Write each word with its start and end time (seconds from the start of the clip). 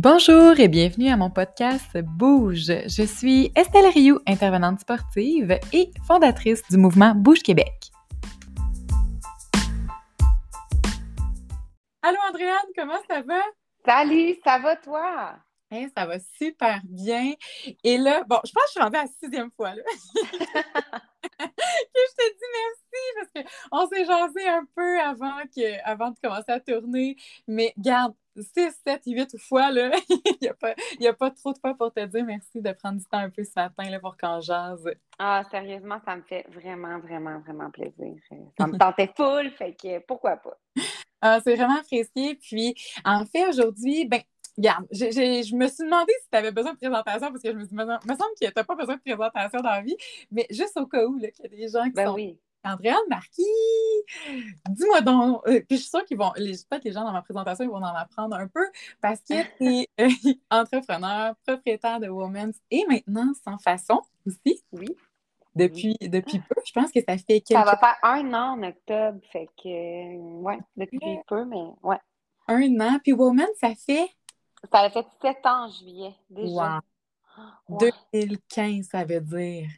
Bonjour 0.00 0.60
et 0.60 0.68
bienvenue 0.68 1.08
à 1.08 1.16
mon 1.16 1.28
podcast 1.28 1.98
Bouge. 1.98 2.66
Je 2.86 3.02
suis 3.02 3.50
Estelle 3.56 3.90
Rioux, 3.92 4.20
intervenante 4.28 4.78
sportive 4.78 5.58
et 5.72 5.90
fondatrice 6.06 6.62
du 6.70 6.76
mouvement 6.76 7.16
Bouge 7.16 7.40
Québec. 7.42 7.90
Allô 12.02 12.16
Andréane, 12.28 12.54
comment 12.76 13.00
ça 13.10 13.22
va? 13.22 13.40
Salut, 13.84 14.36
ça 14.44 14.60
va 14.60 14.76
toi? 14.76 15.34
ça 15.96 16.06
va 16.06 16.20
super 16.40 16.80
bien. 16.84 17.32
Et 17.82 17.98
là, 17.98 18.22
bon, 18.28 18.38
je 18.46 18.52
pense 18.52 18.62
que 18.62 18.68
je 18.68 18.70
suis 18.70 18.80
rendue 18.80 18.98
à 18.98 19.02
la 19.02 19.08
sixième 19.20 19.50
fois 19.50 19.74
là. 19.74 19.82
que 21.38 22.00
je 22.08 22.14
te 22.16 22.32
dis 22.32 22.44
merci 22.54 23.30
parce 23.32 23.46
qu'on 23.46 23.88
s'est 23.88 24.04
jasé 24.04 24.48
un 24.48 24.66
peu 24.74 25.00
avant, 25.00 25.42
que, 25.54 25.84
avant 25.84 26.10
de 26.10 26.16
commencer 26.22 26.50
à 26.52 26.60
tourner. 26.60 27.16
Mais 27.46 27.72
garde, 27.78 28.14
6, 28.36 28.80
7, 28.86 29.02
8 29.06 29.38
fois, 29.38 29.70
là, 29.70 29.90
il 30.08 30.20
n'y 30.42 30.48
a, 30.48 30.54
pas, 30.54 30.72
a 30.72 31.12
pas 31.12 31.30
trop 31.30 31.52
de 31.52 31.58
fois 31.58 31.74
pour 31.74 31.92
te 31.92 32.04
dire 32.04 32.24
merci 32.24 32.60
de 32.60 32.72
prendre 32.72 32.98
du 32.98 33.04
temps 33.04 33.18
un 33.18 33.30
peu 33.30 33.44
ce 33.44 33.52
matin 33.56 33.90
là, 33.90 33.98
pour 34.00 34.16
qu'on 34.16 34.40
jase. 34.40 34.88
Ah, 35.18 35.42
sérieusement, 35.50 35.98
ça 36.04 36.16
me 36.16 36.22
fait 36.22 36.46
vraiment, 36.50 36.98
vraiment, 36.98 37.38
vraiment 37.40 37.70
plaisir. 37.70 38.14
Ça 38.56 38.66
me 38.66 38.78
tentait 38.78 39.12
full, 39.16 39.50
fait 39.52 39.74
que 39.74 39.98
pourquoi 40.00 40.36
pas? 40.36 40.58
Ah, 41.20 41.40
c'est 41.42 41.56
vraiment 41.56 41.78
apprécié. 41.80 42.36
Puis, 42.36 42.74
en 43.04 43.24
fait, 43.26 43.48
aujourd'hui, 43.48 44.04
ben, 44.04 44.20
regarde, 44.58 44.86
je 44.90 45.56
me 45.56 45.68
suis 45.68 45.84
demandé 45.84 46.12
si 46.20 46.28
tu 46.30 46.36
avais 46.36 46.52
besoin 46.52 46.72
de 46.72 46.78
présentation 46.78 47.28
parce 47.28 47.42
que 47.42 47.50
je 47.50 47.56
me 47.56 47.64
suis 47.64 47.74
me 47.74 47.84
semble 47.84 47.98
que 48.40 48.46
tu 48.46 48.52
n'as 48.54 48.64
pas 48.64 48.74
besoin 48.74 48.96
de 48.96 49.00
présentation 49.00 49.60
dans 49.60 49.70
la 49.70 49.82
vie, 49.82 49.96
mais 50.30 50.46
juste 50.50 50.76
au 50.76 50.86
cas 50.86 51.04
où, 51.06 51.18
qu'il 51.18 51.30
y 51.42 51.46
a 51.46 51.48
des 51.48 51.68
gens 51.68 51.84
qui 51.84 51.92
ben 51.92 52.08
sont. 52.08 52.14
Oui. 52.14 52.38
Andréane 52.64 52.96
Marquis, 53.08 53.44
dis-moi 54.68 55.00
donc, 55.00 55.46
euh, 55.46 55.60
puis 55.60 55.76
je 55.76 55.82
suis 55.82 55.90
sûre 55.90 56.04
qu'ils 56.04 56.18
vont, 56.18 56.32
peut-être 56.32 56.84
les 56.84 56.92
gens 56.92 57.04
dans 57.04 57.12
ma 57.12 57.22
présentation, 57.22 57.64
ils 57.64 57.70
vont 57.70 57.76
en 57.76 57.84
apprendre 57.84 58.36
un 58.36 58.48
peu 58.48 58.66
parce 59.00 59.20
que 59.20 59.34
tu 59.58 59.64
es 59.64 59.88
euh, 60.00 60.08
entrepreneur, 60.50 61.36
propriétaire 61.46 62.00
de 62.00 62.08
Women's 62.08 62.56
et 62.70 62.84
maintenant 62.86 63.32
sans 63.44 63.58
façon 63.58 64.02
aussi. 64.26 64.62
Oui. 64.72 64.88
Depuis, 65.54 65.96
depuis 66.00 66.40
peu, 66.40 66.54
je 66.64 66.72
pense 66.72 66.92
que 66.92 67.00
ça 67.00 67.16
fait 67.16 67.40
quelques... 67.40 67.48
Ça 67.48 67.64
va 67.64 67.76
faire 67.76 67.96
un 68.02 68.32
an 68.34 68.58
en 68.58 68.62
octobre, 68.62 69.18
fait 69.32 69.48
que, 69.60 70.16
ouais, 70.40 70.58
depuis 70.76 71.18
peu, 71.26 71.44
mais 71.44 71.64
ouais. 71.82 71.98
Un 72.48 72.80
an, 72.80 72.98
puis 73.02 73.12
Women's, 73.12 73.56
ça 73.60 73.74
fait... 73.74 74.08
Ça 74.72 74.80
a 74.80 74.90
fait 74.90 75.06
sept 75.22 75.46
ans 75.46 75.66
en 75.66 75.70
juillet, 75.70 76.14
déjà. 76.30 76.80
Wow. 77.68 77.78
2015, 78.12 78.86
ça 78.86 79.04
veut 79.04 79.20
dire. 79.20 79.68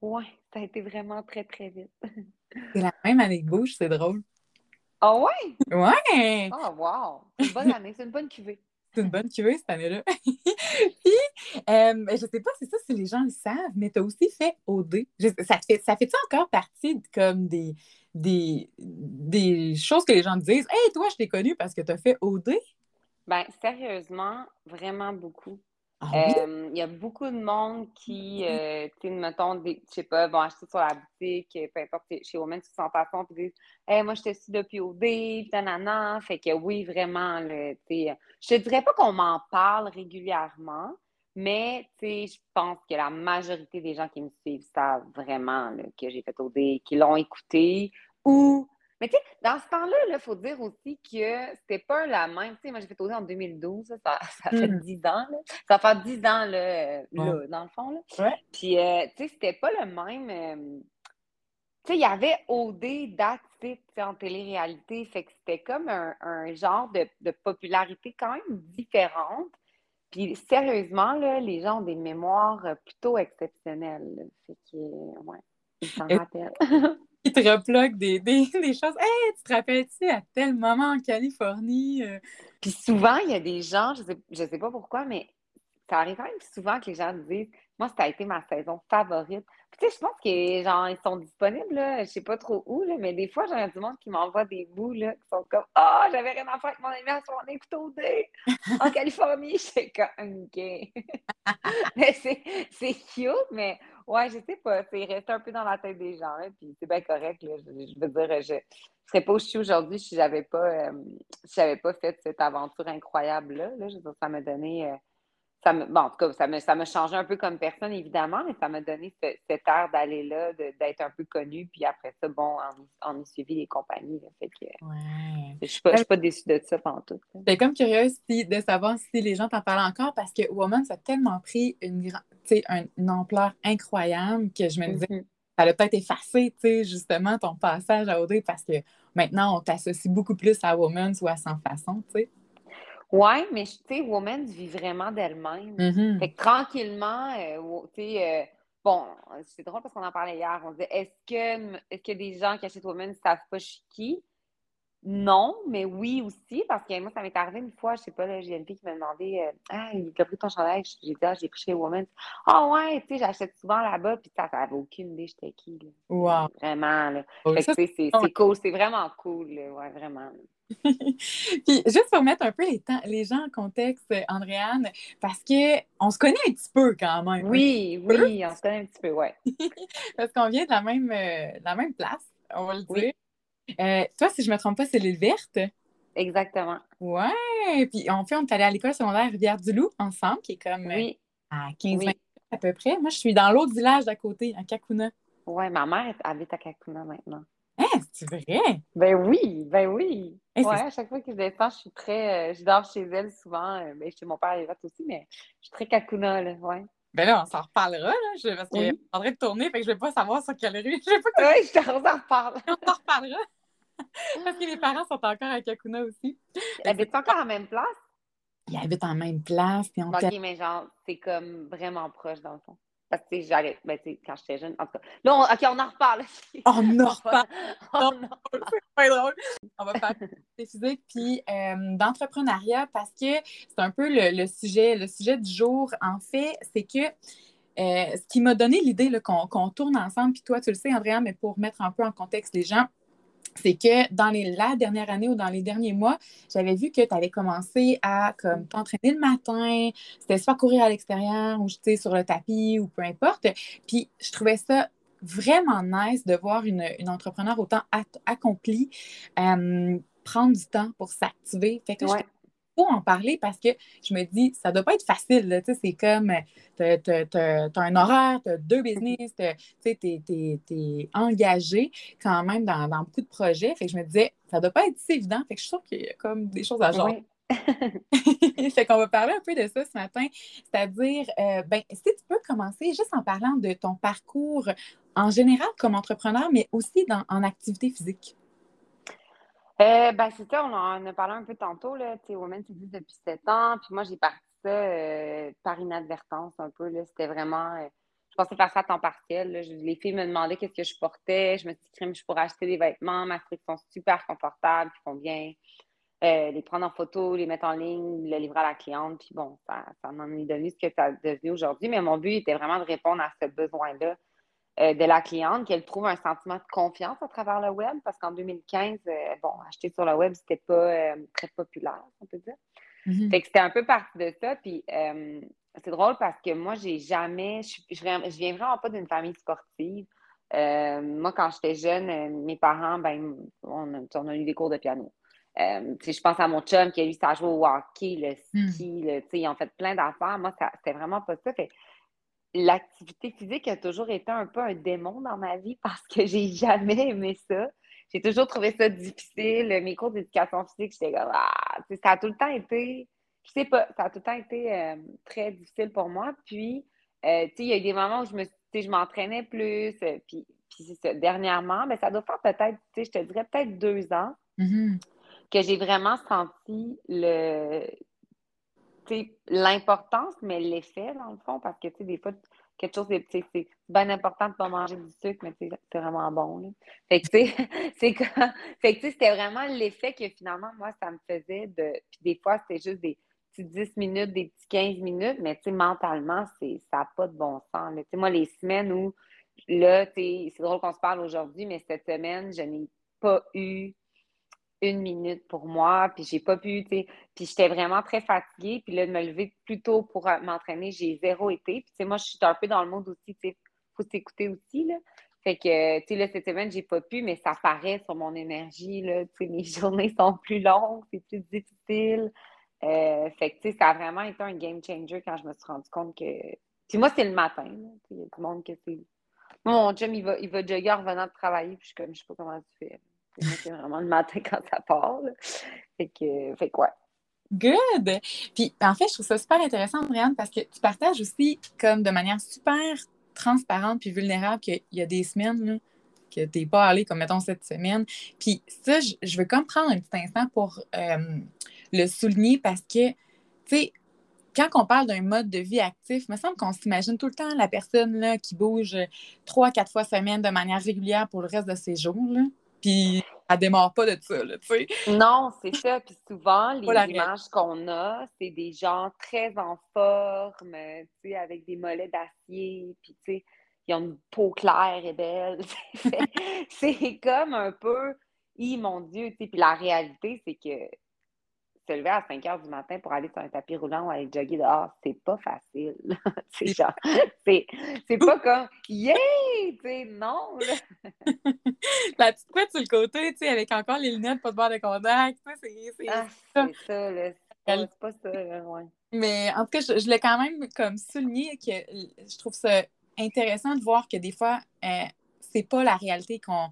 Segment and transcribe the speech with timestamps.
[0.00, 1.90] Ouais, ça a été vraiment très, très vite.
[2.72, 4.22] C'est la même année que Bouche, c'est drôle.
[5.00, 5.76] Ah oh, ouais?
[5.76, 6.50] Ouais!
[6.50, 7.20] Oh wow!
[7.38, 8.58] C'est une bonne année, c'est une bonne cuvée.
[8.92, 10.02] C'est une bonne cuvée cette année-là.
[10.24, 10.38] Puis,
[11.68, 14.30] euh, je sais pas si ça, si les gens le savent, mais tu as aussi
[14.36, 15.04] fait OD.
[15.46, 17.76] ça fait ça fait encore partie comme des,
[18.14, 20.66] des, des choses que les gens disent?
[20.70, 22.54] Hey, toi, je t'ai connu parce que tu as fait OD?
[23.28, 25.60] Ben, sérieusement, vraiment beaucoup.
[26.00, 30.28] Ah il y a beaucoup de monde qui, euh, tu sais, mettons, je sais pas,
[30.28, 33.54] vont acheter sur la boutique, peu importe, chez Women, sont façon, puis disent
[33.86, 36.20] Hey, moi, je te suis depuis OD, puis nanana.
[36.22, 40.94] Fait que oui, vraiment, tu sais, je te dirais pas qu'on m'en parle régulièrement,
[41.34, 45.76] mais tu sais, je pense que la majorité des gens qui me suivent savent vraiment
[46.00, 47.92] que j'ai fait OD, qui l'ont écouté
[48.24, 48.68] ou
[49.00, 52.54] mais tu sais, dans ce temps-là, il faut dire aussi que c'était pas la même.
[52.56, 55.06] Tu sais, moi, j'ai fait OD en 2012, ça, ça fait 10 hmm.
[55.06, 55.26] ans.
[55.30, 55.38] Là.
[55.68, 57.90] Ça fait 10 ans, là, là dans le fond.
[57.90, 58.00] Là.
[58.18, 58.34] Ouais.
[58.52, 60.30] Puis, euh, tu sais, c'était pas le même.
[60.30, 60.80] Euh,
[61.84, 63.40] tu sais, il y avait OD, That's
[63.98, 65.04] en télé-réalité.
[65.04, 69.52] Fait que c'était comme un, un genre de, de, popularité quand même différente.
[70.10, 74.28] Puis, sérieusement, là, les gens ont des mémoires plutôt exceptionnelles.
[74.46, 75.38] Fait que, ouais,
[75.82, 76.52] ils s'en rappellent.
[77.32, 78.94] qui te replogue des, des, des, choses.
[78.98, 82.02] Hey, tu te rappelles-tu à tel moment en Californie?
[82.02, 82.18] Euh?
[82.60, 85.28] Puis souvent, il y a des gens, je sais, je sais pas pourquoi, mais
[85.88, 88.80] ça arrive quand même souvent que les gens disent Moi, ça a été ma saison
[88.90, 89.44] favorite.
[89.70, 92.62] Puis, tu sais, je pense que genre, ils sont disponibles, là, je sais pas trop
[92.66, 95.44] où, là, mais des fois, j'ai du monde qui m'envoie des bouts là, qui sont
[95.50, 98.30] comme Ah, oh, j'avais rien à faire avec mon ami à son écoute au dé
[98.80, 99.52] en Californie.
[99.52, 100.56] Je suis comme OK.
[101.96, 102.12] mais
[102.70, 104.82] c'est cute, mais Ouais, je sais pas.
[104.90, 107.42] C'est resté un peu dans la tête des gens, puis c'est bien correct.
[107.42, 107.56] Là.
[107.58, 108.60] Je, veux dire, je ne
[109.06, 111.04] serais pas aussi aujourd'hui si j'avais pas, euh,
[111.44, 113.70] si pas fait cette aventure incroyable-là.
[113.76, 113.86] Là.
[114.18, 114.90] ça m'a donné.
[114.90, 114.96] Euh,
[115.64, 117.92] ça me, bon, en tout cas, ça me, ça m'a changé un peu comme personne,
[117.92, 122.14] évidemment, mais ça m'a donné cette air d'aller là, d'être un peu connu, puis après
[122.20, 122.56] ça, bon,
[123.04, 124.20] on, a suivi les compagnies.
[124.38, 125.56] fait que, ouais.
[125.60, 127.20] Je ne suis, pas déçue de ça pendant tout.
[127.34, 130.94] J'étais comme curieuse de savoir si les gens t'en parlent encore, parce que Woman, ça
[130.94, 132.08] a tellement pris une,
[132.96, 135.24] une ampleur incroyable que je me disais, mm-hmm.
[135.58, 136.54] ça a peut-être effacé,
[136.84, 138.74] justement, ton passage à OD, parce que
[139.16, 142.30] maintenant, on t'associe beaucoup plus à Woman ou à Sans Façon, tu sais.
[143.10, 145.76] Oui, mais tu sais, Woman vit vraiment d'elle-même.
[145.76, 146.18] Mm-hmm.
[146.18, 148.44] Fait que tranquillement, euh, tu sais, euh,
[148.84, 149.04] bon,
[149.44, 150.60] c'est drôle parce qu'on en parlait hier.
[150.64, 153.58] On disait, est-ce que, est-ce que des gens qui achètent Woman ne savent pas
[153.88, 154.22] qui?
[155.04, 158.26] Non, mais oui aussi, parce que moi, ça m'est arrivé une fois, je sais pas,
[158.26, 160.82] une fille qui m'a demandé euh, Ah, il a pris ton chandail?
[160.84, 162.04] J'ai dit Ah, j'ai pris chez Woman.
[162.46, 165.78] Ah ouais, tu sais, j'achète souvent là-bas, puis ça, ça avait aucune idée j'étais qui.
[165.78, 165.88] Là.
[166.08, 166.48] Wow.
[166.60, 167.24] Vraiment, là.
[167.44, 169.72] fait que, c'est, c'est cool, c'est vraiment cool, là.
[169.72, 170.30] ouais, vraiment.
[170.82, 174.90] Puis juste pour mettre un peu les, temps, les gens en contexte, Andréane,
[175.20, 177.46] parce qu'on se connaît un petit peu quand même.
[177.46, 177.48] Hein.
[177.48, 179.34] Oui, oui, on se connaît un petit peu, ouais.
[180.16, 182.22] parce qu'on vient de la même, euh, la même place,
[182.54, 183.12] on va le dire.
[183.80, 185.58] Euh, toi, si je ne me trompe pas, c'est l'île verte?
[186.14, 186.78] Exactement.
[187.00, 187.86] Ouais.
[187.92, 191.18] Puis en fait, on est allé à l'école secondaire Rivière-du-Loup ensemble, qui est comme oui.
[191.50, 192.18] à 15 minutes
[192.50, 192.98] à peu près.
[192.98, 195.10] Moi, je suis dans l'autre village d'à côté, à Kakuna.
[195.46, 197.42] Ouais, ma mère habite à Kakuna maintenant.
[197.78, 198.80] Hein, c'est vrai?
[198.96, 200.40] Ben oui, ben oui.
[200.56, 202.50] ouais, à chaque fois que je descends, je suis très.
[202.50, 203.76] Euh, je dors chez elle souvent.
[203.76, 205.28] Euh, ben, chez mon père, il reste aussi, mais
[205.60, 206.84] je suis très Kakuna, là, ouais.
[207.14, 209.86] Ben là, on s'en reparlera, là, parce qu'il est en train de tourner, fait que
[209.86, 211.00] je vais pas savoir sur quelle rue.
[211.06, 212.54] Je vais pas Oui, je t'en reparle.
[212.68, 213.40] on s'en reparlera.
[214.44, 216.38] parce que les parents sont encore à Kakuna aussi.
[216.84, 217.86] Est encore la même place?
[218.70, 219.88] ils habitent en même place.
[219.88, 222.76] Puis on OK, mais genre, c'est comme vraiment proche dans le fond.
[223.10, 225.00] Parce que, j'allais, ben, quand j'étais jeune, en tout cas.
[225.24, 226.24] Là, on, OK, on en reparle.
[226.66, 227.46] on en reparle.
[228.52, 229.34] c'est pas drôle.
[229.78, 230.14] On va faire
[230.58, 235.50] des physiques puis euh, d'entrepreneuriat parce que c'est un peu le, sujet, le sujet du
[235.50, 235.90] jour.
[236.02, 237.06] En fait, c'est que
[237.78, 241.20] euh, ce qui m'a donné l'idée qu'on tourne ensemble, puis toi, tu le sais, Andrea,
[241.22, 242.88] mais pour mettre un peu en contexte les gens,
[243.62, 246.18] c'est que dans la dernière année ou dans les derniers mois,
[246.52, 249.90] j'avais vu que tu avais commencé à comme t'entraîner le matin,
[250.20, 253.46] c'était soit courir à l'extérieur ou sur le tapis ou peu importe.
[253.86, 254.88] Puis je trouvais ça
[255.22, 257.82] vraiment nice de voir une, entrepreneur autant
[258.26, 258.90] accomplie
[259.38, 261.82] euh, prendre du temps pour s'activer.
[262.86, 263.68] En parler parce que
[264.02, 265.62] je me dis, ça doit pas être facile.
[265.66, 266.32] C'est comme,
[266.76, 271.90] tu as, un horaire, tu as deux business, tu es, engagé
[272.22, 273.74] quand même dans, beaucoup de projets.
[273.76, 275.40] Fait que je me disais, ça doit pas être si évident.
[275.48, 277.10] Fait que je suis sûre qu'il y a comme des choses à genre.
[278.74, 280.26] fait qu'on va parler un peu de ça ce matin.
[280.70, 284.68] C'est-à-dire, euh, ben, si tu peux commencer juste en parlant de ton parcours
[285.16, 288.36] en général comme entrepreneur, mais aussi dans, en activité physique?
[289.80, 292.16] Euh, ben, c'est ça, on en a parlé un peu tantôt, là.
[292.28, 293.76] Women dit depuis sept ans.
[293.78, 297.04] Puis moi, j'ai parti ça euh, par inadvertance un peu, là.
[297.06, 297.76] C'était vraiment.
[297.76, 297.88] Euh,
[298.30, 299.52] je pensais faire ça à temps partiel.
[299.52, 301.58] les filles me demandaient qu'est-ce que je portais.
[301.58, 303.24] Je me suis dit, je pourrais acheter des vêtements.
[303.24, 305.52] Ma frites sont super confortables, ils font bien.
[306.22, 309.20] les prendre en photo, les mettre en ligne, les livrer à la cliente.
[309.20, 311.88] Puis bon, ça, ça m'en est devenu ce que ça a devenu aujourd'hui.
[311.88, 314.16] Mais mon but était vraiment de répondre à ce besoin-là
[314.80, 318.16] euh, de la cliente, qu'elle trouve un sentiment de confiance à travers le web, parce
[318.18, 322.38] qu'en 2015, euh, bon, acheter sur le web, c'était pas euh, très populaire, on peut
[322.38, 322.54] dire.
[323.04, 323.30] Mm-hmm.
[323.30, 324.54] Fait que c'était un peu parti de ça.
[324.54, 329.34] Puis c'est drôle parce que moi, j'ai jamais, je, je, viens vraiment pas d'une famille
[329.34, 330.06] sportive.
[330.52, 335.12] moi, quand j'étais jeune, mes parents, ben, on a, eu des cours de piano.
[335.56, 338.68] je pense à mon chum qui a eu ça jouer au hockey, le mm.
[338.70, 340.38] ski, ils ont fait plein d'affaires.
[340.38, 341.52] Moi, c'était vraiment pas ça.
[341.52, 341.68] Fait,
[342.54, 346.48] l'activité physique a toujours été un peu un démon dans ma vie parce que j'ai
[346.48, 347.68] jamais aimé ça.
[348.12, 349.68] J'ai toujours trouvé ça difficile.
[349.82, 353.06] Mes cours d'éducation physique, j'étais comme ah, ça a tout le temps été,
[353.42, 356.34] je sais pas, ça a tout le temps été euh, très difficile pour moi.
[356.46, 356.86] Puis,
[357.26, 359.96] euh, tu sais, il y a eu des moments où je me je m'entraînais plus.
[360.02, 361.14] Euh, puis, puis ça.
[361.14, 365.00] Dernièrement, mais ça doit faire peut-être, tu sais, je te dirais peut-être deux ans mm-hmm.
[365.50, 367.86] que j'ai vraiment senti le,
[369.48, 372.32] l'importance, mais l'effet, dans le fond, parce que, tu sais, des fois,
[372.78, 376.74] quelque chose, c'est bien important de ne pas manger du sucre, mais c'est vraiment bon.
[377.10, 377.52] Fait que, tu
[378.00, 381.92] sais, c'était vraiment l'effet que finalement, moi, ça me faisait de.
[382.10, 383.18] Puis des fois, c'était juste des
[383.52, 387.36] petits 10 minutes, des petits 15 minutes, mais tu sais, mentalement, ça n'a pas de
[387.36, 387.92] bon sens.
[387.96, 389.14] Tu sais, moi, les semaines où,
[389.68, 392.88] là, tu c'est drôle qu'on se parle aujourd'hui, mais cette semaine, je n'ai
[393.20, 393.92] pas eu
[394.80, 398.82] une minute pour moi, puis j'ai pas pu, tu sais, puis j'étais vraiment très fatiguée,
[398.84, 401.94] puis là, de me lever plus tôt pour euh, m'entraîner, j'ai zéro été, puis tu
[401.96, 403.56] sais, moi, je suis un peu dans le monde aussi, tu sais,
[403.96, 404.94] faut s'écouter aussi, là.
[405.42, 408.34] Fait que, tu sais, là, cette semaine, j'ai pas pu, mais ça paraît sur mon
[408.34, 412.32] énergie, là, tu sais, mes journées sont plus longues, c'est plus difficile.
[412.84, 415.54] Euh, fait que, tu sais, ça a vraiment été un game changer quand je me
[415.54, 416.24] suis rendu compte que...
[416.88, 417.66] Puis moi, c'est le matin,
[418.10, 418.98] il y a le monde que c'est...
[419.64, 422.14] Mon chum, il va, il va jogger en revenant de travailler, puis je suis comme,
[422.14, 423.00] je sais pas comment tu fais.
[423.40, 425.20] C'est vraiment le matin quand ça part.
[425.96, 426.90] Fait que, fait quoi.
[427.50, 428.20] Good!
[428.54, 432.02] Puis, en fait, je trouve ça super intéressant, Brianne, parce que tu partages aussi, comme
[432.02, 432.82] de manière super
[433.34, 435.78] transparente puis vulnérable, qu'il y a des semaines là,
[436.34, 438.04] que tu n'es pas allé, comme mettons cette semaine.
[438.38, 441.38] Puis, ça, je, veux comme prendre un petit instant pour euh,
[441.92, 443.16] le souligner parce que, tu
[443.66, 443.92] sais,
[444.54, 447.34] quand on parle d'un mode de vie actif, il me semble qu'on s'imagine tout le
[447.34, 448.96] temps la personne là, qui bouge
[449.46, 452.26] trois, quatre fois semaine de manière régulière pour le reste de ses jours.
[452.28, 452.42] Là
[452.80, 454.86] puis elle démarre pas de ça, tu sais.
[455.08, 456.00] Non, c'est ça.
[456.00, 460.76] Puis souvent, les images qu'on a, c'est des gens très en forme,
[461.22, 463.44] tu sais, avec des mollets d'acier, puis tu sais,
[463.86, 465.60] ils ont une peau claire et belle.
[466.70, 468.14] c'est comme un peu,
[468.58, 469.46] mon Dieu, tu sais.
[469.46, 470.94] Puis la réalité, c'est que
[471.88, 474.28] se lever à 5 heures du matin pour aller sur un tapis roulant ou aller
[474.32, 475.96] jogger dehors, c'est pas facile.
[476.50, 476.94] c'est genre,
[477.44, 477.66] c'est
[478.18, 479.16] pas comme yeah!
[480.06, 480.58] Non!
[482.18, 484.70] La petite couette sur le côté, tu sais, avec encore les lunettes, pas de barre
[484.70, 486.68] de contact, c'est ah, ça.
[486.86, 487.32] ça, là.
[487.66, 488.84] C'est pas ça, là, ouais.
[489.12, 492.82] Mais en tout cas, je, l'ai quand même comme souligné que je trouve ça
[493.18, 495.04] intéressant de voir que des fois, euh,
[495.40, 496.70] c'est pas la réalité qu'on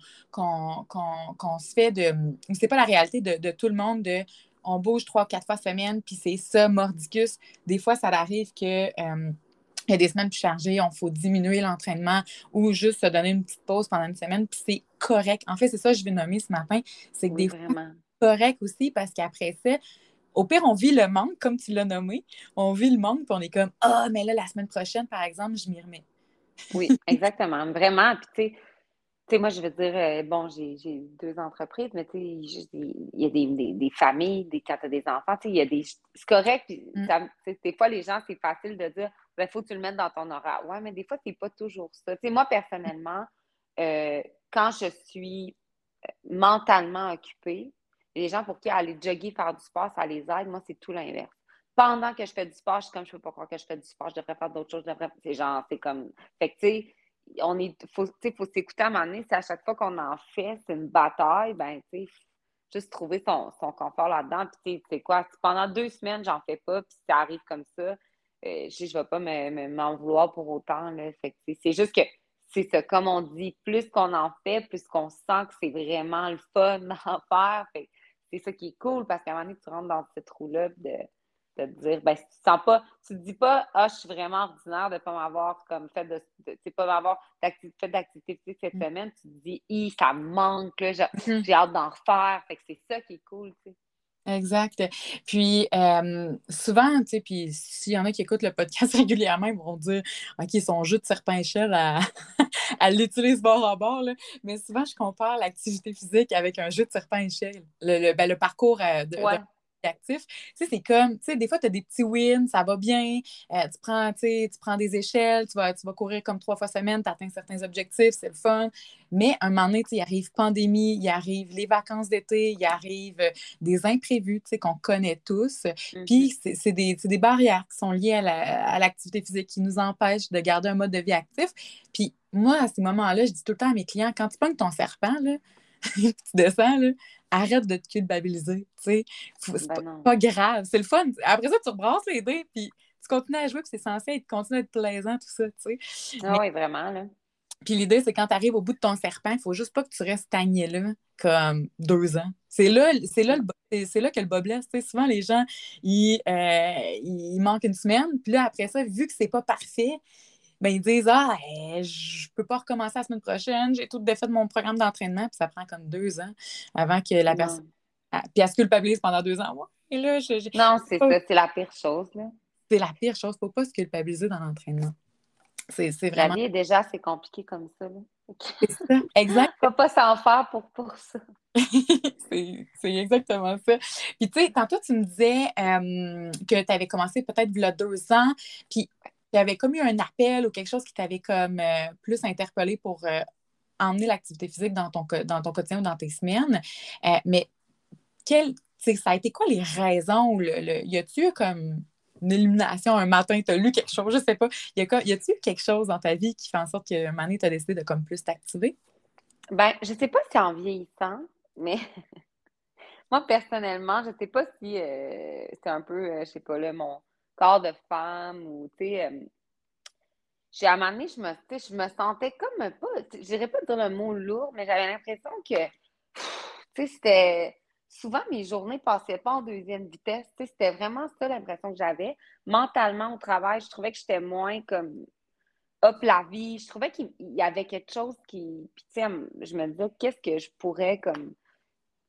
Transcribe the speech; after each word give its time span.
se 1.59 1.73
fait 1.75 1.93
de. 1.93 2.15
C'est 2.53 2.69
pas 2.69 2.77
la 2.77 2.85
réalité 2.85 3.21
de, 3.21 3.37
de, 3.37 3.51
tout 3.51 3.69
le 3.69 3.75
monde 3.75 4.03
de 4.03 4.23
on 4.67 4.79
bouge 4.79 5.05
trois, 5.05 5.27
quatre 5.27 5.47
fois 5.47 5.57
semaine, 5.57 6.03
puis 6.03 6.17
c'est 6.17 6.37
ça, 6.37 6.69
mordicus. 6.69 7.39
Des 7.67 7.79
fois, 7.79 7.97
ça 7.97 8.09
arrive 8.09 8.53
que. 8.53 8.87
Euh, 9.01 9.33
il 9.89 9.93
y 9.93 9.95
a 9.95 9.99
des 9.99 10.09
semaines 10.09 10.31
plus 10.31 10.41
chargées, 10.41 10.81
on 10.81 10.91
faut 10.91 11.11
diminuer 11.11 11.61
l'entraînement 11.61 12.23
ou 12.53 12.73
juste 12.73 13.01
se 13.01 13.07
donner 13.07 13.31
une 13.31 13.45
petite 13.45 13.65
pause 13.65 13.87
pendant 13.87 14.07
une 14.07 14.17
semaine, 14.17 14.49
puis 14.49 14.61
c'est 14.67 14.83
correct. 14.99 15.45
En 15.47 15.57
fait, 15.57 15.69
c'est 15.69 15.79
ça 15.79 15.93
que 15.93 15.99
je 15.99 16.03
vais 16.03 16.11
nommer 16.11 16.41
ce 16.41 16.51
matin. 16.51 16.81
C'est 17.13 17.31
que 17.31 17.37
des 17.37 17.49
fois, 17.49 17.59
correct 18.21 18.59
aussi 18.63 18.91
parce 18.91 19.13
qu'après 19.13 19.57
ça, 19.65 19.77
au 20.35 20.45
pire, 20.45 20.63
on 20.65 20.75
vit 20.75 20.93
le 20.93 21.09
manque, 21.09 21.39
comme 21.41 21.57
tu 21.57 21.73
l'as 21.73 21.85
nommé. 21.85 22.25
On 22.57 22.73
vit 22.73 22.91
le 22.91 22.99
manque, 22.99 23.21
puis 23.21 23.31
on 23.31 23.41
est 23.41 23.49
comme 23.49 23.71
Ah, 23.81 24.09
mais 24.13 24.23
là, 24.25 24.35
la 24.35 24.47
semaine 24.47 24.69
prochaine, 24.69 25.07
par 25.07 25.23
exemple, 25.23 25.57
je 25.57 25.71
m'y 25.71 25.81
remets. 25.81 26.05
oui, 26.75 26.89
exactement. 27.07 27.65
Vraiment. 27.73 28.15
Puis, 28.17 28.51
tu 28.51 28.55
sais, 28.55 28.61
sais, 29.29 29.39
moi, 29.39 29.49
je 29.49 29.61
veux 29.61 29.71
dire, 29.71 29.97
euh, 29.97 30.23
bon, 30.23 30.49
j'ai 30.49 30.77
deux 31.21 31.39
entreprises, 31.39 31.91
mais 31.95 32.05
tu 32.05 32.13
sais, 32.13 32.69
il 32.73 33.09
y 33.15 33.27
a 33.27 33.31
des, 33.31 33.73
des, 33.73 33.91
familles, 33.91 34.45
des, 34.45 34.61
quand 34.61 34.77
tu 34.79 34.87
as 34.87 34.89
des 34.89 35.03
enfants, 35.07 35.37
tu 35.37 35.49
sais, 35.49 35.51
il 35.51 35.57
y 35.57 35.61
a 35.61 35.67
des. 35.67 35.83
C'est 36.15 36.27
correct, 36.29 36.65
puis 36.69 36.85
mm. 36.95 37.29
des 37.65 37.73
fois, 37.73 37.89
les 37.89 38.03
gens, 38.03 38.21
c'est 38.27 38.41
facile 38.41 38.77
de 38.77 38.89
dire, 38.89 39.11
il 39.11 39.37
ben, 39.37 39.49
faut 39.49 39.63
que 39.63 39.69
tu 39.69 39.75
le 39.75 39.81
mettes 39.81 39.97
dans 39.97 40.11
ton 40.11 40.31
horaire. 40.31 40.63
Ouais, 40.67 40.81
mais 40.81 40.93
des 40.93 41.05
fois, 41.05 41.19
c'est 41.25 41.39
pas 41.39 41.51
toujours 41.51 41.91
ça. 41.93 42.17
Tu 42.17 42.29
sais, 42.29 42.31
moi, 42.31 42.47
personnellement, 42.47 43.25
euh, 43.81 44.23
quand 44.51 44.71
je 44.71 44.87
suis 45.05 45.57
euh, 46.05 46.13
mentalement 46.31 47.13
occupée, 47.13 47.73
les 48.15 48.29
gens 48.29 48.45
pour 48.45 48.61
qui 48.61 48.71
aller 48.71 48.97
jogger, 49.01 49.31
faire 49.33 49.53
du 49.53 49.63
sport, 49.63 49.91
ça 49.95 50.07
les 50.07 50.25
aide. 50.31 50.49
Moi, 50.49 50.63
c'est 50.67 50.79
tout 50.81 50.93
l'inverse. 50.93 51.31
Pendant 51.75 52.15
que 52.15 52.25
je 52.25 52.33
fais 52.33 52.47
du 52.47 52.55
sport, 52.55 52.81
je 52.81 52.87
suis 52.87 52.93
comme, 52.93 53.05
je 53.05 53.13
peux 53.13 53.19
pas 53.19 53.33
croire 53.33 53.49
que 53.49 53.59
je 53.59 53.67
fais 53.67 53.77
du 53.77 53.87
sport, 53.87 54.09
je 54.09 54.15
devrais 54.15 54.35
faire 54.35 54.49
d'autres 54.49 54.71
choses, 54.71 54.85
je 54.87 54.91
devrais. 54.91 55.11
C'est 55.23 55.35
genre, 55.35 55.63
c'est 55.69 55.79
comme. 55.79 56.11
Fait 56.39 56.51
que, 56.51 56.55
tu 56.55 56.61
sais, 56.61 56.95
on 57.43 57.59
est, 57.59 57.77
faut, 57.93 58.07
faut 58.07 58.47
s'écouter 58.47 58.83
à 58.83 58.87
un 58.87 58.91
moment 58.91 59.07
donné. 59.07 59.23
Si 59.23 59.35
à 59.35 59.43
chaque 59.43 59.65
fois 59.65 59.75
qu'on 59.75 59.99
en 59.99 60.17
fait, 60.35 60.59
c'est 60.67 60.75
une 60.75 60.89
bataille, 60.89 61.55
ben, 61.55 61.81
tu 61.93 62.05
sais, 62.05 62.13
juste 62.73 62.91
trouver 62.91 63.23
son, 63.27 63.51
confort 63.73 64.09
là-dedans. 64.09 64.47
Puis, 64.65 64.81
tu 64.81 64.87
sais, 64.91 65.01
quoi, 65.01 65.27
pendant 65.43 65.69
deux 65.69 65.89
semaines, 65.89 66.25
j'en 66.25 66.41
fais 66.49 66.61
pas, 66.65 66.83
puis 66.83 66.97
ça 67.09 67.19
arrive 67.19 67.41
comme 67.49 67.65
ça, 67.77 67.97
euh, 68.45 68.69
je 68.69 68.85
ne 68.85 68.93
vais 68.93 69.05
pas 69.05 69.19
m'en 69.69 69.97
vouloir 69.97 70.33
pour 70.33 70.49
autant. 70.49 70.95
C'est 71.23 71.73
juste 71.73 71.95
que, 71.95 72.03
c'est 72.49 72.69
ça, 72.71 72.83
comme 72.83 73.09
on 73.09 73.23
dit, 73.23 73.57
plus 73.65 73.89
qu'on 73.91 74.13
en 74.15 74.31
fait, 74.45 74.69
plus 74.69 74.87
qu'on 74.87 75.11
sent 75.11 75.47
que 75.49 75.55
c'est 75.61 75.71
vraiment 75.71 76.31
le 76.31 76.39
fun 76.53 76.79
d'en 76.81 77.21
faire. 77.29 77.67
c'est 78.31 78.39
ça 78.39 78.53
qui 78.53 78.69
est 78.69 78.79
cool, 78.79 79.07
parce 79.07 79.23
qu'à 79.25 79.33
un 79.33 79.35
moment 79.35 79.47
donné, 79.47 79.61
tu 79.63 79.71
rentres 79.71 79.89
dans 79.89 80.05
cette 80.15 80.31
roue-là 80.31 80.69
de 80.77 80.97
de 81.57 81.67
te 81.67 81.81
dire, 81.81 82.01
ben, 82.03 82.17
si 82.17 82.25
tu 82.25 82.37
sens 82.45 82.61
pas, 82.65 82.85
tu 83.07 83.15
te 83.15 83.21
dis 83.21 83.35
pas, 83.35 83.67
ah, 83.75 83.89
je 83.89 83.95
suis 83.95 84.09
vraiment 84.09 84.45
ordinaire 84.45 84.91
de 84.91 84.95
ne 84.95 84.99
pas 84.99 85.13
m'avoir 85.13 85.65
comme 85.69 85.89
fait 85.95 86.05
de, 86.05 86.23
de 86.47 86.71
pas 86.71 86.87
m'avoir 86.87 87.19
fait 87.41 87.89
d'activité 87.89 88.41
physique 88.45 88.59
cette 88.61 88.75
mm. 88.75 88.85
semaine, 88.85 89.13
tu 89.21 89.29
te 89.29 89.43
dis, 89.45 89.63
hi, 89.69 89.95
ça 89.99 90.13
me 90.13 90.29
manque, 90.29 90.81
mm-hmm. 90.81 91.45
j'ai 91.45 91.53
hâte 91.53 91.73
d'en 91.73 91.91
refaire. 91.91 92.43
Fait 92.47 92.57
que 92.57 92.63
c'est 92.67 92.81
ça 92.89 93.01
qui 93.01 93.15
est 93.15 93.25
cool, 93.25 93.53
tu 93.65 93.71
sais. 93.71 93.77
Exact. 94.27 94.83
Puis 95.25 95.69
euh, 95.73 96.37
souvent, 96.49 96.99
tu 97.01 97.07
sais, 97.07 97.21
puis 97.21 97.49
s'il 97.53 97.93
y 97.93 97.99
en 97.99 98.05
a 98.05 98.13
qui 98.13 98.23
écoutent 98.23 98.43
le 98.43 98.53
podcast 98.53 98.93
régulièrement, 98.97 99.47
ils 99.47 99.57
vont 99.57 99.77
dire 99.77 100.03
OK, 100.41 100.51
son 100.61 100.83
jeu 100.83 100.99
de 100.99 101.05
serpent-échelle, 101.05 101.73
à, 101.73 102.01
à 102.81 102.91
l'utilise 102.91 103.41
bord 103.41 103.65
à 103.65 103.77
bord. 103.77 104.03
Là. 104.03 104.15
Mais 104.43 104.59
souvent, 104.59 104.85
je 104.85 104.95
compare 104.97 105.39
l'activité 105.39 105.93
physique 105.93 106.33
avec 106.33 106.59
un 106.59 106.71
jeu 106.71 106.85
de 106.85 106.91
serpent-échelle. 106.91 107.63
Le, 107.81 108.13
ben, 108.15 108.29
le, 108.29 108.37
parcours 108.37 108.81
euh, 108.81 109.05
de, 109.05 109.17
actif. 109.85 110.27
Tu 110.27 110.35
sais, 110.55 110.67
c'est 110.69 110.81
comme, 110.81 111.19
tu 111.19 111.25
sais, 111.25 111.37
des 111.37 111.49
fois, 111.49 111.59
tu 111.59 111.67
as 111.67 111.71
des 111.71 111.83
petits 111.83 112.03
wins, 112.03 112.47
ça 112.49 112.63
va 112.63 112.77
bien, 112.77 113.21
euh, 113.53 113.63
tu, 113.65 113.79
prends, 113.81 114.13
tu 114.13 114.49
prends 114.61 114.77
des 114.77 114.97
échelles, 114.97 115.47
tu 115.47 115.55
vas, 115.55 115.75
tu 115.75 115.87
vas 115.87 115.93
courir 115.93 116.23
comme 116.23 116.39
trois 116.39 116.57
fois 116.57 116.69
semaine, 116.69 117.03
tu 117.03 117.09
atteins 117.09 117.29
certains 117.29 117.63
objectifs, 117.63 118.15
c'est 118.19 118.29
le 118.29 118.35
fun. 118.35 118.71
Mais 119.13 119.37
un 119.41 119.51
moment 119.51 119.67
donné, 119.67 119.85
il 119.93 120.01
arrive 120.01 120.33
pandémie, 120.33 120.97
il 120.97 121.09
arrive 121.09 121.49
les 121.53 121.67
vacances 121.67 122.09
d'été, 122.09 122.57
il 122.59 122.65
arrive 122.65 123.21
euh, 123.21 123.31
des 123.61 123.87
imprévus, 123.87 124.41
tu 124.41 124.51
sais, 124.51 124.59
qu'on 124.59 124.75
connaît 124.75 125.21
tous. 125.25 125.63
Puis 126.07 126.35
mm-hmm. 126.45 126.57
c'est 126.57 126.73
des, 126.73 126.97
des, 126.97 127.19
barrières 127.19 127.65
qui 127.71 127.79
sont 127.79 127.93
liées 127.93 128.15
à 128.15 128.79
l'activité 128.79 129.23
physique 129.23 129.49
qui 129.49 129.61
nous 129.61 129.79
empêchent 129.79 130.31
de 130.31 130.41
garder 130.41 130.69
un 130.69 130.75
mode 130.75 130.91
de 130.91 130.99
vie 130.99 131.13
actif. 131.13 131.51
Puis 131.93 132.15
moi, 132.33 132.63
à 132.63 132.69
ces 132.69 132.83
moments-là, 132.83 133.25
je 133.25 133.33
dis 133.33 133.45
tout 133.45 133.53
le 133.53 133.59
temps 133.59 133.71
à 133.71 133.75
mes 133.75 133.85
clients, 133.85 134.13
quand 134.17 134.29
tu 134.29 134.39
pognes 134.39 134.57
ton 134.57 134.71
serpent, 134.71 135.15
là, 135.23 135.37
tu 135.95 136.13
descends, 136.35 136.79
là, 136.79 136.91
arrête 137.31 137.67
de 137.67 137.77
te 137.77 137.89
culpabiliser. 137.89 138.67
C'est 138.77 139.05
ben 139.49 140.03
pas, 140.05 140.17
grave. 140.17 140.67
C'est 140.71 140.79
le 140.79 140.85
fun. 140.85 141.05
Après 141.25 141.49
ça, 141.49 141.57
tu 141.63 141.71
rebrasses 141.71 142.07
les 142.07 142.23
dés, 142.23 142.47
puis 142.55 142.71
tu 143.03 143.09
continues 143.09 143.39
à 143.39 143.49
jouer, 143.49 143.63
puis 143.63 143.71
c'est 143.71 143.83
censé 143.83 144.13
être, 144.13 144.27
continuer 144.27 144.61
à 144.61 144.63
être 144.63 144.71
plaisant, 144.71 145.17
tout 145.19 145.29
ça. 145.29 145.45
Ah 146.23 146.39
oui, 146.41 146.51
vraiment. 146.51 146.91
Là. 146.91 147.07
Puis 147.65 147.75
l'idée, 147.75 148.01
c'est 148.01 148.13
quand 148.13 148.27
tu 148.27 148.35
arrives 148.35 148.55
au 148.55 148.61
bout 148.61 148.75
de 148.75 148.79
ton 148.79 148.97
serpent, 148.97 149.33
il 149.33 149.41
faut 149.41 149.53
juste 149.53 149.73
pas 149.73 149.83
que 149.83 149.89
tu 149.89 150.03
restes 150.03 150.27
stagné 150.27 150.67
là 150.67 150.93
comme 151.19 151.69
deux 151.79 152.17
ans. 152.17 152.31
C'est 152.49 152.69
là, 152.69 152.93
c'est 153.13 153.23
là, 153.23 153.39
c'est 153.71 154.01
là 154.01 154.11
que 154.11 154.21
le 154.21 154.27
bas 154.27 154.41
blesse. 154.41 154.67
Souvent, 154.89 155.07
les 155.07 155.23
gens, 155.23 155.45
ils, 155.83 156.21
euh, 156.29 156.99
ils 157.03 157.41
manquent 157.41 157.65
une 157.65 157.75
semaine. 157.75 158.07
Puis 158.23 158.33
là, 158.33 158.45
après 158.45 158.69
ça, 158.69 158.85
vu 158.85 159.07
que 159.07 159.13
c'est 159.17 159.29
pas 159.29 159.43
parfait, 159.43 159.99
ben, 160.61 160.71
ils 160.71 160.81
disent 160.81 161.09
Ah, 161.09 161.37
je 161.83 162.27
je 162.37 162.43
peux 162.43 162.45
pas 162.45 162.59
recommencer 162.59 162.99
la 162.99 163.03
semaine 163.03 163.21
prochaine, 163.21 163.75
j'ai 163.75 163.89
tout 163.89 163.99
défait 163.99 164.27
de 164.27 164.33
mon 164.33 164.47
programme 164.47 164.77
d'entraînement, 164.77 165.27
puis 165.29 165.37
ça 165.37 165.49
prend 165.49 165.65
comme 165.65 165.89
deux 165.89 166.21
ans 166.21 166.33
avant 166.75 167.01
que 167.01 167.15
la 167.15 167.35
personne. 167.35 167.67
Ah, 168.13 168.23
puis 168.23 168.43
elle 168.43 168.49
se 168.49 168.55
culpabilise 168.55 169.01
pendant 169.01 169.23
deux 169.23 169.41
ans. 169.41 169.55
moi 169.55 169.71
Et 169.91 169.99
là, 169.99 170.21
je, 170.21 170.35
Non, 170.57 170.79
c'est 170.87 170.99
ça, 170.99 171.21
c'est 171.27 171.35
la 171.35 171.49
pire 171.49 171.73
chose. 171.73 172.09
Là. 172.15 172.31
C'est 172.71 172.79
la 172.79 172.93
pire 173.01 173.17
chose. 173.17 173.35
Il 173.41 173.45
ne 173.45 173.49
faut 173.49 173.53
pas 173.53 173.65
se 173.65 173.73
culpabiliser 173.73 174.29
dans 174.29 174.39
l'entraînement. 174.39 174.93
C'est, 175.69 175.91
vraiment. 176.11 176.35
La 176.35 176.43
vie, 176.43 176.51
déjà, 176.51 176.83
c'est 176.85 176.99
compliqué 176.99 177.43
comme 177.43 177.69
ça. 177.79 177.89
C'est 178.61 178.71
ça, 178.71 178.95
exact. 179.15 179.55
faut 179.61 179.71
pas 179.71 179.89
s'en 179.89 180.17
faire 180.17 180.49
pour, 180.51 180.71
pour 180.71 180.95
ça. 180.97 181.19
c'est, 182.31 182.67
exactement 182.85 183.57
ça. 183.67 183.79
Puis, 184.21 184.31
tu 184.31 184.41
sais, 184.41 184.53
tantôt, 184.53 184.79
tu 184.85 184.93
me 184.93 185.05
disais 185.05 185.47
euh, 185.59 186.31
que 186.49 186.63
tu 186.63 186.73
avais 186.73 186.87
commencé 186.87 187.23
peut-être 187.23 187.51
il 187.53 187.61
y 187.61 187.65
a 187.65 187.73
deux 187.73 188.13
ans. 188.13 188.33
Puis, 188.71 188.89
il 189.37 189.39
y 189.39 189.43
avait 189.43 189.57
comme 189.57 189.75
eu 189.75 189.81
un 189.81 189.99
appel 189.99 190.47
ou 190.47 190.51
quelque 190.51 190.69
chose 190.69 190.83
qui 190.83 190.95
t'avait 190.95 191.19
comme 191.19 191.61
euh, 191.61 191.89
plus 192.01 192.25
interpellé 192.25 192.79
pour 192.79 193.05
euh, 193.05 193.21
emmener 193.79 194.07
l'activité 194.07 194.49
physique 194.49 194.73
dans 194.73 194.91
ton, 194.91 195.07
dans 195.25 195.43
ton 195.43 195.53
quotidien 195.53 195.81
ou 195.81 195.83
dans 195.83 195.97
tes 195.97 196.09
semaines. 196.09 196.61
Euh, 197.05 197.19
mais 197.27 197.47
quel, 198.25 198.55
ça 198.79 199.11
a 199.11 199.15
été 199.15 199.31
quoi 199.31 199.45
les 199.47 199.63
raisons? 199.63 200.39
Le, 200.39 200.87
y 200.87 200.97
a-tu 200.97 201.33
comme 201.33 201.85
une 202.23 202.33
illumination 202.33 202.97
un 202.97 203.05
matin, 203.05 203.39
tu 203.43 203.51
as 203.51 203.59
lu 203.59 203.73
quelque 203.73 203.93
chose, 203.93 204.15
je 204.15 204.25
sais 204.25 204.37
pas. 204.37 204.49
Y, 204.75 204.89
a, 204.91 205.03
y 205.03 205.13
a-tu 205.13 205.35
quelque 205.43 205.63
chose 205.63 205.89
dans 205.89 205.99
ta 205.99 206.15
vie 206.15 206.35
qui 206.35 206.49
fait 206.49 206.57
en 206.57 206.67
sorte 206.67 206.87
qu'un 206.87 207.11
moment 207.11 207.25
donné, 207.25 207.37
tu 207.37 207.45
as 207.45 207.51
décidé 207.51 207.75
de 207.75 207.83
comme 207.83 208.05
plus 208.05 208.25
t'activer? 208.25 208.75
Ben, 209.51 209.75
je 209.83 209.93
sais 209.93 210.09
pas 210.09 210.19
si 210.31 210.39
en 210.39 210.55
vieillissant, 210.55 211.21
mais 211.59 211.77
moi, 213.11 213.27
personnellement, 213.27 214.03
je 214.03 214.13
sais 214.19 214.27
pas 214.29 214.47
si 214.59 214.77
c'est 214.77 215.67
un 215.67 215.83
peu, 215.83 216.21
je 216.21 216.25
sais 216.25 216.41
pas, 216.41 216.57
là, 216.57 216.73
mon 216.73 217.01
corps 217.37 217.61
de 217.61 217.73
femme 217.89 218.45
ou, 218.47 218.71
tu 218.77 218.87
sais, 218.87 219.07
euh, 219.07 219.21
j'ai 220.51 220.67
à 220.67 220.73
un 220.73 220.77
moment 220.77 220.93
donné, 220.93 221.09
je 221.09 221.21
me, 221.21 221.33
je 221.51 221.75
me 221.75 221.89
sentais 221.89 222.33
comme 222.33 222.71
pas, 222.71 222.87
je 223.13 223.19
dirais 223.19 223.49
pas 223.49 223.61
dire 223.67 223.77
le 223.77 223.95
mot 223.95 224.15
lourd, 224.15 224.53
mais 224.55 224.67
j'avais 224.67 224.89
l'impression 224.89 225.31
que, 225.49 225.67
tu 225.67 226.23
sais, 226.75 226.87
c'était, 226.87 227.57
souvent 227.89 228.23
mes 228.31 228.45
journées 228.45 228.79
passaient 228.79 229.19
pas 229.19 229.33
en 229.33 229.43
deuxième 229.43 229.87
vitesse, 229.87 230.27
tu 230.37 230.45
sais, 230.45 230.51
c'était 230.51 230.73
vraiment 230.73 231.09
ça 231.19 231.29
l'impression 231.29 231.71
que 231.71 231.79
j'avais. 231.79 232.17
Mentalement, 232.47 233.15
au 233.15 233.19
travail, 233.19 233.61
je 233.61 233.69
trouvais 233.69 233.93
que 233.93 233.99
j'étais 233.99 234.21
moins 234.21 234.63
comme, 234.63 235.05
hop, 235.83 235.97
la 236.03 236.25
vie, 236.31 236.59
je 236.59 236.69
trouvais 236.69 236.91
qu'il 236.91 237.13
y 237.21 237.43
avait 237.43 237.67
quelque 237.67 237.93
chose 237.93 238.17
qui, 238.27 238.71
tu 238.77 238.85
sais, 238.89 239.03
je 239.41 239.57
me 239.57 239.67
disais, 239.67 239.91
qu'est-ce 239.99 240.21
que 240.23 240.39
je 240.39 240.51
pourrais 240.59 240.99
comme 240.99 241.35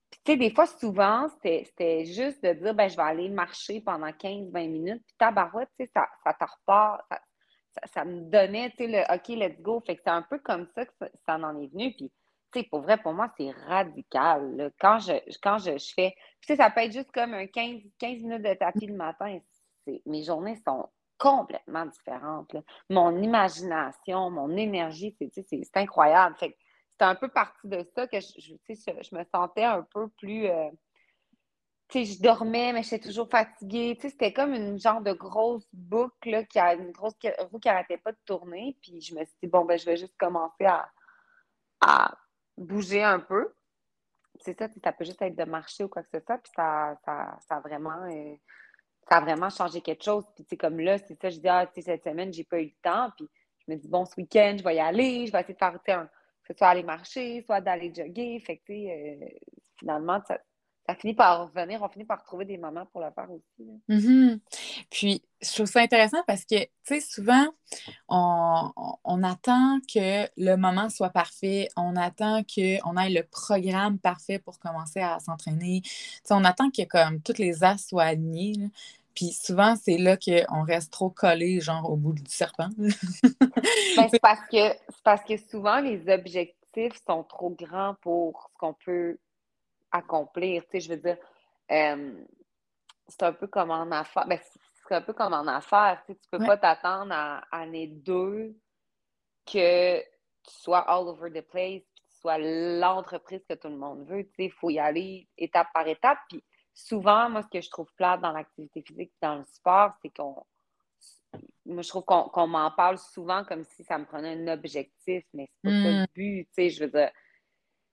puis, 0.10 0.20
tu 0.24 0.32
sais, 0.32 0.38
des 0.38 0.54
fois, 0.54 0.66
souvent, 0.66 1.28
c'était 1.44 2.06
juste 2.06 2.42
de 2.44 2.54
dire, 2.54 2.74
ben, 2.74 2.88
je 2.90 2.96
vais 2.96 3.04
aller 3.04 3.30
marcher 3.30 3.82
pendant 3.82 4.08
15-20 4.08 4.70
minutes. 4.70 5.04
Puis, 5.06 5.16
tabarouette, 5.18 5.70
tu 5.78 5.86
sais, 5.86 5.92
ça, 5.94 6.08
ça 6.24 6.34
te 6.34 6.46
repart. 6.46 7.02
Ça, 7.94 8.06
me 8.06 8.22
donnait, 8.22 8.72
tu 8.72 8.78
sais, 8.78 8.88
le 8.88 9.14
OK, 9.14 9.28
let's 9.30 9.62
go. 9.62 9.84
Fait 9.86 9.96
que 9.96 10.02
c'est 10.04 10.12
un 10.12 10.24
peu 10.24 10.40
comme 10.40 10.66
ça 10.74 10.86
que 10.86 10.92
ça, 11.26 11.36
en 11.36 11.60
est 11.60 11.68
venu. 11.68 11.94
Puis, 11.94 12.12
tu 12.52 12.60
sais, 12.60 12.68
pour 12.70 12.82
vrai, 12.82 12.98
pour 12.98 13.14
moi, 13.14 13.32
c'est 13.38 13.52
radical. 13.68 14.72
Quand, 14.80 15.00
je, 15.00 15.14
quand 15.44 15.58
je, 15.58 15.78
fais. 15.94 16.16
Tu 16.42 16.48
sais, 16.48 16.56
ça 16.56 16.72
peut 16.72 16.82
être 16.82 16.94
juste 16.94 17.12
comme 17.12 17.34
un 17.34 17.48
15, 17.48 17.82
15 18.00 18.24
minutes 18.24 18.44
de 18.44 18.54
tapis 18.54 18.88
le 18.88 18.96
matin. 18.96 19.40
Mes 20.06 20.24
journées 20.24 20.60
sont 20.66 20.90
complètement 21.18 21.86
différentes. 21.86 22.56
Mon 22.90 23.22
imagination, 23.22 24.30
mon 24.30 24.56
énergie, 24.56 25.16
c'est 25.20 25.78
incroyable. 25.78 26.36
Fait 26.38 26.52
que, 26.52 26.58
c'est 26.98 27.06
un 27.06 27.16
peu 27.16 27.28
parti 27.30 27.68
de 27.68 27.86
ça 27.96 28.08
que 28.08 28.20
je, 28.20 28.28
je, 28.40 29.16
me 29.16 29.24
sentais 29.32 29.64
un 29.64 29.84
peu 29.84 30.08
plus. 30.10 30.48
Euh, 30.48 30.70
tu 31.90 32.06
sais, 32.06 32.14
je 32.14 32.22
dormais, 32.22 32.74
mais 32.74 32.84
j'étais 32.84 33.08
toujours 33.08 33.30
fatiguée. 33.30 33.96
Tu 33.96 34.02
sais, 34.02 34.10
c'était 34.10 34.34
comme 34.34 34.54
une 34.54 34.80
genre 34.80 35.02
de 35.02 35.14
grosse 35.14 35.68
boucle, 35.72 36.30
là, 36.30 36.44
qui 36.44 36.60
a 36.60 36.74
une 36.74 36.92
grosse 36.92 37.14
roue 37.52 37.60
qui 37.60 37.68
n'arrêtait 37.68 37.98
pas 37.98 38.12
de 38.12 38.18
tourner. 38.26 38.78
Puis 38.82 39.00
je 39.00 39.16
me 39.16 39.24
suis 39.24 39.36
dit, 39.42 39.48
bon, 39.48 39.64
ben, 39.64 39.78
je 39.80 39.86
vais 39.86 39.96
juste 39.96 40.18
commencer 40.18 40.66
à, 40.66 40.90
à 41.82 42.18
bouger 42.58 43.04
un 43.04 43.20
peu. 43.20 43.54
C'est 44.42 44.58
ça, 44.58 44.68
ça 44.84 44.92
peut 44.92 45.06
juste 45.06 45.22
être 45.22 45.36
de 45.36 45.46
marcher 45.46 45.86
ou 45.86 45.90
quoi 45.90 46.04
que 46.04 46.10
ce 46.12 46.20
soit. 46.26 46.38
Puis 46.40 46.52
ça, 46.56 46.98
ça, 47.06 47.38
ça 47.48 47.56
a 47.58 47.60
vraiment. 47.62 48.04
Euh, 48.10 48.36
ça 49.10 49.18
a 49.18 49.22
vraiment 49.22 49.50
changé 49.50 49.80
quelque 49.80 50.04
chose. 50.04 50.26
Puis, 50.36 50.44
tu 50.44 50.50
sais, 50.50 50.58
comme 50.58 50.80
là, 50.80 50.98
c'est 50.98 51.18
ça, 51.22 51.30
je 51.30 51.40
dis, 51.40 51.48
ah, 51.48 51.66
tu 51.68 51.76
sais, 51.76 51.94
cette 51.94 52.04
semaine, 52.04 52.34
j'ai 52.34 52.44
pas 52.44 52.60
eu 52.60 52.66
le 52.66 52.82
temps. 52.82 53.10
Puis, 53.16 53.30
je 53.60 53.72
me 53.72 53.78
dis, 53.78 53.88
bon, 53.88 54.06
ce 54.06 54.14
week-end, 54.18 54.56
je 54.58 54.64
vais 54.64 54.76
y 54.76 54.80
aller, 54.80 55.28
je 55.28 55.32
vais 55.32 55.40
essayer 55.40 55.54
de 55.54 55.60
faire 55.60 56.00
un, 56.00 56.10
soit 56.56 56.68
aller 56.68 56.84
marcher, 56.84 57.44
soit 57.46 57.62
d'aller 57.62 57.92
jogger. 57.94 58.40
Fait 58.40 58.62
euh, 58.70 59.26
finalement, 59.80 60.22
ça, 60.28 60.40
finit 60.96 61.14
par 61.14 61.48
revenir, 61.48 61.82
on 61.82 61.90
finit 61.90 62.06
par 62.06 62.24
trouver 62.24 62.46
des 62.46 62.58
moments 62.58 62.86
pour 62.88 63.02
le 63.02 63.12
faire 63.12 63.30
aussi. 63.30 63.70
Mm-hmm. 63.90 64.40
Puis, 64.90 65.22
je 65.42 65.54
trouve 65.54 65.68
ça 65.68 65.82
intéressant 65.82 66.24
parce 66.26 66.46
que, 66.46 66.60
tu 66.64 66.70
sais, 66.84 67.02
souvent, 67.02 67.46
on, 68.08 69.24
attend 69.24 69.80
que 69.94 70.28
le 70.38 70.56
moment 70.56 70.90
soit 70.90 71.10
parfait, 71.10 71.68
on 71.76 71.96
attend 71.96 72.44
qu'on 72.44 72.98
ait 72.98 73.10
le 73.10 73.24
programme 73.24 74.00
parfait 74.00 74.40
pour 74.40 74.60
commencer 74.60 75.02
à 75.02 75.20
s'entraîner. 75.20 75.82
On 76.30 76.44
attend 76.46 76.70
que, 76.72 76.84
comme, 76.84 77.22
toutes 77.22 77.40
les 77.40 77.64
as 77.64 77.78
soient 77.78 78.04
alignés. 78.04 78.56
Puis 79.18 79.32
souvent, 79.32 79.76
c'est 79.76 79.98
là 79.98 80.16
qu'on 80.16 80.62
reste 80.62 80.94
trop 80.94 81.10
collé, 81.10 81.60
genre 81.60 81.90
au 81.90 81.96
bout 81.96 82.14
du 82.14 82.30
serpent. 82.30 82.70
Ben, 83.98 84.08
c'est 84.12 84.20
parce, 84.22 84.42
que, 84.52 84.76
parce 85.04 85.24
que 85.24 85.36
souvent, 85.38 85.80
les 85.80 86.08
objectifs 86.08 87.02
sont 87.08 87.24
trop 87.24 87.50
grands 87.50 87.96
pour 88.02 88.48
ce 88.54 88.58
qu'on 88.60 88.76
peut 88.76 89.18
accomplir. 89.92 90.62
Tu 90.66 90.70
sais, 90.74 90.80
je 90.82 90.90
veux 90.90 90.98
dire, 90.98 91.18
euh, 91.72 92.14
c'est 93.08 93.24
un 93.24 93.34
peu 93.34 93.48
comme 93.48 93.72
en 93.72 93.90
affaires. 93.90 94.28
Ben, 94.28 94.40
c'est 94.88 94.94
un 94.94 95.02
peu 95.02 95.14
comme 95.14 95.34
en 95.34 95.48
affaires. 95.48 96.00
Tu 96.06 96.12
ne 96.12 96.38
peux 96.38 96.46
pas 96.46 96.58
t'attendre 96.58 97.12
à, 97.12 97.42
année 97.52 97.88
2 97.88 98.56
que 99.48 100.00
tu 100.00 100.54
sois 100.62 100.88
all 100.88 101.08
over 101.08 101.32
the 101.32 101.42
place, 101.42 101.82
que 101.82 102.02
tu 102.14 102.20
sois 102.22 102.38
l'entreprise 102.38 103.42
que 103.50 103.56
tout 103.56 103.70
le 103.70 103.78
monde 103.78 104.06
veut. 104.08 104.26
Tu 104.26 104.34
sais, 104.36 104.46
il 104.46 104.52
faut 104.52 104.70
y 104.70 104.78
aller 104.78 105.28
étape 105.40 105.70
par 105.74 105.88
étape. 105.88 106.20
Puis 106.30 106.44
souvent, 106.78 107.30
moi, 107.30 107.42
ce 107.42 107.48
que 107.48 107.62
je 107.62 107.70
trouve 107.70 107.92
plate 107.96 108.22
dans 108.22 108.32
l'activité 108.32 108.82
physique 108.82 109.12
dans 109.22 109.36
le 109.36 109.46
sport, 109.46 109.94
c'est 110.02 110.10
qu'on. 110.10 110.44
Moi, 111.66 111.82
je 111.82 111.90
trouve 111.90 112.06
qu'on 112.06 112.48
m'en 112.48 112.72
parle 112.72 112.98
souvent 112.98 113.44
comme 113.44 113.64
si 113.64 113.84
ça 113.84 113.98
me 113.98 114.06
prenait 114.06 114.34
un 114.34 114.54
objectif, 114.54 115.26
mais 115.34 115.50
c'est 115.64 115.70
pas 115.70 115.76
ça 115.84 115.90
le 115.92 116.02
hmm. 116.04 116.06
but. 116.16 116.46
Tu 116.46 116.54
sais, 116.54 116.70
je 116.70 116.84
veux 116.86 116.90
dire, 116.90 117.12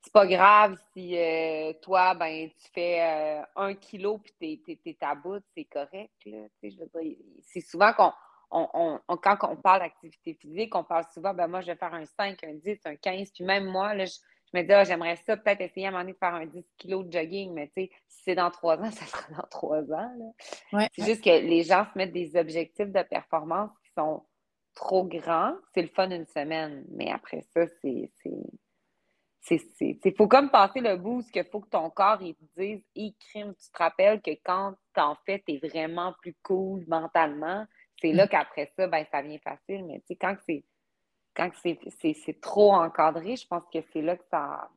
c'est 0.00 0.12
pas 0.12 0.26
grave 0.26 0.78
si 0.92 1.18
euh, 1.18 1.72
toi, 1.82 2.14
ben, 2.14 2.48
tu 2.50 2.68
fais 2.72 3.00
euh, 3.00 3.42
un 3.56 3.74
kilo 3.74 4.18
puis 4.18 4.62
t'es, 4.64 4.78
t'es, 4.84 4.96
à 5.00 5.14
bout, 5.14 5.42
c'est 5.56 5.64
correct. 5.64 6.12
Là, 6.26 6.46
je 6.62 6.78
veux 6.78 7.02
dire, 7.02 7.16
c'est 7.42 7.60
souvent 7.60 7.92
qu'on, 7.92 8.12
on, 8.50 9.00
on, 9.08 9.16
quand 9.16 9.36
on 9.42 9.56
parle 9.56 9.80
d'activité 9.80 10.34
physique, 10.34 10.74
on 10.74 10.84
parle 10.84 11.04
souvent, 11.12 11.34
ben 11.34 11.48
moi, 11.48 11.60
je 11.62 11.66
vais 11.66 11.76
faire 11.76 11.94
un 11.94 12.06
5, 12.06 12.44
un 12.44 12.54
10, 12.54 12.78
un 12.84 12.96
15, 12.96 13.32
puis 13.32 13.44
même 13.44 13.64
moi, 13.64 13.94
là, 13.94 14.04
je, 14.04 14.14
me 14.54 14.62
dis, 14.62 14.72
ah, 14.72 14.84
j'aimerais 14.84 15.16
ça 15.16 15.36
peut-être 15.36 15.60
essayer 15.60 15.86
à 15.86 15.88
un 15.88 15.92
moment 15.92 16.02
donné 16.02 16.12
de 16.12 16.18
faire 16.18 16.34
un 16.34 16.46
10 16.46 16.64
kilos 16.78 17.06
de 17.06 17.12
jogging, 17.12 17.52
mais 17.52 17.68
tu 17.68 17.82
sais, 17.82 17.90
si 18.08 18.22
c'est 18.24 18.34
dans 18.34 18.50
trois 18.50 18.78
ans, 18.78 18.90
ça 18.90 19.04
sera 19.06 19.26
dans 19.34 19.48
trois 19.50 19.82
ans. 19.92 20.34
C'est 20.72 21.04
juste 21.04 21.24
que 21.24 21.30
les 21.30 21.62
gens 21.62 21.86
se 21.92 21.98
mettent 21.98 22.12
des 22.12 22.36
objectifs 22.36 22.90
de 22.90 23.02
performance 23.02 23.70
qui 23.84 23.92
sont 23.96 24.22
trop 24.74 25.04
grands. 25.04 25.54
C'est 25.72 25.82
le 25.82 25.88
fun 25.88 26.10
une 26.10 26.26
semaine, 26.26 26.84
mais 26.90 27.10
après 27.10 27.42
ça, 27.54 27.66
c'est 27.82 28.10
il 29.50 30.14
faut 30.16 30.28
comme 30.28 30.50
passer 30.50 30.80
le 30.80 30.96
bout, 30.96 31.22
qu'il 31.30 31.44
faut 31.44 31.60
que 31.60 31.68
ton 31.68 31.90
corps 31.90 32.22
il 32.22 32.34
te 32.34 32.44
dise, 32.56 32.82
et 32.94 33.14
crime, 33.28 33.54
tu 33.54 33.70
te 33.70 33.78
rappelles 33.78 34.22
que 34.22 34.30
quand 34.44 34.74
t'en 34.94 35.16
fais, 35.26 35.42
t'es 35.46 35.58
vraiment 35.58 36.14
plus 36.20 36.34
cool 36.42 36.84
mentalement. 36.88 37.66
C'est 38.00 38.12
là 38.12 38.26
mm. 38.26 38.28
qu'après 38.28 38.72
ça, 38.76 38.86
ben, 38.86 39.04
ça 39.10 39.22
vient 39.22 39.38
facile. 39.38 39.84
Mais 39.86 40.00
tu 40.00 40.06
sais, 40.08 40.16
quand 40.16 40.36
c'est 40.46 40.64
quand 41.34 41.50
c'est 41.62 42.40
trop 42.40 42.74
encadré, 42.74 43.36
je 43.36 43.46
pense 43.46 43.64
que 43.72 43.78
c'est 43.92 44.02
là 44.02 44.16
que 44.16 44.24
ça, 44.30 44.68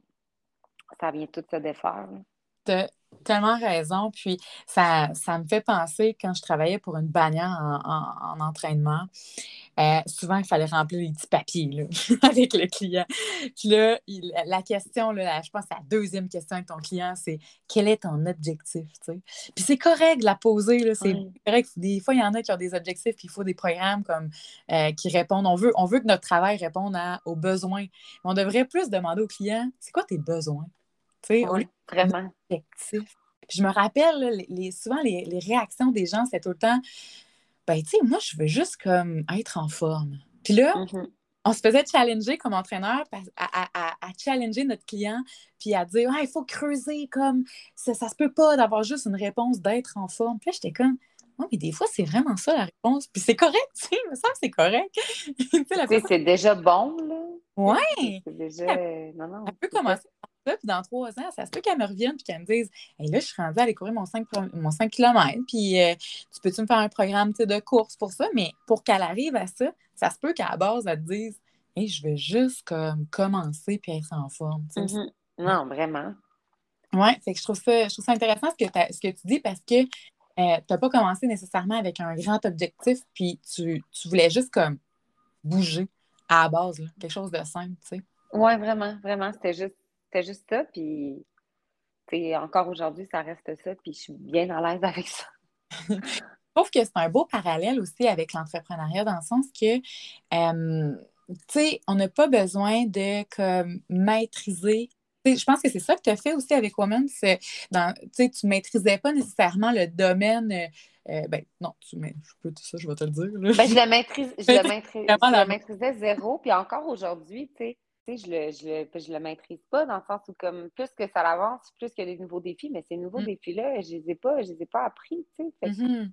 vient 1.11 1.27
tout 1.27 1.43
se 1.49 1.57
défaire. 1.57 2.07
As 2.71 2.89
tellement 3.23 3.57
raison. 3.57 4.11
Puis 4.11 4.39
ça, 4.65 5.09
ça 5.13 5.39
me 5.39 5.45
fait 5.45 5.61
penser 5.61 6.15
quand 6.19 6.33
je 6.33 6.41
travaillais 6.41 6.79
pour 6.79 6.97
une 6.97 7.07
bannière 7.07 7.81
en 7.83 8.39
entraînement. 8.39 9.07
Euh, 9.79 9.99
souvent, 10.07 10.37
il 10.37 10.45
fallait 10.45 10.65
remplir 10.65 11.01
les 11.01 11.11
petits 11.11 11.27
papiers 11.27 11.69
là, 11.71 11.83
avec 12.27 12.53
le 12.53 12.65
client. 12.67 13.05
Puis 13.55 13.69
là, 13.69 13.99
la 14.45 14.61
question, 14.63 15.11
là, 15.11 15.41
je 15.43 15.51
pense 15.51 15.65
la 15.69 15.77
deuxième 15.87 16.29
question 16.29 16.55
avec 16.55 16.67
ton 16.67 16.77
client, 16.77 17.13
c'est 17.15 17.39
quel 17.67 17.87
est 17.87 18.01
ton 18.01 18.25
objectif? 18.25 18.85
Puis 19.05 19.63
c'est 19.63 19.77
correct 19.77 20.19
de 20.19 20.25
la 20.25 20.35
poser. 20.35 20.95
C'est 20.95 21.15
correct. 21.45 21.69
Des 21.77 21.99
fois, 21.99 22.15
il 22.15 22.19
y 22.19 22.23
en 22.23 22.33
a 22.33 22.41
qui 22.41 22.51
ont 22.51 22.57
des 22.57 22.73
objectifs, 22.73 23.15
puis 23.15 23.27
il 23.27 23.31
faut 23.31 23.43
des 23.43 23.53
programmes 23.53 24.03
comme 24.03 24.29
euh, 24.71 24.91
qui 24.93 25.09
répondent. 25.09 25.45
On 25.45 25.55
veut, 25.55 25.71
on 25.75 25.85
veut 25.85 25.99
que 25.99 26.07
notre 26.07 26.23
travail 26.23 26.57
réponde 26.57 26.97
aux 27.25 27.35
besoins. 27.35 27.85
on 28.23 28.33
devrait 28.33 28.65
plus 28.65 28.89
demander 28.89 29.21
au 29.21 29.27
client 29.27 29.69
c'est 29.79 29.91
quoi 29.91 30.03
tes 30.03 30.17
besoins? 30.17 30.65
Oui, 31.29 31.67
vraiment. 31.91 32.29
Puis 32.49 32.61
je 33.49 33.63
me 33.63 33.69
rappelle, 33.69 34.45
les, 34.49 34.71
souvent, 34.71 35.01
les, 35.01 35.25
les 35.25 35.39
réactions 35.39 35.91
des 35.91 36.05
gens, 36.05 36.25
c'est 36.25 36.41
tout 36.41 36.49
le 36.49 36.57
temps 36.57 36.81
ben, 37.67 37.83
tu 37.83 37.89
sais, 37.89 37.97
moi, 38.01 38.17
je 38.21 38.37
veux 38.37 38.47
juste 38.47 38.77
comme 38.77 39.23
être 39.37 39.57
en 39.57 39.67
forme. 39.67 40.17
Puis 40.43 40.53
là, 40.53 40.73
mm-hmm. 40.73 41.07
on 41.43 41.53
se 41.53 41.59
faisait 41.59 41.83
challenger 41.85 42.37
comme 42.37 42.53
entraîneur 42.53 43.03
à, 43.35 44.11
challenger 44.17 44.63
notre 44.63 44.85
client, 44.85 45.21
puis 45.59 45.75
à 45.75 45.83
dire, 45.83 46.09
ah, 46.15 46.19
il 46.21 46.29
faut 46.29 46.45
creuser 46.45 47.07
comme 47.07 47.43
ça, 47.75 47.93
ça 47.93 48.07
se 48.07 48.15
peut 48.15 48.31
pas 48.31 48.55
d'avoir 48.55 48.83
juste 48.83 49.05
une 49.05 49.15
réponse 49.15 49.59
d'être 49.59 49.97
en 49.97 50.07
forme. 50.07 50.39
Puis 50.39 50.49
là, 50.49 50.53
j'étais 50.53 50.71
comme, 50.71 50.97
oui, 51.39 51.45
mais 51.51 51.57
des 51.57 51.71
fois, 51.73 51.87
c'est 51.91 52.03
vraiment 52.03 52.37
ça 52.37 52.55
la 52.55 52.65
réponse. 52.65 53.07
Puis 53.07 53.21
c'est 53.21 53.35
correct, 53.35 53.69
tu 53.75 53.89
sais, 53.89 54.15
ça, 54.15 54.29
c'est 54.41 54.49
correct. 54.49 54.89
tu 55.51 55.65
sais, 55.65 56.01
c'est 56.07 56.19
déjà 56.19 56.55
bon, 56.55 56.95
là. 57.05 57.21
Oui. 57.57 58.21
C'est 58.23 58.37
déjà. 58.37 58.75
Non, 59.15 59.27
non. 59.27 59.45
Elle 59.47 59.55
peut 59.55 59.67
commencer 59.67 60.07
puis 60.51 60.67
dans 60.67 60.81
trois 60.81 61.09
ans, 61.19 61.31
ça 61.35 61.45
se 61.45 61.51
peut 61.51 61.61
qu'elle 61.61 61.77
me 61.77 61.85
revienne 61.85 62.15
puis 62.15 62.23
qu'elle 62.23 62.41
me 62.41 62.45
dise 62.45 62.69
hey, 62.99 63.09
là, 63.09 63.19
je 63.19 63.25
suis 63.25 63.41
rendue 63.41 63.59
à 63.59 63.63
aller 63.63 63.75
courir 63.75 63.93
mon 63.93 64.05
5, 64.05 64.27
mon 64.53 64.71
5 64.71 64.91
km, 64.91 65.39
puis 65.47 65.81
euh, 65.81 65.95
tu 66.33 66.41
peux-tu 66.41 66.61
me 66.61 66.67
faire 66.67 66.77
un 66.77 66.89
programme 66.89 67.31
de 67.31 67.59
course 67.59 67.95
pour 67.95 68.11
ça? 68.11 68.27
Mais 68.33 68.51
pour 68.65 68.83
qu'elle 68.83 69.01
arrive 69.01 69.35
à 69.35 69.47
ça, 69.47 69.71
ça 69.95 70.09
se 70.09 70.19
peut 70.19 70.33
qu'à 70.33 70.49
la 70.51 70.57
base, 70.57 70.85
elle 70.87 71.03
te 71.03 71.11
dise 71.11 71.39
hey, 71.75 71.87
je 71.87 72.03
vais 72.03 72.17
juste 72.17 72.63
comme 72.63 73.05
commencer 73.07 73.77
puis 73.77 73.91
être 73.93 74.13
en 74.13 74.29
forme. 74.29 74.65
Mm-hmm. 74.75 75.09
Non, 75.39 75.65
vraiment. 75.65 76.13
Oui, 76.93 77.09
c'est 77.21 77.33
que 77.33 77.39
je 77.39 77.43
trouve 77.43 77.61
ça, 77.61 77.87
je 77.87 77.93
trouve 77.93 78.05
ça 78.05 78.13
intéressant 78.13 78.47
ce 78.51 78.65
que, 78.65 78.93
ce 78.93 78.99
que 78.99 79.07
tu 79.09 79.27
dis 79.27 79.39
parce 79.39 79.59
que 79.61 79.81
euh, 80.39 80.57
tu 80.57 80.65
n'as 80.69 80.77
pas 80.77 80.89
commencé 80.89 81.27
nécessairement 81.27 81.77
avec 81.77 81.99
un 81.99 82.15
grand 82.15 82.43
objectif, 82.45 82.99
puis 83.13 83.39
tu, 83.53 83.83
tu 83.91 84.07
voulais 84.07 84.29
juste 84.29 84.51
comme 84.51 84.77
bouger 85.43 85.87
à 86.29 86.43
la 86.43 86.49
base, 86.49 86.81
quelque 86.99 87.11
chose 87.11 87.31
de 87.31 87.43
simple, 87.43 87.75
tu 87.81 87.97
sais. 87.97 88.01
Oui, 88.33 88.57
vraiment, 88.57 88.97
vraiment. 89.01 89.31
C'était 89.33 89.53
juste 89.53 89.75
c'était 90.07 90.25
juste 90.25 90.45
ça, 90.49 90.63
puis 90.65 91.25
encore 92.35 92.67
aujourd'hui, 92.69 93.07
ça 93.11 93.21
reste 93.21 93.55
ça, 93.63 93.75
puis 93.75 93.93
je 93.93 93.99
suis 93.99 94.13
bien 94.13 94.49
à 94.49 94.61
l'aise 94.61 94.83
avec 94.83 95.07
ça. 95.07 95.25
je 95.89 96.21
trouve 96.55 96.71
que 96.71 96.83
c'est 96.83 96.91
un 96.95 97.09
beau 97.09 97.25
parallèle 97.25 97.79
aussi 97.79 98.07
avec 98.07 98.33
l'entrepreneuriat 98.33 99.03
dans 99.03 99.15
le 99.15 99.21
sens 99.21 99.45
que, 99.51 99.77
tu 99.77 101.37
sais, 101.49 101.81
on 101.87 101.95
n'a 101.95 102.07
pas 102.07 102.27
besoin 102.27 102.85
de 102.85 103.23
comme, 103.35 103.81
maîtriser 103.89 104.89
je 105.35 105.43
pense 105.43 105.61
que 105.61 105.69
c'est 105.69 105.79
ça 105.79 105.95
que 105.95 106.01
tu 106.01 106.09
as 106.09 106.15
fait 106.15 106.33
aussi 106.33 106.53
avec 106.53 106.77
Women. 106.77 107.05
Tu 107.07 107.25
ne 107.73 108.47
maîtrisais 108.47 108.97
pas 108.97 109.11
nécessairement 109.11 109.71
le 109.71 109.87
domaine. 109.87 110.51
Euh, 110.51 110.67
euh, 111.09 111.27
ben, 111.29 111.43
non, 111.61 111.73
tu, 111.79 111.97
mais, 111.97 112.13
je 112.21 112.31
peux 112.41 112.49
tout 112.49 112.63
ça, 112.63 112.77
je 112.77 112.87
vais 112.87 112.95
te 112.95 113.03
le 113.05 113.11
dire. 113.11 113.29
Ben, 113.33 113.67
je 113.67 113.75
le, 113.75 113.89
maîtrise, 113.89 114.33
je 114.37 114.51
le 114.51 115.47
maîtrisais 115.47 115.93
zéro, 115.93 116.37
puis 116.39 116.51
encore 116.51 116.85
aujourd'hui, 116.87 117.49
tu 117.55 117.63
sais, 117.63 117.77
je 118.15 118.27
le, 118.27 118.51
je, 118.51 119.11
le, 119.11 119.19
maîtrise 119.19 119.63
pas 119.69 119.85
dans 119.85 119.97
le 119.97 120.03
sens 120.07 120.21
où 120.29 120.33
comme 120.33 120.69
plus 120.71 120.89
que 120.91 121.07
ça 121.07 121.21
avance, 121.21 121.73
plus 121.77 121.91
qu'il 121.91 122.07
y 122.07 122.11
a 122.11 122.15
des 122.15 122.21
nouveaux 122.21 122.39
défis, 122.39 122.69
mais 122.69 122.83
ces 122.87 122.95
nouveaux 122.95 123.19
mm. 123.19 123.25
défis-là, 123.25 123.81
je 123.81 123.95
les 123.95 124.11
ai 124.11 124.15
pas, 124.15 124.41
je 124.41 124.53
les 124.53 124.63
ai 124.63 124.65
pas 124.65 124.85
appris, 124.85 125.25
tu 125.35 125.43
sais. 125.61 125.67
Mm-hmm. 125.69 126.09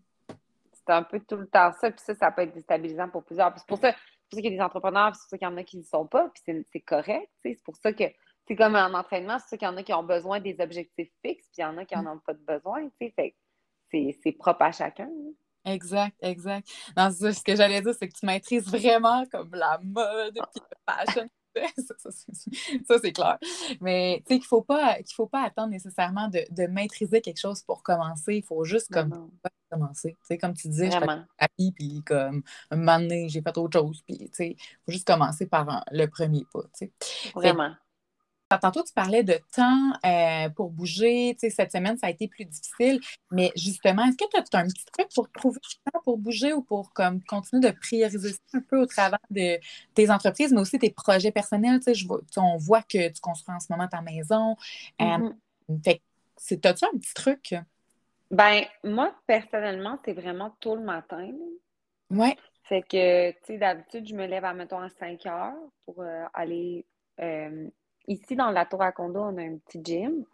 C'est 0.73 0.93
un 0.93 1.03
peu 1.03 1.21
tout 1.21 1.37
le 1.37 1.47
temps 1.47 1.73
ça, 1.81 1.91
puis 1.91 2.01
ça, 2.05 2.15
ça 2.15 2.33
peut 2.33 2.43
être 2.43 2.53
déstabilisant 2.53 3.09
pour 3.09 3.25
plusieurs. 3.25 3.53
c'est 3.57 3.67
pour 3.67 3.79
ça, 3.79 3.95
qu'il 4.31 4.45
y 4.45 4.49
a 4.49 4.51
des 4.51 4.61
entrepreneurs, 4.61 5.15
c'est 5.15 5.23
pour 5.23 5.31
ça 5.31 5.39
qu'il 5.39 5.49
y 5.49 5.51
en 5.51 5.57
a 5.57 5.63
qui 5.63 5.79
ne 5.79 5.83
sont 5.83 6.07
pas, 6.07 6.29
puis 6.31 6.65
c'est 6.73 6.81
correct, 6.81 7.31
tu 7.43 7.51
sais. 7.51 7.55
C'est 7.55 7.65
pour 7.65 7.77
ça 7.77 7.93
que 7.93 8.05
c'est 8.47 8.57
comme 8.57 8.75
en 8.75 8.93
entraînement, 8.93 9.39
c'est 9.39 9.51
ça 9.51 9.57
qu'il 9.57 9.69
y 9.69 9.71
en 9.71 9.77
a 9.77 9.83
qui 9.83 9.95
ont 9.95 10.03
besoin 10.03 10.41
des 10.41 10.57
objectifs 10.59 11.13
fixes, 11.25 11.47
puis 11.47 11.59
il 11.59 11.63
y 11.63 11.65
en 11.65 11.79
a 11.79 11.85
qui 11.85 11.95
n'en 11.95 12.15
ont 12.15 12.19
pas 12.19 12.35
de 12.35 12.45
besoin, 12.45 12.89
tu 13.01 13.13
sais. 13.17 13.37
c'est 13.91 14.33
propre 14.33 14.63
à 14.63 14.73
chacun. 14.73 15.09
Exact, 15.65 16.17
exact. 16.21 16.69
ce 16.69 17.43
que 17.43 17.57
j'allais 17.57 17.81
dire, 17.81 17.95
c'est 17.95 18.09
que 18.09 18.19
tu 18.19 18.27
maîtrises 18.27 18.69
vraiment 18.69 19.25
comme 19.27 19.55
la 19.55 19.79
mode, 19.83 20.35
puis 20.35 20.61
le 20.71 20.93
fashion, 20.93 21.29
ça, 22.87 22.99
c'est 23.01 23.13
clair. 23.13 23.39
Mais 23.81 24.23
tu 24.27 24.35
sais 24.35 24.39
qu'il 24.39 24.45
ne 24.45 24.49
faut, 24.49 24.63
pas, 24.63 24.97
qu'il 24.97 25.15
faut 25.15 25.27
pas 25.27 25.45
attendre 25.45 25.71
nécessairement 25.71 26.29
de, 26.29 26.45
de, 26.51 26.67
maîtriser 26.67 27.21
quelque 27.21 27.41
chose 27.41 27.63
pour 27.63 27.83
commencer. 27.83 28.37
Il 28.37 28.45
faut 28.45 28.65
juste 28.65 28.93
comme, 28.93 29.31
commencer. 29.71 30.17
Tu 30.21 30.27
sais, 30.27 30.39
comme 30.39 30.55
tu 30.55 30.69
disais, 30.69 30.91
je 30.91 30.99
fais 30.99 31.73
puis 31.75 32.03
comme 32.05 32.43
un 32.71 32.77
moment 32.77 32.99
donné, 33.01 33.29
j'ai 33.29 33.43
fait 33.43 33.57
autre 33.59 33.79
chose. 33.79 34.03
Puis, 34.07 34.19
tu 34.19 34.29
sais, 34.33 34.49
il 34.51 34.79
faut 34.85 34.93
juste 34.93 35.07
commencer 35.07 35.47
par 35.47 35.85
le 35.91 36.07
premier 36.07 36.45
pas. 36.53 36.63
Tu 36.79 36.87
sais. 36.87 37.33
Vraiment. 37.35 37.75
Tantôt, 38.59 38.83
tu 38.83 38.93
parlais 38.93 39.23
de 39.23 39.39
temps 39.55 39.93
euh, 40.05 40.49
pour 40.51 40.71
bouger. 40.71 41.37
Tu 41.39 41.49
sais, 41.49 41.51
cette 41.51 41.73
semaine, 41.73 41.97
ça 41.97 42.09
a 42.09 42.11
été 42.11 42.29
plus 42.29 42.45
difficile. 42.45 43.01
Mais 43.31 43.53
justement, 43.57 44.05
est-ce 44.05 44.17
que 44.17 44.25
tu 44.31 44.57
as, 44.57 44.61
un 44.61 44.67
petit 44.67 44.85
truc 44.87 45.09
pour 45.15 45.31
trouver 45.31 45.59
du 45.61 45.77
temps 45.91 46.01
pour 46.05 46.19
bouger 46.19 46.53
ou 46.53 46.63
pour 46.63 46.93
comme, 46.93 47.23
continuer 47.25 47.71
de 47.71 47.77
prioriser 47.77 48.35
un 48.53 48.61
peu 48.61 48.81
au 48.81 48.87
travers 48.87 49.19
de 49.31 49.59
tes 49.95 50.11
entreprises, 50.11 50.53
mais 50.53 50.61
aussi 50.61 50.79
tes 50.79 50.91
projets 50.91 51.33
personnels? 51.33 51.81
Tu 51.81 51.85
sais, 51.85 51.95
je 51.95 52.07
on 52.37 52.57
voit 52.57 52.83
que 52.83 53.09
tu 53.09 53.21
construis 53.21 53.55
en 53.55 53.61
ce 53.61 53.67
moment 53.71 53.89
ta 53.89 54.01
maison. 54.01 54.57
Euh, 55.01 55.31
mm-hmm. 55.69 56.01
fait 56.39 56.67
as-tu 56.67 56.85
un 56.85 56.99
petit 56.99 57.15
truc? 57.15 57.55
Ben, 58.31 58.65
moi, 58.83 59.15
personnellement, 59.27 59.99
c'est 60.05 60.13
vraiment 60.13 60.51
tôt 60.61 60.77
le 60.77 60.83
matin. 60.83 61.31
Oui. 62.11 62.35
Fait 62.65 62.83
que, 62.83 63.31
tu 63.31 63.39
sais, 63.45 63.59
d'habitude, 63.59 64.09
je 64.09 64.15
me 64.15 64.27
lève 64.27 64.45
à, 64.45 64.55
mettons, 64.55 64.81
à 64.81 64.89
5 64.89 65.27
heures 65.27 65.55
pour 65.85 66.01
euh, 66.01 66.25
aller 66.33 66.87
Ici, 68.07 68.37
dans 68.37 68.51
la 68.51 68.67
tour 68.67 68.83
à 68.83 68.93
condo, 68.93 69.21
on 69.21 69.37
a 69.39 69.43
un 69.43 69.57
petit 69.59 69.81
gym. 69.83 70.25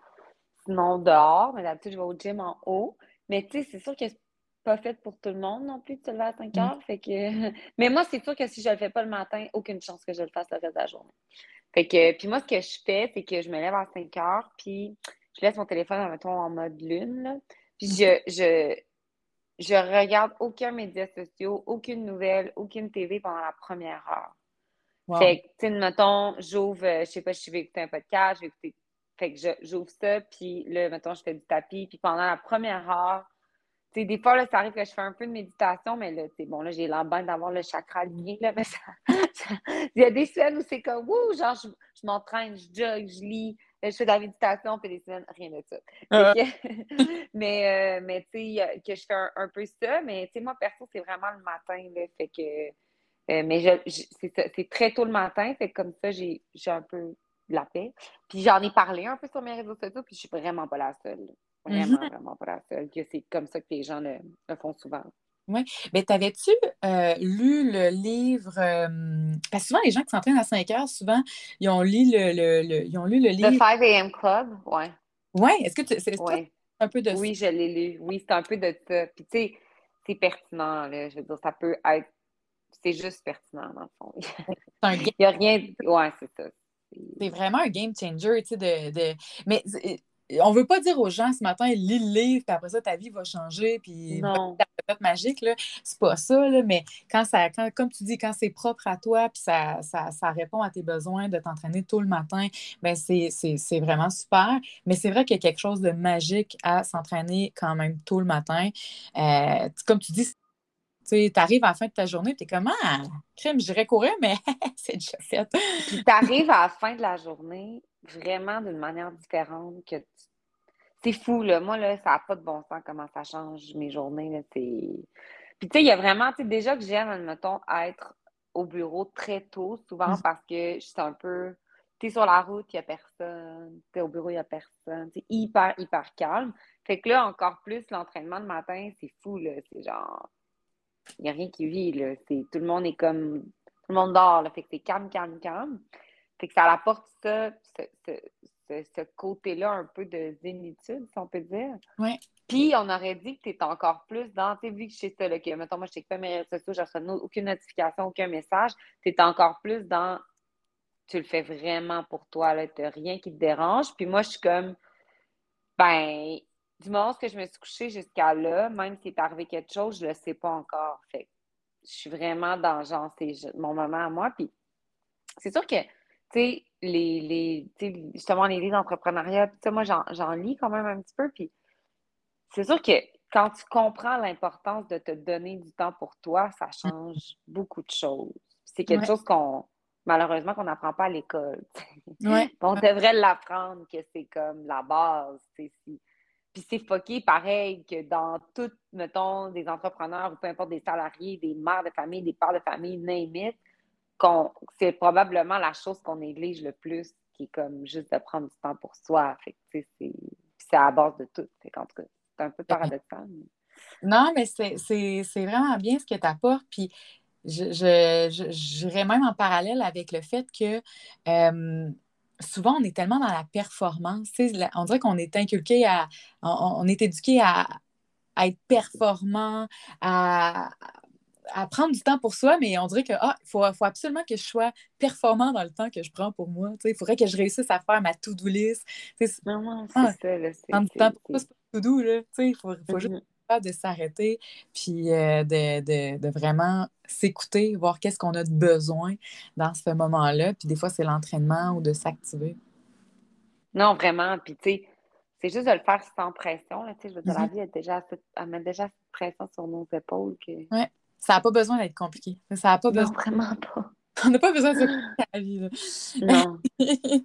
sinon 0.65 0.99
dehors, 0.99 1.53
mais 1.55 1.63
d'habitude, 1.63 1.93
je 1.93 1.97
vais 1.97 2.05
au 2.05 2.15
gym 2.15 2.41
en 2.41 2.59
haut. 2.67 2.97
Mais 3.29 3.47
tu 3.47 3.63
sais, 3.63 3.69
c'est 3.71 3.79
sûr 3.79 3.97
que 3.97 4.09
c'est 4.09 4.21
pas 4.65 4.77
fait 4.77 5.01
pour 5.01 5.19
tout 5.21 5.31
le 5.31 5.39
monde 5.39 5.65
non 5.65 5.81
plus 5.81 5.97
de 5.97 6.05
se 6.05 6.11
lever 6.11 6.25
à 6.25 6.33
5 6.33 6.59
heures. 6.59 6.83
Fait 6.87 6.99
que... 6.99 7.11
mais 7.79 7.89
moi, 7.89 8.05
c'est 8.05 8.23
sûr 8.23 8.35
que 8.37 8.47
si 8.47 8.63
je 8.63 8.71
le 8.71 8.77
fais 8.77 8.91
pas 8.91 9.03
le 9.03 9.09
matin, 9.09 9.47
aucune 9.53 9.81
chance 9.81 10.05
que 10.05 10.13
je 10.13 10.23
le 10.23 10.29
fasse 10.29 10.49
le 10.51 10.59
reste 10.61 10.75
de 10.75 10.81
la 10.81 10.87
journée. 10.87 11.13
Fait 11.73 11.87
que, 11.87 12.13
puis 12.19 12.29
moi, 12.29 12.41
ce 12.41 12.47
que 12.47 12.61
je 12.61 12.79
fais, 12.85 13.11
c'est 13.15 13.23
que 13.23 13.41
je 13.43 13.49
me 13.49 13.61
lève 13.61 13.75
à 13.75 13.87
5 13.95 14.17
heures, 14.17 14.51
puis 14.59 14.97
je 15.37 15.47
laisse 15.47 15.57
mon 15.57 15.67
téléphone, 15.67 16.11
mettons, 16.11 16.31
en 16.31 16.51
mode 16.51 16.81
lune. 16.81 17.41
Puis 17.79 17.89
je, 17.89 18.21
je, 18.27 18.77
je 19.59 19.75
regarde 19.75 20.33
aucun 20.41 20.73
média 20.73 21.07
social, 21.07 21.61
aucune 21.67 22.05
nouvelle, 22.05 22.53
aucune 22.57 22.91
TV 22.91 23.21
pendant 23.21 23.41
la 23.41 23.53
première 23.53 24.05
heure. 24.09 24.35
Fait 25.19 25.41
que, 25.41 25.47
tu 25.47 25.53
sais, 25.59 25.71
mettons, 25.71 26.35
j'ouvre, 26.39 26.85
euh, 26.85 27.01
je 27.01 27.11
sais 27.11 27.23
pas, 27.23 27.33
je 27.33 27.51
vais 27.51 27.61
écouter 27.61 27.83
un 27.83 27.89
podcast, 27.89 28.37
je 28.37 28.41
vais 28.41 28.47
écouter. 28.49 28.75
Fait 29.19 29.33
que 29.33 29.39
j'ouvre 29.63 29.91
ça, 29.91 30.21
puis 30.23 30.65
là, 30.69 30.89
mettons, 30.89 31.15
je 31.15 31.23
fais 31.23 31.35
du 31.35 31.43
tapis, 31.43 31.87
puis 31.87 31.99
pendant 31.99 32.25
la 32.25 32.37
première 32.39 32.89
heure, 32.91 33.25
tu 33.93 34.01
sais, 34.01 34.07
des 34.07 34.19
fois, 34.19 34.37
là, 34.37 34.47
ça 34.47 34.61
arrive 34.61 34.73
que 34.73 34.85
je 34.85 34.93
fais 34.93 35.01
un 35.03 35.13
peu 35.13 35.27
de 35.27 35.33
méditation, 35.33 35.97
mais 35.97 36.13
là, 36.13 36.23
c'est 36.37 36.47
bon, 36.47 36.63
là, 36.63 36.71
j'ai 36.71 36.87
l'embête 36.87 37.27
d'avoir 37.27 37.51
le 37.51 37.61
chakra 37.61 38.01
aligné, 38.01 38.39
là, 38.41 38.53
mais 38.55 38.65
ça, 38.65 38.79
il 39.95 40.03
y 40.03 40.05
a 40.05 40.11
des 40.11 40.27
semaines 40.27 40.59
où 40.59 40.63
c'est 40.63 40.81
comme, 40.81 41.09
ouh, 41.09 41.37
genre, 41.37 41.57
je, 41.63 41.69
je 41.69 42.07
m'entraîne, 42.07 42.57
je 42.57 42.67
jogue, 42.73 43.09
je 43.09 43.21
lis, 43.21 43.57
je 43.83 43.91
fais 43.91 44.05
de 44.05 44.11
la 44.11 44.19
méditation, 44.21 44.79
puis 44.79 44.91
des 44.91 45.01
semaines, 45.01 45.25
rien 45.37 45.51
de 45.51 45.63
ça. 45.69 45.77
Ah. 46.11 46.35
mais, 47.35 47.99
euh, 47.99 48.05
mais 48.05 48.27
tu 48.33 48.55
sais, 48.57 48.81
que 48.87 48.95
je 48.95 49.05
fais 49.07 49.15
un, 49.37 49.49
peu 49.49 49.65
ça, 49.67 50.01
mais 50.03 50.27
tu 50.27 50.35
sais, 50.35 50.41
moi, 50.41 50.55
perso, 50.59 50.87
c'est 50.93 51.01
vraiment 51.01 51.31
le 51.31 51.43
matin, 51.43 51.83
là, 51.95 52.07
fait 52.17 52.29
que, 52.29 52.75
euh, 53.31 53.43
mais 53.45 53.83
c'est 53.87 54.69
très 54.71 54.93
tôt 54.93 55.05
le 55.05 55.13
matin, 55.13 55.55
fait 55.55 55.71
comme 55.71 55.93
ça, 56.03 56.11
j'ai 56.11 56.43
un 56.67 56.83
peu 56.83 57.15
la 57.49 57.65
paix. 57.67 57.93
Puis 58.29 58.43
j'en 58.43 58.61
ai 58.61 58.71
parlé 58.71 59.07
un 59.07 59.17
peu 59.17 59.29
sur 59.29 59.43
mes 59.43 59.55
réseaux 59.55 59.75
sociaux, 59.75 60.03
puis 60.03 60.15
je 60.15 60.21
suis 60.21 60.29
vraiment 60.29 60.67
pas 60.67 60.79
la 60.79 60.95
seule. 61.03 61.27
Vraiment, 61.65 61.99
mm-hmm. 61.99 62.09
vraiment 62.09 62.37
pas 62.37 62.47
la 62.47 62.63
seule. 62.69 62.89
Que 62.89 63.01
c'est 63.11 63.25
comme 63.31 63.47
ça 63.47 63.61
que 63.61 63.67
les 63.71 63.83
gens 63.83 64.01
le, 64.01 64.19
font 64.61 64.75
souvent. 64.75 65.03
Oui. 65.49 65.65
Mais 65.93 66.05
t'avais-tu 66.05 66.51
euh, 66.85 67.15
lu 67.19 67.71
le 67.71 67.91
livre? 67.91 68.57
Euh, 68.59 69.35
parce 69.51 69.65
que 69.65 69.69
souvent, 69.69 69.81
les 69.85 69.91
gens 69.91 70.03
qui 70.03 70.11
s'entraînent 70.11 70.39
à 70.39 70.45
5 70.45 70.71
heures, 70.71 70.89
souvent, 70.89 71.23
ils 71.59 71.69
ont 71.69 71.83
lu 71.83 72.11
le, 72.11 72.63
le, 72.63 72.87
ils 72.87 72.99
ont 72.99 73.05
lu 73.05 73.21
le 73.21 73.31
livre. 73.31 73.51
The 73.51 73.59
5 73.59 73.83
a.m. 73.83 74.13
Club, 74.13 74.57
oui. 74.67 74.85
Oui, 75.35 75.51
est-ce 75.65 75.75
que 75.75 75.87
c'est 75.87 76.17
un 76.81 76.89
peu 76.89 77.03
de 77.03 77.11
Oui, 77.13 77.35
je 77.35 77.47
l'ai 77.47 77.93
lu. 77.93 77.99
Oui, 78.01 78.25
c'est 78.27 78.33
un 78.33 78.43
peu 78.43 78.57
de 78.57 78.75
ça. 78.89 79.07
Puis, 79.09 79.25
tu 79.25 79.39
sais, 79.39 79.55
c'est 80.07 80.15
pertinent, 80.15 80.87
là. 80.87 81.09
Je 81.09 81.17
veux 81.17 81.23
dire, 81.23 81.39
ça 81.43 81.53
peut 81.53 81.77
être. 81.85 82.09
C'est 82.83 82.93
juste 82.93 83.23
pertinent, 83.25 83.73
dans 83.75 83.83
le 83.83 83.89
fond. 83.99 84.15
Il 84.85 85.13
n'y 85.19 85.27
a 85.27 85.31
rien. 85.31 85.67
Ouais, 85.85 86.13
c'est 86.19 86.31
ça. 86.37 86.49
C'est 87.21 87.29
vraiment 87.29 87.59
un 87.59 87.69
game 87.69 87.93
changer, 87.99 88.43
tu 88.43 88.49
sais, 88.49 88.57
de, 88.57 88.91
de... 88.91 89.15
Mais 89.47 89.63
on 90.41 90.53
veut 90.53 90.67
pas 90.67 90.81
dire 90.81 90.99
aux 90.99 91.11
gens 91.11 91.33
ce 91.33 91.43
matin, 91.43 91.67
lis 91.69 91.99
le 91.99 92.13
livre, 92.13 92.45
puis 92.47 92.55
après 92.55 92.69
ça, 92.69 92.81
ta 92.81 92.97
vie 92.97 93.11
va 93.11 93.25
changer, 93.25 93.79
puis 93.81 94.21
non. 94.21 94.57
magique, 95.01 95.41
là. 95.41 95.55
C'est 95.83 95.99
pas 95.99 96.17
ça, 96.17 96.49
là, 96.49 96.63
mais 96.63 96.85
quand 97.11 97.25
ça, 97.25 97.51
quand, 97.51 97.69
comme 97.75 97.91
tu 97.91 98.05
dis, 98.05 98.19
quand 98.19 98.33
c'est 98.37 98.51
propre 98.51 98.87
à 98.87 98.97
toi, 98.97 99.29
puis 99.29 99.43
ça, 99.43 99.81
ça, 99.83 100.31
répond 100.31 100.63
à 100.63 100.71
tes 100.71 100.83
besoins 100.83 101.29
de 101.29 101.39
t'entraîner 101.39 101.83
tôt 101.83 102.01
le 102.01 102.07
matin, 102.07 102.47
ben 102.83 102.95
c'est 102.95 103.81
vraiment 103.81 104.11
super. 104.11 104.59
Mais 104.87 104.95
c'est 104.95 105.11
vrai 105.11 105.25
qu'il 105.25 105.37
y 105.37 105.39
a 105.39 105.43
quelque 105.43 105.59
chose 105.59 105.81
de 105.81 105.91
magique 105.91 106.57
à 106.63 106.85
s'entraîner 106.85 107.53
quand 107.57 107.75
même 107.75 107.99
tôt 108.05 108.21
le 108.21 108.27
matin. 108.27 108.69
Euh, 109.17 109.69
comme 109.87 109.99
tu 109.99 110.13
dis, 110.13 110.29
tu 111.11 111.33
arrives 111.37 111.65
à 111.65 111.69
la 111.69 111.75
fin 111.75 111.87
de 111.87 111.93
ta 111.93 112.07
journée, 112.07 112.35
tu 112.35 112.45
es 112.45 112.47
comme 112.47 112.71
Ah, 112.83 113.03
j'irais 113.37 113.87
courir, 113.87 114.13
mais 114.21 114.35
c'est 114.77 114.95
déjà 114.95 115.19
fait. 115.21 115.49
Puis 115.89 116.05
tu 116.05 116.11
arrives 116.11 116.51
à 116.51 116.63
la 116.63 116.69
fin 116.69 116.95
de 116.95 117.03
la 117.03 117.17
journée 117.17 117.83
vraiment 118.03 118.61
d'une 118.61 118.79
manière 118.79 119.13
différente 119.13 119.85
que 119.85 119.97
c'est 121.03 121.13
fou, 121.13 121.43
là. 121.43 121.61
Moi, 121.61 121.79
là, 121.79 121.97
ça 121.99 122.11
n'a 122.11 122.19
pas 122.19 122.37
de 122.37 122.43
bon 122.43 122.63
sens 122.69 122.83
comment 122.85 123.07
ça 123.09 123.25
change 123.25 123.75
mes 123.75 123.91
journées. 123.91 124.31
Là. 124.31 124.41
Puis, 124.51 125.07
tu 125.61 125.69
sais, 125.73 125.81
il 125.81 125.87
y 125.87 125.91
a 125.91 125.97
vraiment, 125.97 126.31
tu 126.31 126.43
sais, 126.43 126.45
déjà 126.45 126.77
que 126.77 126.83
j'aime, 126.83 127.09
admettons, 127.09 127.61
être 127.83 128.15
au 128.53 128.65
bureau 128.65 129.05
très 129.05 129.43
tôt, 129.43 129.79
souvent 129.89 130.17
mm. 130.17 130.23
parce 130.23 130.43
que 130.43 130.75
je 130.75 130.81
suis 130.81 131.01
un 131.01 131.13
peu. 131.13 131.55
Tu 131.99 132.07
es 132.07 132.11
sur 132.11 132.25
la 132.25 132.41
route, 132.41 132.67
il 132.73 132.77
n'y 132.77 132.81
a 132.81 132.83
personne. 132.83 133.81
Tu 133.93 133.99
es 133.99 134.03
au 134.03 134.09
bureau, 134.09 134.31
il 134.31 134.35
n'y 134.35 134.39
a 134.39 134.45
personne. 134.45 135.11
C'est 135.13 135.25
hyper, 135.29 135.75
hyper 135.79 136.15
calme. 136.15 136.53
Fait 136.85 137.01
que 137.01 137.11
là, 137.11 137.27
encore 137.27 137.61
plus, 137.63 137.85
l'entraînement 137.91 138.41
de 138.41 138.47
matin, 138.47 138.91
c'est 138.99 139.13
fou, 139.23 139.39
là. 139.39 139.53
C'est 139.71 139.83
genre. 139.83 140.29
Il 141.19 141.23
n'y 141.23 141.31
a 141.31 141.33
rien 141.33 141.51
qui 141.51 141.67
vit, 141.67 141.93
là. 141.93 142.15
Tout 142.27 142.47
le 142.55 142.67
monde 142.67 142.87
est 142.87 142.95
comme. 142.95 143.43
Tout 143.43 143.91
le 143.91 143.95
monde 143.95 144.13
dort, 144.13 144.43
là. 144.43 144.51
Fait 144.51 144.63
que 144.63 144.69
c'est 144.71 144.81
calme, 144.81 145.11
calme, 145.11 145.39
calme. 145.41 145.81
Fait 146.39 146.49
que 146.49 146.55
ça 146.55 146.65
apporte 146.73 147.07
ça, 147.23 147.51
ce, 148.07 149.03
côté-là 149.17 149.73
un 149.73 149.85
peu 149.85 150.07
de 150.07 150.37
zénitude, 150.43 151.07
si 151.07 151.19
on 151.19 151.27
peut 151.27 151.41
dire. 151.41 151.77
Oui. 151.99 152.19
Puis, 152.49 152.73
on 152.75 152.89
aurait 152.89 153.15
dit 153.15 153.37
que 153.37 153.43
tu 153.43 153.51
es 153.51 153.63
encore 153.63 154.07
plus 154.07 154.33
dans, 154.33 154.57
tu 154.57 154.69
sais, 154.69 154.75
vu 154.75 154.87
que 154.87 154.93
je 154.93 154.99
sais 154.99 155.15
ça, 155.17 155.29
là, 155.29 155.39
que, 155.39 155.55
mettons, 155.55 155.77
moi, 155.77 155.87
je 155.87 155.93
sais 155.93 156.07
pas 156.09 156.19
mes 156.19 156.39
réseaux 156.39 156.49
sociaux, 156.51 156.73
je 156.73 156.81
reçois 156.81 157.01
aucune 157.15 157.45
notification, 157.45 158.07
aucun 158.07 158.27
message, 158.27 158.73
tu 159.03 159.11
es 159.11 159.21
encore 159.21 159.61
plus 159.63 159.85
dans, 159.85 160.19
tu 161.07 161.19
le 161.19 161.25
fais 161.25 161.43
vraiment 161.43 162.05
pour 162.05 162.27
toi, 162.27 162.55
là, 162.55 162.67
tu 162.67 162.83
rien 162.85 163.19
qui 163.19 163.33
te 163.33 163.39
dérange. 163.39 163.95
Puis 163.97 164.07
moi, 164.07 164.23
je 164.23 164.31
suis 164.31 164.41
comme, 164.41 164.75
ben, 165.77 166.39
du 166.81 166.91
moment 166.91 167.15
que 167.15 167.29
je 167.29 167.37
me 167.37 167.47
suis 167.47 167.59
couchée 167.59 167.91
jusqu'à 167.91 168.35
là, 168.35 168.71
même 168.71 168.97
s'il 168.97 169.13
est 169.13 169.19
arrivé 169.19 169.47
quelque 169.47 169.73
chose, 169.73 170.01
je 170.01 170.07
le 170.07 170.15
sais 170.15 170.35
pas 170.35 170.51
encore. 170.51 171.01
Fait 171.11 171.29
je 171.83 171.93
suis 171.93 172.11
vraiment 172.11 172.57
dans, 172.57 172.83
genre, 172.85 173.11
c'est 173.19 173.35
mon 173.55 173.75
moment 173.75 174.05
à 174.05 174.11
moi. 174.11 174.31
Puis, 174.37 174.51
c'est 175.39 175.53
sûr 175.53 175.67
que 175.67 175.83
tu 175.83 175.89
sais, 176.33 176.65
les, 176.83 177.21
les 177.21 178.13
justement, 178.15 178.47
les 178.47 178.61
livres 178.61 178.77
d'entrepreneuriat, 178.77 179.51
moi, 179.67 179.83
j'en 179.85 180.33
lis 180.33 180.57
quand 180.57 180.71
même 180.71 180.87
un 180.87 181.01
petit 181.01 181.15
peu. 181.17 181.31
Puis 181.31 181.51
c'est 182.55 182.65
sûr 182.65 182.81
que 182.81 182.93
quand 183.33 183.51
tu 183.51 183.65
comprends 183.71 184.17
l'importance 184.17 184.87
de 184.89 184.99
te 184.99 185.13
donner 185.13 185.57
du 185.57 185.73
temps 185.73 185.93
pour 185.93 186.17
toi, 186.17 186.51
ça 186.59 186.69
change 186.71 187.37
beaucoup 187.47 187.83
de 187.83 187.91
choses. 187.91 188.33
C'est 188.65 188.85
quelque 188.85 189.07
chose 189.07 189.25
qu'on, 189.25 189.67
malheureusement, 190.07 190.55
qu'on 190.55 190.65
n'apprend 190.65 190.93
pas 190.93 191.05
à 191.05 191.09
l'école. 191.09 191.65
On 192.61 192.75
devrait 192.75 193.13
l'apprendre 193.13 193.87
que 193.93 193.99
c'est 194.13 194.27
comme 194.27 194.67
la 194.67 194.83
base. 194.83 195.41
Si. 195.57 195.73
Puis 196.53 196.67
c'est 196.69 196.85
foqué 196.85 197.21
pareil 197.21 197.85
que 197.85 198.03
dans 198.03 198.39
tout, 198.55 198.71
mettons, 198.93 199.51
des 199.51 199.69
entrepreneurs 199.69 200.33
ou 200.33 200.37
peu 200.37 200.49
importe 200.49 200.71
des 200.71 200.81
salariés, 200.81 201.37
des 201.37 201.55
mères 201.55 201.85
de 201.85 201.91
famille, 201.91 202.23
des 202.23 202.33
pères 202.33 202.53
de 202.53 202.59
famille, 202.59 202.99
name 202.99 203.37
it, 203.37 203.57
c'est 204.79 204.93
probablement 204.93 205.59
la 205.59 205.73
chose 205.73 206.01
qu'on 206.03 206.17
néglige 206.17 206.63
le 206.63 206.73
plus, 206.73 207.15
qui 207.33 207.45
est 207.45 207.53
comme 207.53 207.87
juste 207.87 208.13
de 208.13 208.19
prendre 208.19 208.49
du 208.49 208.57
temps 208.63 208.77
pour 208.77 208.95
soi. 208.97 209.37
C'est 209.73 210.77
à 210.77 210.87
la 210.87 210.91
base 210.91 211.17
de 211.19 211.29
tout. 211.33 211.49
c'est 211.63 211.77
un 211.77 212.51
peu 212.51 212.65
paradoxal. 212.65 213.29
Non, 214.03 214.33
mais 214.35 214.47
c'est 214.47 215.45
vraiment 215.45 215.77
bien 215.77 215.99
ce 215.99 216.05
que 216.05 216.19
tu 216.19 216.27
apportes. 216.27 216.67
Puis 216.71 216.93
je, 217.45 218.29
j'irais 218.51 219.05
même 219.05 219.25
en 219.25 219.35
parallèle 219.35 219.83
avec 219.83 220.13
le 220.13 220.21
fait 220.21 220.47
que 220.53 220.83
euh, 221.29 221.91
souvent, 222.41 222.77
on 222.81 222.85
est 222.85 222.95
tellement 222.95 223.19
dans 223.19 223.27
la 223.27 223.45
performance. 223.53 224.29
On 224.75 224.85
dirait 224.85 224.99
qu'on 224.99 225.17
est 225.17 225.37
inculqué 225.37 225.87
à. 225.87 226.09
On, 226.43 226.87
est 226.87 227.03
éduqué 227.03 227.41
à, 227.41 227.67
à, 228.37 228.47
être 228.47 228.59
performant, 228.69 229.69
à, 230.01 230.71
à 231.53 231.67
prendre 231.67 231.93
du 231.93 232.01
temps 232.01 232.19
pour 232.19 232.35
soi, 232.35 232.59
mais 232.61 232.79
on 232.79 232.87
dirait 232.87 233.05
que 233.05 233.13
ah, 233.21 233.37
faut, 233.45 233.63
faut 233.73 233.85
absolument 233.85 234.25
que 234.29 234.37
je 234.37 234.43
sois 234.43 234.73
performant 234.99 235.53
dans 235.53 235.63
le 235.63 235.71
temps 235.71 235.91
que 235.91 236.03
je 236.03 236.11
prends 236.11 236.33
pour 236.33 236.49
moi. 236.49 236.71
Il 236.85 236.95
faudrait 236.95 237.17
que 237.17 237.27
je 237.27 237.37
réussisse 237.37 237.71
à 237.71 237.81
faire 237.81 238.01
ma 238.01 238.15
to-do 238.15 238.47
list. 238.47 238.87
Non, 239.47 239.87
c'est 239.89 239.93
ah, 239.97 240.13
ça. 240.21 240.39
Là, 240.39 240.51
prendre 240.69 240.89
du 240.89 240.99
temps 240.99 241.11
pour 241.11 241.39
c'est 241.39 241.49
pas 241.49 241.55
to-do. 241.73 242.01
Il 242.39 242.55
faut, 242.57 242.75
faut 242.91 242.99
juste 242.99 243.15
mm-hmm. 243.15 243.23
De 243.59 243.73
s'arrêter, 243.73 244.39
puis 244.73 245.11
euh, 245.13 245.43
de, 245.43 245.81
de, 245.81 246.19
de, 246.19 246.29
vraiment 246.29 246.87
s'écouter, 247.07 247.75
voir 247.75 247.99
qu'est-ce 247.99 248.19
qu'on 248.19 248.35
a 248.35 248.45
de 248.45 248.53
besoin 248.53 249.15
dans 249.57 249.75
ce 249.75 249.91
moment-là. 249.91 250.55
Puis 250.55 250.69
des 250.69 250.77
fois, 250.77 250.91
c'est 250.91 251.03
l'entraînement 251.03 251.71
ou 251.71 251.81
de 251.81 251.93
s'activer. 251.93 252.57
Non, 253.75 253.95
vraiment. 253.95 254.39
Puis 254.39 254.57
tu 254.57 254.71
sais, 254.71 254.89
c'est 255.41 255.49
juste 255.49 255.67
de 255.67 255.73
le 255.73 255.81
faire 255.81 256.03
sans 256.17 256.33
pression. 256.33 256.83
Là, 256.83 256.95
je 257.03 257.09
veux 257.09 257.23
dire, 257.23 257.35
la 257.35 257.47
mm-hmm. 257.47 257.51
vie, 257.51 257.59
elle, 257.61 257.71
déjà, 257.71 258.07
elle 258.37 258.47
met 258.47 258.61
déjà 258.61 258.85
cette 258.85 259.13
pression 259.13 259.49
sur 259.53 259.67
nos 259.67 259.89
épaules. 259.93 260.37
Que... 260.45 260.53
Ouais. 260.71 260.91
Ça 261.19 261.35
n'a 261.35 261.41
pas 261.41 261.51
besoin 261.51 261.79
d'être 261.79 261.95
compliqué. 261.95 262.39
Ça 262.55 262.73
a 262.73 262.79
pas 262.79 262.91
besoin. 262.91 263.13
vraiment 263.13 263.55
pas. 263.57 263.91
On 264.25 264.31
n'a 264.31 264.39
pas 264.39 264.53
besoin 264.53 264.75
de 264.75 264.81
se 264.81 264.87
la 265.33 265.41
vie. 265.41 265.69
Non. 266.21 266.59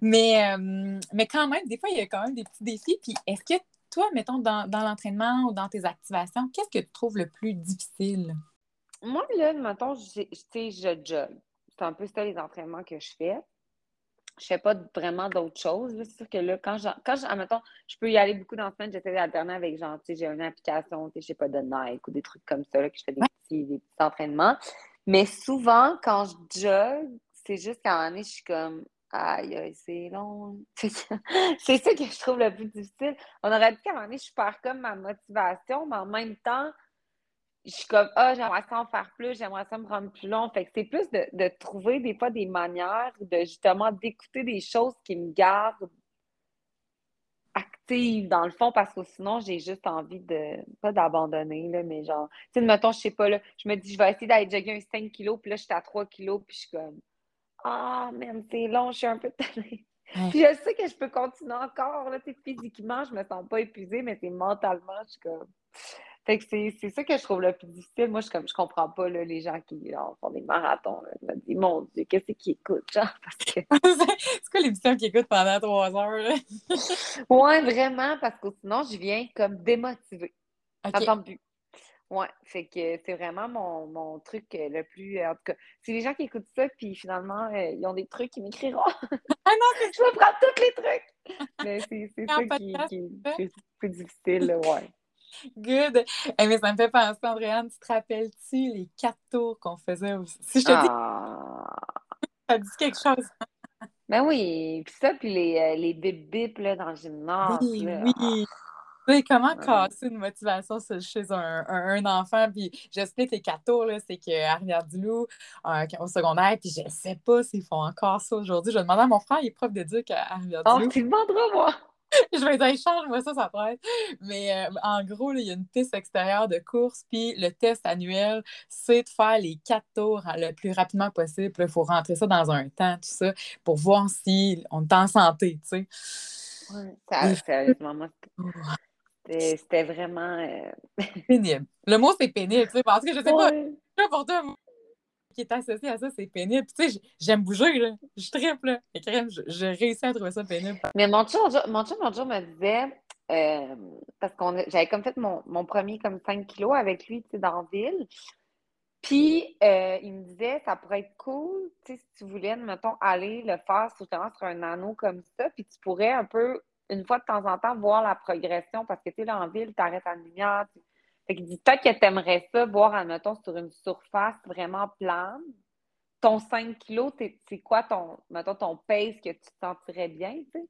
mais, 0.00 0.52
euh, 0.52 1.00
mais 1.12 1.26
quand 1.26 1.46
même, 1.46 1.64
des 1.66 1.78
fois, 1.78 1.88
il 1.90 1.98
y 1.98 2.00
a 2.00 2.06
quand 2.06 2.22
même 2.22 2.34
des 2.34 2.44
petits 2.44 2.64
défis. 2.64 2.98
Puis 3.02 3.14
est-ce 3.26 3.44
que 3.44 3.60
toi, 3.92 4.08
mettons, 4.14 4.38
dans, 4.38 4.68
dans 4.68 4.80
l'entraînement 4.80 5.44
ou 5.48 5.52
dans 5.52 5.68
tes 5.68 5.84
activations, 5.84 6.48
qu'est-ce 6.52 6.80
que 6.80 6.84
tu 6.84 6.92
trouves 6.92 7.16
le 7.16 7.28
plus 7.28 7.54
difficile? 7.54 8.34
Moi, 9.02 9.26
là, 9.36 9.52
mettons, 9.52 9.94
je, 9.94 10.22
je 10.32 11.02
jogue. 11.04 11.28
C'est 11.68 11.84
un 11.84 11.92
peu 11.92 12.06
ça 12.06 12.24
les 12.24 12.38
entraînements 12.38 12.84
que 12.84 12.98
je 12.98 13.14
fais 13.16 13.38
je 14.40 14.46
fais 14.46 14.58
pas 14.58 14.74
vraiment 14.94 15.28
d'autres 15.28 15.60
choses. 15.60 15.94
C'est 15.98 16.16
sûr 16.16 16.28
que 16.28 16.38
là, 16.38 16.58
quand 16.58 16.78
je, 16.78 16.88
quand 17.04 17.16
je 17.16 17.98
peux 17.98 18.10
y 18.10 18.16
aller 18.16 18.34
beaucoup 18.34 18.56
dans 18.56 18.66
le 18.66 18.72
semaine, 18.72 18.92
j'essaie 18.92 19.12
d'alterner 19.12 19.54
avec 19.54 19.78
genre, 19.78 19.98
tu 19.98 20.06
sais, 20.06 20.16
j'ai 20.16 20.26
une 20.26 20.40
application, 20.40 21.08
tu 21.10 21.14
sais, 21.14 21.20
je 21.20 21.26
sais 21.28 21.34
pas, 21.34 21.48
de 21.48 21.58
Nike 21.58 22.06
ou 22.08 22.10
des 22.10 22.22
trucs 22.22 22.44
comme 22.46 22.64
ça, 22.64 22.80
là, 22.80 22.90
que 22.90 22.98
je 22.98 23.04
fais 23.04 23.12
des 23.12 23.20
petits, 23.20 23.64
des 23.64 23.78
petits 23.78 24.02
entraînements. 24.02 24.56
Mais 25.06 25.26
souvent, 25.26 25.98
quand 26.02 26.24
je 26.24 26.60
jogue, 26.60 27.18
c'est 27.32 27.56
juste 27.56 27.82
qu'à 27.82 27.92
un 27.92 27.96
moment 27.96 28.10
donné, 28.10 28.22
je 28.22 28.30
suis 28.30 28.44
comme, 28.44 28.84
Aïe, 29.12 29.74
c'est 29.74 30.08
long. 30.10 30.58
C'est 30.76 30.88
ça 30.88 31.94
que 31.94 32.04
je 32.04 32.18
trouve 32.18 32.38
le 32.38 32.54
plus 32.54 32.66
difficile. 32.66 33.14
On 33.42 33.52
aurait 33.52 33.72
dit 33.72 33.82
qu'à 33.82 33.90
un 33.90 33.94
moment 33.94 34.06
donné, 34.06 34.18
je 34.18 34.32
perds 34.34 34.60
comme 34.62 34.80
ma 34.80 34.96
motivation, 34.96 35.86
mais 35.86 35.96
en 35.96 36.06
même 36.06 36.34
temps, 36.36 36.72
je 37.66 37.70
suis 37.70 37.86
comme, 37.86 38.08
ah, 38.16 38.34
j'aimerais 38.34 38.64
ça 38.68 38.80
en 38.80 38.86
faire 38.86 39.10
plus, 39.16 39.36
j'aimerais 39.36 39.66
ça 39.68 39.76
me 39.76 39.86
rendre 39.86 40.10
plus 40.12 40.28
long. 40.28 40.48
Fait 40.50 40.64
que 40.64 40.70
c'est 40.74 40.84
plus 40.84 41.10
de, 41.10 41.26
de, 41.32 41.48
trouver 41.60 42.00
des 42.00 42.14
fois 42.14 42.30
des 42.30 42.46
manières 42.46 43.12
de 43.20 43.40
justement 43.40 43.92
d'écouter 43.92 44.44
des 44.44 44.60
choses 44.60 44.94
qui 45.04 45.14
me 45.14 45.30
gardent 45.32 45.90
active 47.54 48.28
dans 48.28 48.46
le 48.46 48.50
fond 48.50 48.72
parce 48.72 48.94
que 48.94 49.02
sinon 49.04 49.40
j'ai 49.40 49.58
juste 49.58 49.86
envie 49.86 50.20
de 50.20 50.56
pas 50.80 50.90
d'abandonner 50.90 51.68
là 51.68 51.82
mais 51.82 52.02
genre 52.02 52.30
tu 52.46 52.60
sais 52.60 52.60
mettons 52.62 52.92
je 52.92 53.00
sais 53.00 53.10
pas 53.10 53.28
là 53.28 53.40
je 53.58 53.68
me 53.68 53.74
dis 53.74 53.92
je 53.92 53.98
vais 53.98 54.10
essayer 54.10 54.26
d'aller 54.26 54.48
jogger 54.48 54.76
un 54.76 54.80
5 54.80 55.12
kilos 55.12 55.38
puis 55.38 55.50
là 55.50 55.56
je 55.56 55.64
suis 55.64 55.74
à 55.74 55.82
3 55.82 56.06
kilos 56.06 56.40
puis 56.46 56.56
je 56.56 56.60
suis 56.60 56.70
comme 56.70 56.98
ah 57.64 58.10
même 58.12 58.44
c'est 58.50 58.68
long 58.68 58.92
je 58.92 58.98
suis 58.98 59.06
un 59.06 59.18
peu 59.18 59.30
tannée 59.30 59.84
puis 60.30 60.40
je 60.40 60.54
sais 60.62 60.74
que 60.74 60.86
je 60.86 60.94
peux 60.94 61.08
continuer 61.08 61.54
encore 61.54 62.10
là 62.10 62.18
physiquement 62.44 63.04
je 63.04 63.14
me 63.14 63.24
sens 63.24 63.46
pas 63.48 63.60
épuisée 63.60 64.02
mais 64.02 64.18
c'est 64.20 64.30
mentalement 64.30 64.92
je 65.04 65.10
suis 65.12 65.20
comme 65.20 65.46
fait 66.24 66.38
que 66.38 66.44
c'est 66.48 66.90
ça 66.90 67.02
que 67.02 67.16
je 67.16 67.22
trouve 67.22 67.40
le 67.40 67.52
plus 67.52 67.66
difficile. 67.66 68.08
Moi, 68.08 68.20
je, 68.20 68.30
comme, 68.30 68.46
je 68.46 68.54
comprends 68.54 68.88
pas 68.88 69.08
là, 69.08 69.24
les 69.24 69.40
gens 69.40 69.60
qui 69.60 69.92
font 70.20 70.30
des 70.30 70.40
marathons. 70.42 71.02
Je 71.20 71.26
me 71.26 71.34
dis, 71.40 71.56
mon 71.56 71.88
Dieu, 71.94 72.04
qu'est-ce 72.04 72.30
qu'ils 72.32 72.52
écoutent, 72.52 72.90
genre? 72.92 73.12
Parce 73.24 73.36
que... 73.38 73.60
c'est 74.20 74.50
quoi 74.50 74.60
l'émission 74.60 74.96
qu'ils 74.96 75.08
écoutent 75.08 75.26
pendant 75.26 75.58
trois 75.58 75.90
heures? 75.96 76.38
ouais, 77.28 77.60
vraiment, 77.62 78.16
parce 78.20 78.38
que 78.40 78.48
sinon, 78.60 78.82
je 78.84 78.96
viens 78.98 79.26
comme 79.34 79.56
démotivée. 79.56 80.32
Okay. 80.84 81.04
Ça 81.04 81.16
plus. 81.16 81.40
Ouais, 82.12 82.28
fait 82.44 82.66
que 82.66 83.00
c'est 83.06 83.14
vraiment 83.14 83.48
mon, 83.48 83.86
mon, 83.86 84.18
truc 84.18 84.44
euh, 84.54 84.68
le 84.68 84.84
plus. 84.84 85.18
En 85.24 85.34
tout 85.34 85.40
cas, 85.46 85.54
c'est 85.80 85.92
les 85.92 86.02
gens 86.02 86.12
qui 86.12 86.24
écoutent 86.24 86.48
ça, 86.54 86.68
puis 86.76 86.94
finalement, 86.94 87.46
euh, 87.54 87.70
ils 87.70 87.86
ont 87.86 87.94
des 87.94 88.06
trucs 88.06 88.30
qui 88.30 88.42
m'écriront. 88.42 88.82
ah 88.84 89.06
non, 89.10 89.70
je 89.94 90.02
vais 90.02 90.18
prendre 90.18 90.36
tous 90.42 90.60
les 90.60 90.72
trucs! 90.74 91.48
Mais 91.64 91.80
c'est 91.88 92.26
ça 92.28 92.42
qui, 92.58 92.74
qui, 92.90 93.22
qui, 93.36 93.42
est 93.44 93.52
plus 93.78 93.88
difficile, 93.88 94.58
ouais. 94.62 94.90
Good. 95.56 96.04
Eh, 96.38 96.46
mais 96.46 96.58
ça 96.58 96.72
me 96.72 96.76
fait 96.76 96.90
penser, 96.90 97.18
Andréane, 97.22 97.70
tu 97.70 97.78
te 97.78 97.90
rappelles-tu 97.90 98.56
les 98.56 98.90
quatre 98.98 99.18
tours 99.30 99.58
qu'on 99.58 99.78
faisait 99.78 100.12
aussi? 100.12 100.36
Si 100.42 100.60
je 100.60 100.66
te 100.66 100.82
dis, 100.82 100.88
ah. 100.90 101.64
ça 102.46 102.58
dit 102.58 102.68
quelque 102.78 102.98
chose? 103.02 103.26
Ben 104.10 104.26
oui, 104.26 104.82
puis 104.84 104.94
ça, 105.00 105.14
puis 105.14 105.32
les, 105.32 105.58
euh, 105.58 105.74
les 105.76 105.94
bip 105.94 106.30
bip 106.30 106.58
là, 106.58 106.76
dans 106.76 106.90
le 106.90 106.96
gymnase. 106.96 107.58
Oui, 107.62 107.88
oui. 107.88 108.44
Ah. 109.08 109.20
comment 109.26 109.56
casser 109.56 110.08
une 110.08 110.18
motivation 110.18 110.78
chez 111.00 111.30
un, 111.30 111.64
un, 111.68 112.04
enfant? 112.06 112.50
Puis 112.50 112.70
j'explique 112.90 113.30
les 113.30 113.40
quatre 113.40 113.64
tours, 113.64 113.86
c'est 114.06 114.16
qu'à 114.16 114.54
Rivière-du-Loup, 114.56 115.26
euh, 115.66 115.86
au 116.00 116.06
secondaire, 116.06 116.56
puis 116.60 116.70
je 116.70 116.82
ne 116.82 116.88
sais 116.88 117.18
pas 117.24 117.42
s'ils 117.42 117.64
font 117.64 117.84
encore 117.84 118.20
ça 118.20 118.36
aujourd'hui. 118.36 118.72
Je 118.72 118.78
vais 118.78 118.84
demander 118.84 119.02
à 119.02 119.06
mon 119.06 119.20
frère, 119.20 119.38
il 119.42 119.48
est 119.48 119.50
prof 119.50 119.72
d'éduc 119.72 120.10
à 120.10 120.36
Rivière-du-Loup. 120.36 120.84
Oh, 120.84 120.88
tu 120.88 121.02
demanderas, 121.02 121.52
moi! 121.52 121.74
je 122.32 122.44
vais 122.44 122.58
dire, 122.58 122.76
change-moi 122.78 123.20
ça, 123.22 123.34
ça 123.34 123.48
pourrait 123.48 123.74
être. 123.74 123.84
Mais 124.20 124.66
euh, 124.66 124.70
en 124.82 125.02
gros, 125.04 125.32
il 125.32 125.46
y 125.46 125.50
a 125.50 125.54
une 125.54 125.66
piste 125.66 125.94
extérieure 125.94 126.48
de 126.48 126.58
course, 126.58 127.04
puis 127.10 127.34
le 127.36 127.50
test 127.50 127.84
annuel, 127.84 128.42
c'est 128.68 129.02
de 129.02 129.08
faire 129.08 129.38
les 129.38 129.58
quatre 129.64 129.86
tours 129.94 130.22
le 130.36 130.52
plus 130.52 130.72
rapidement 130.72 131.10
possible. 131.10 131.52
Il 131.58 131.68
faut 131.68 131.84
rentrer 131.84 132.16
ça 132.16 132.26
dans 132.26 132.50
un 132.50 132.68
temps, 132.68 132.94
tout 132.96 133.08
ça, 133.08 133.32
pour 133.64 133.76
voir 133.76 134.08
si 134.08 134.62
on 134.70 134.82
est 134.82 134.92
en 134.92 135.06
santé, 135.06 135.58
tu 135.62 135.68
sais. 135.68 135.88
Ouais, 136.74 137.34
sérieusement, 137.44 137.94
moi, 137.94 138.08
c'était 139.26 139.84
vraiment... 139.84 140.38
Euh, 140.38 140.70
pénible. 141.28 141.66
Le 141.86 141.96
mot, 141.96 142.12
c'est 142.20 142.28
pénible, 142.28 142.66
tu 142.66 142.78
sais, 142.78 142.82
parce 142.82 143.04
que 143.04 143.12
je 143.12 143.22
sais 143.22 143.32
pas, 143.32 143.50
pour 144.08 144.26
toi, 144.26 144.42
qui 145.32 145.42
est 145.42 145.52
associé 145.52 145.88
à 145.88 145.98
ça, 145.98 146.08
c'est 146.10 146.26
pénible. 146.26 146.66
tu 146.76 146.90
sais, 146.90 147.00
j'aime 147.20 147.42
bouger, 147.42 147.78
là. 147.78 147.90
Je 148.16 148.30
triple, 148.30 148.66
là. 148.66 148.80
Et 148.94 149.00
crème, 149.00 149.28
j'ai 149.46 149.70
réussi 149.70 150.04
à 150.04 150.12
trouver 150.12 150.30
ça 150.30 150.44
pénible. 150.44 150.80
Mais 150.94 151.08
mon 151.08 151.24
chum, 151.24 151.48
mon 151.68 151.84
chum, 151.84 151.98
jour, 152.14 152.26
me 152.26 152.40
disait, 152.40 152.84
euh, 153.30 153.76
parce 154.20 154.34
que 154.34 154.70
j'avais 154.70 154.86
comme 154.86 155.02
fait 155.02 155.16
mon, 155.16 155.42
mon, 155.46 155.64
premier 155.64 155.98
comme 155.98 156.20
5 156.24 156.46
kilos 156.46 156.74
avec 156.74 157.06
lui, 157.08 157.22
tu 157.22 157.30
sais, 157.30 157.38
dans 157.38 157.62
la 157.62 157.68
ville. 157.72 158.06
Puis, 159.00 159.56
euh, 159.62 159.98
il 160.02 160.12
me 160.12 160.22
disait, 160.22 160.62
ça 160.64 160.76
pourrait 160.76 161.00
être 161.00 161.16
cool, 161.16 161.70
tu 161.84 161.92
sais, 161.92 161.98
si 161.98 162.06
tu 162.18 162.24
voulais, 162.24 162.54
mettons, 162.54 162.94
aller 163.00 163.42
le 163.42 163.56
faire 163.66 163.88
justement 163.98 164.30
sur 164.36 164.46
un 164.46 164.62
anneau 164.62 164.94
comme 164.94 165.22
ça, 165.36 165.50
puis 165.50 165.64
tu 165.64 165.78
pourrais 165.80 166.12
un 166.12 166.24
peu, 166.24 166.60
une 166.92 167.06
fois 167.06 167.18
de 167.18 167.24
temps 167.24 167.44
en 167.44 167.58
temps, 167.58 167.76
voir 167.76 168.02
la 168.02 168.14
progression, 168.14 168.84
parce 168.86 169.02
que, 169.02 169.10
tu 169.10 169.16
sais, 169.16 169.24
là, 169.24 169.40
en 169.40 169.48
ville, 169.48 169.74
tu 169.74 169.82
arrêtes 169.82 170.06
à 170.06 170.14
lumière, 170.14 170.66
tu 170.72 170.80
fait 171.26 171.36
qu'il 171.36 171.46
dit 171.46 171.58
peut-être 171.58 171.82
que 171.82 171.98
tu 171.98 172.04
aimerais 172.04 172.48
ça, 172.52 172.66
voir, 172.66 172.94
admettons, 172.94 173.36
sur 173.36 173.56
une 173.56 173.70
surface 173.70 174.36
vraiment 174.44 174.88
plane. 174.98 175.40
Ton 176.20 176.38
5 176.38 176.78
kilos, 176.78 177.12
c'est 177.18 177.58
quoi 177.60 177.82
ton, 177.82 178.18
mettons, 178.30 178.54
ton 178.54 178.76
pace 178.76 179.16
que 179.24 179.30
tu 179.30 179.40
te 179.40 179.58
sentirais 179.60 180.08
bien, 180.08 180.34
tu 180.34 180.50
sais? 180.52 180.68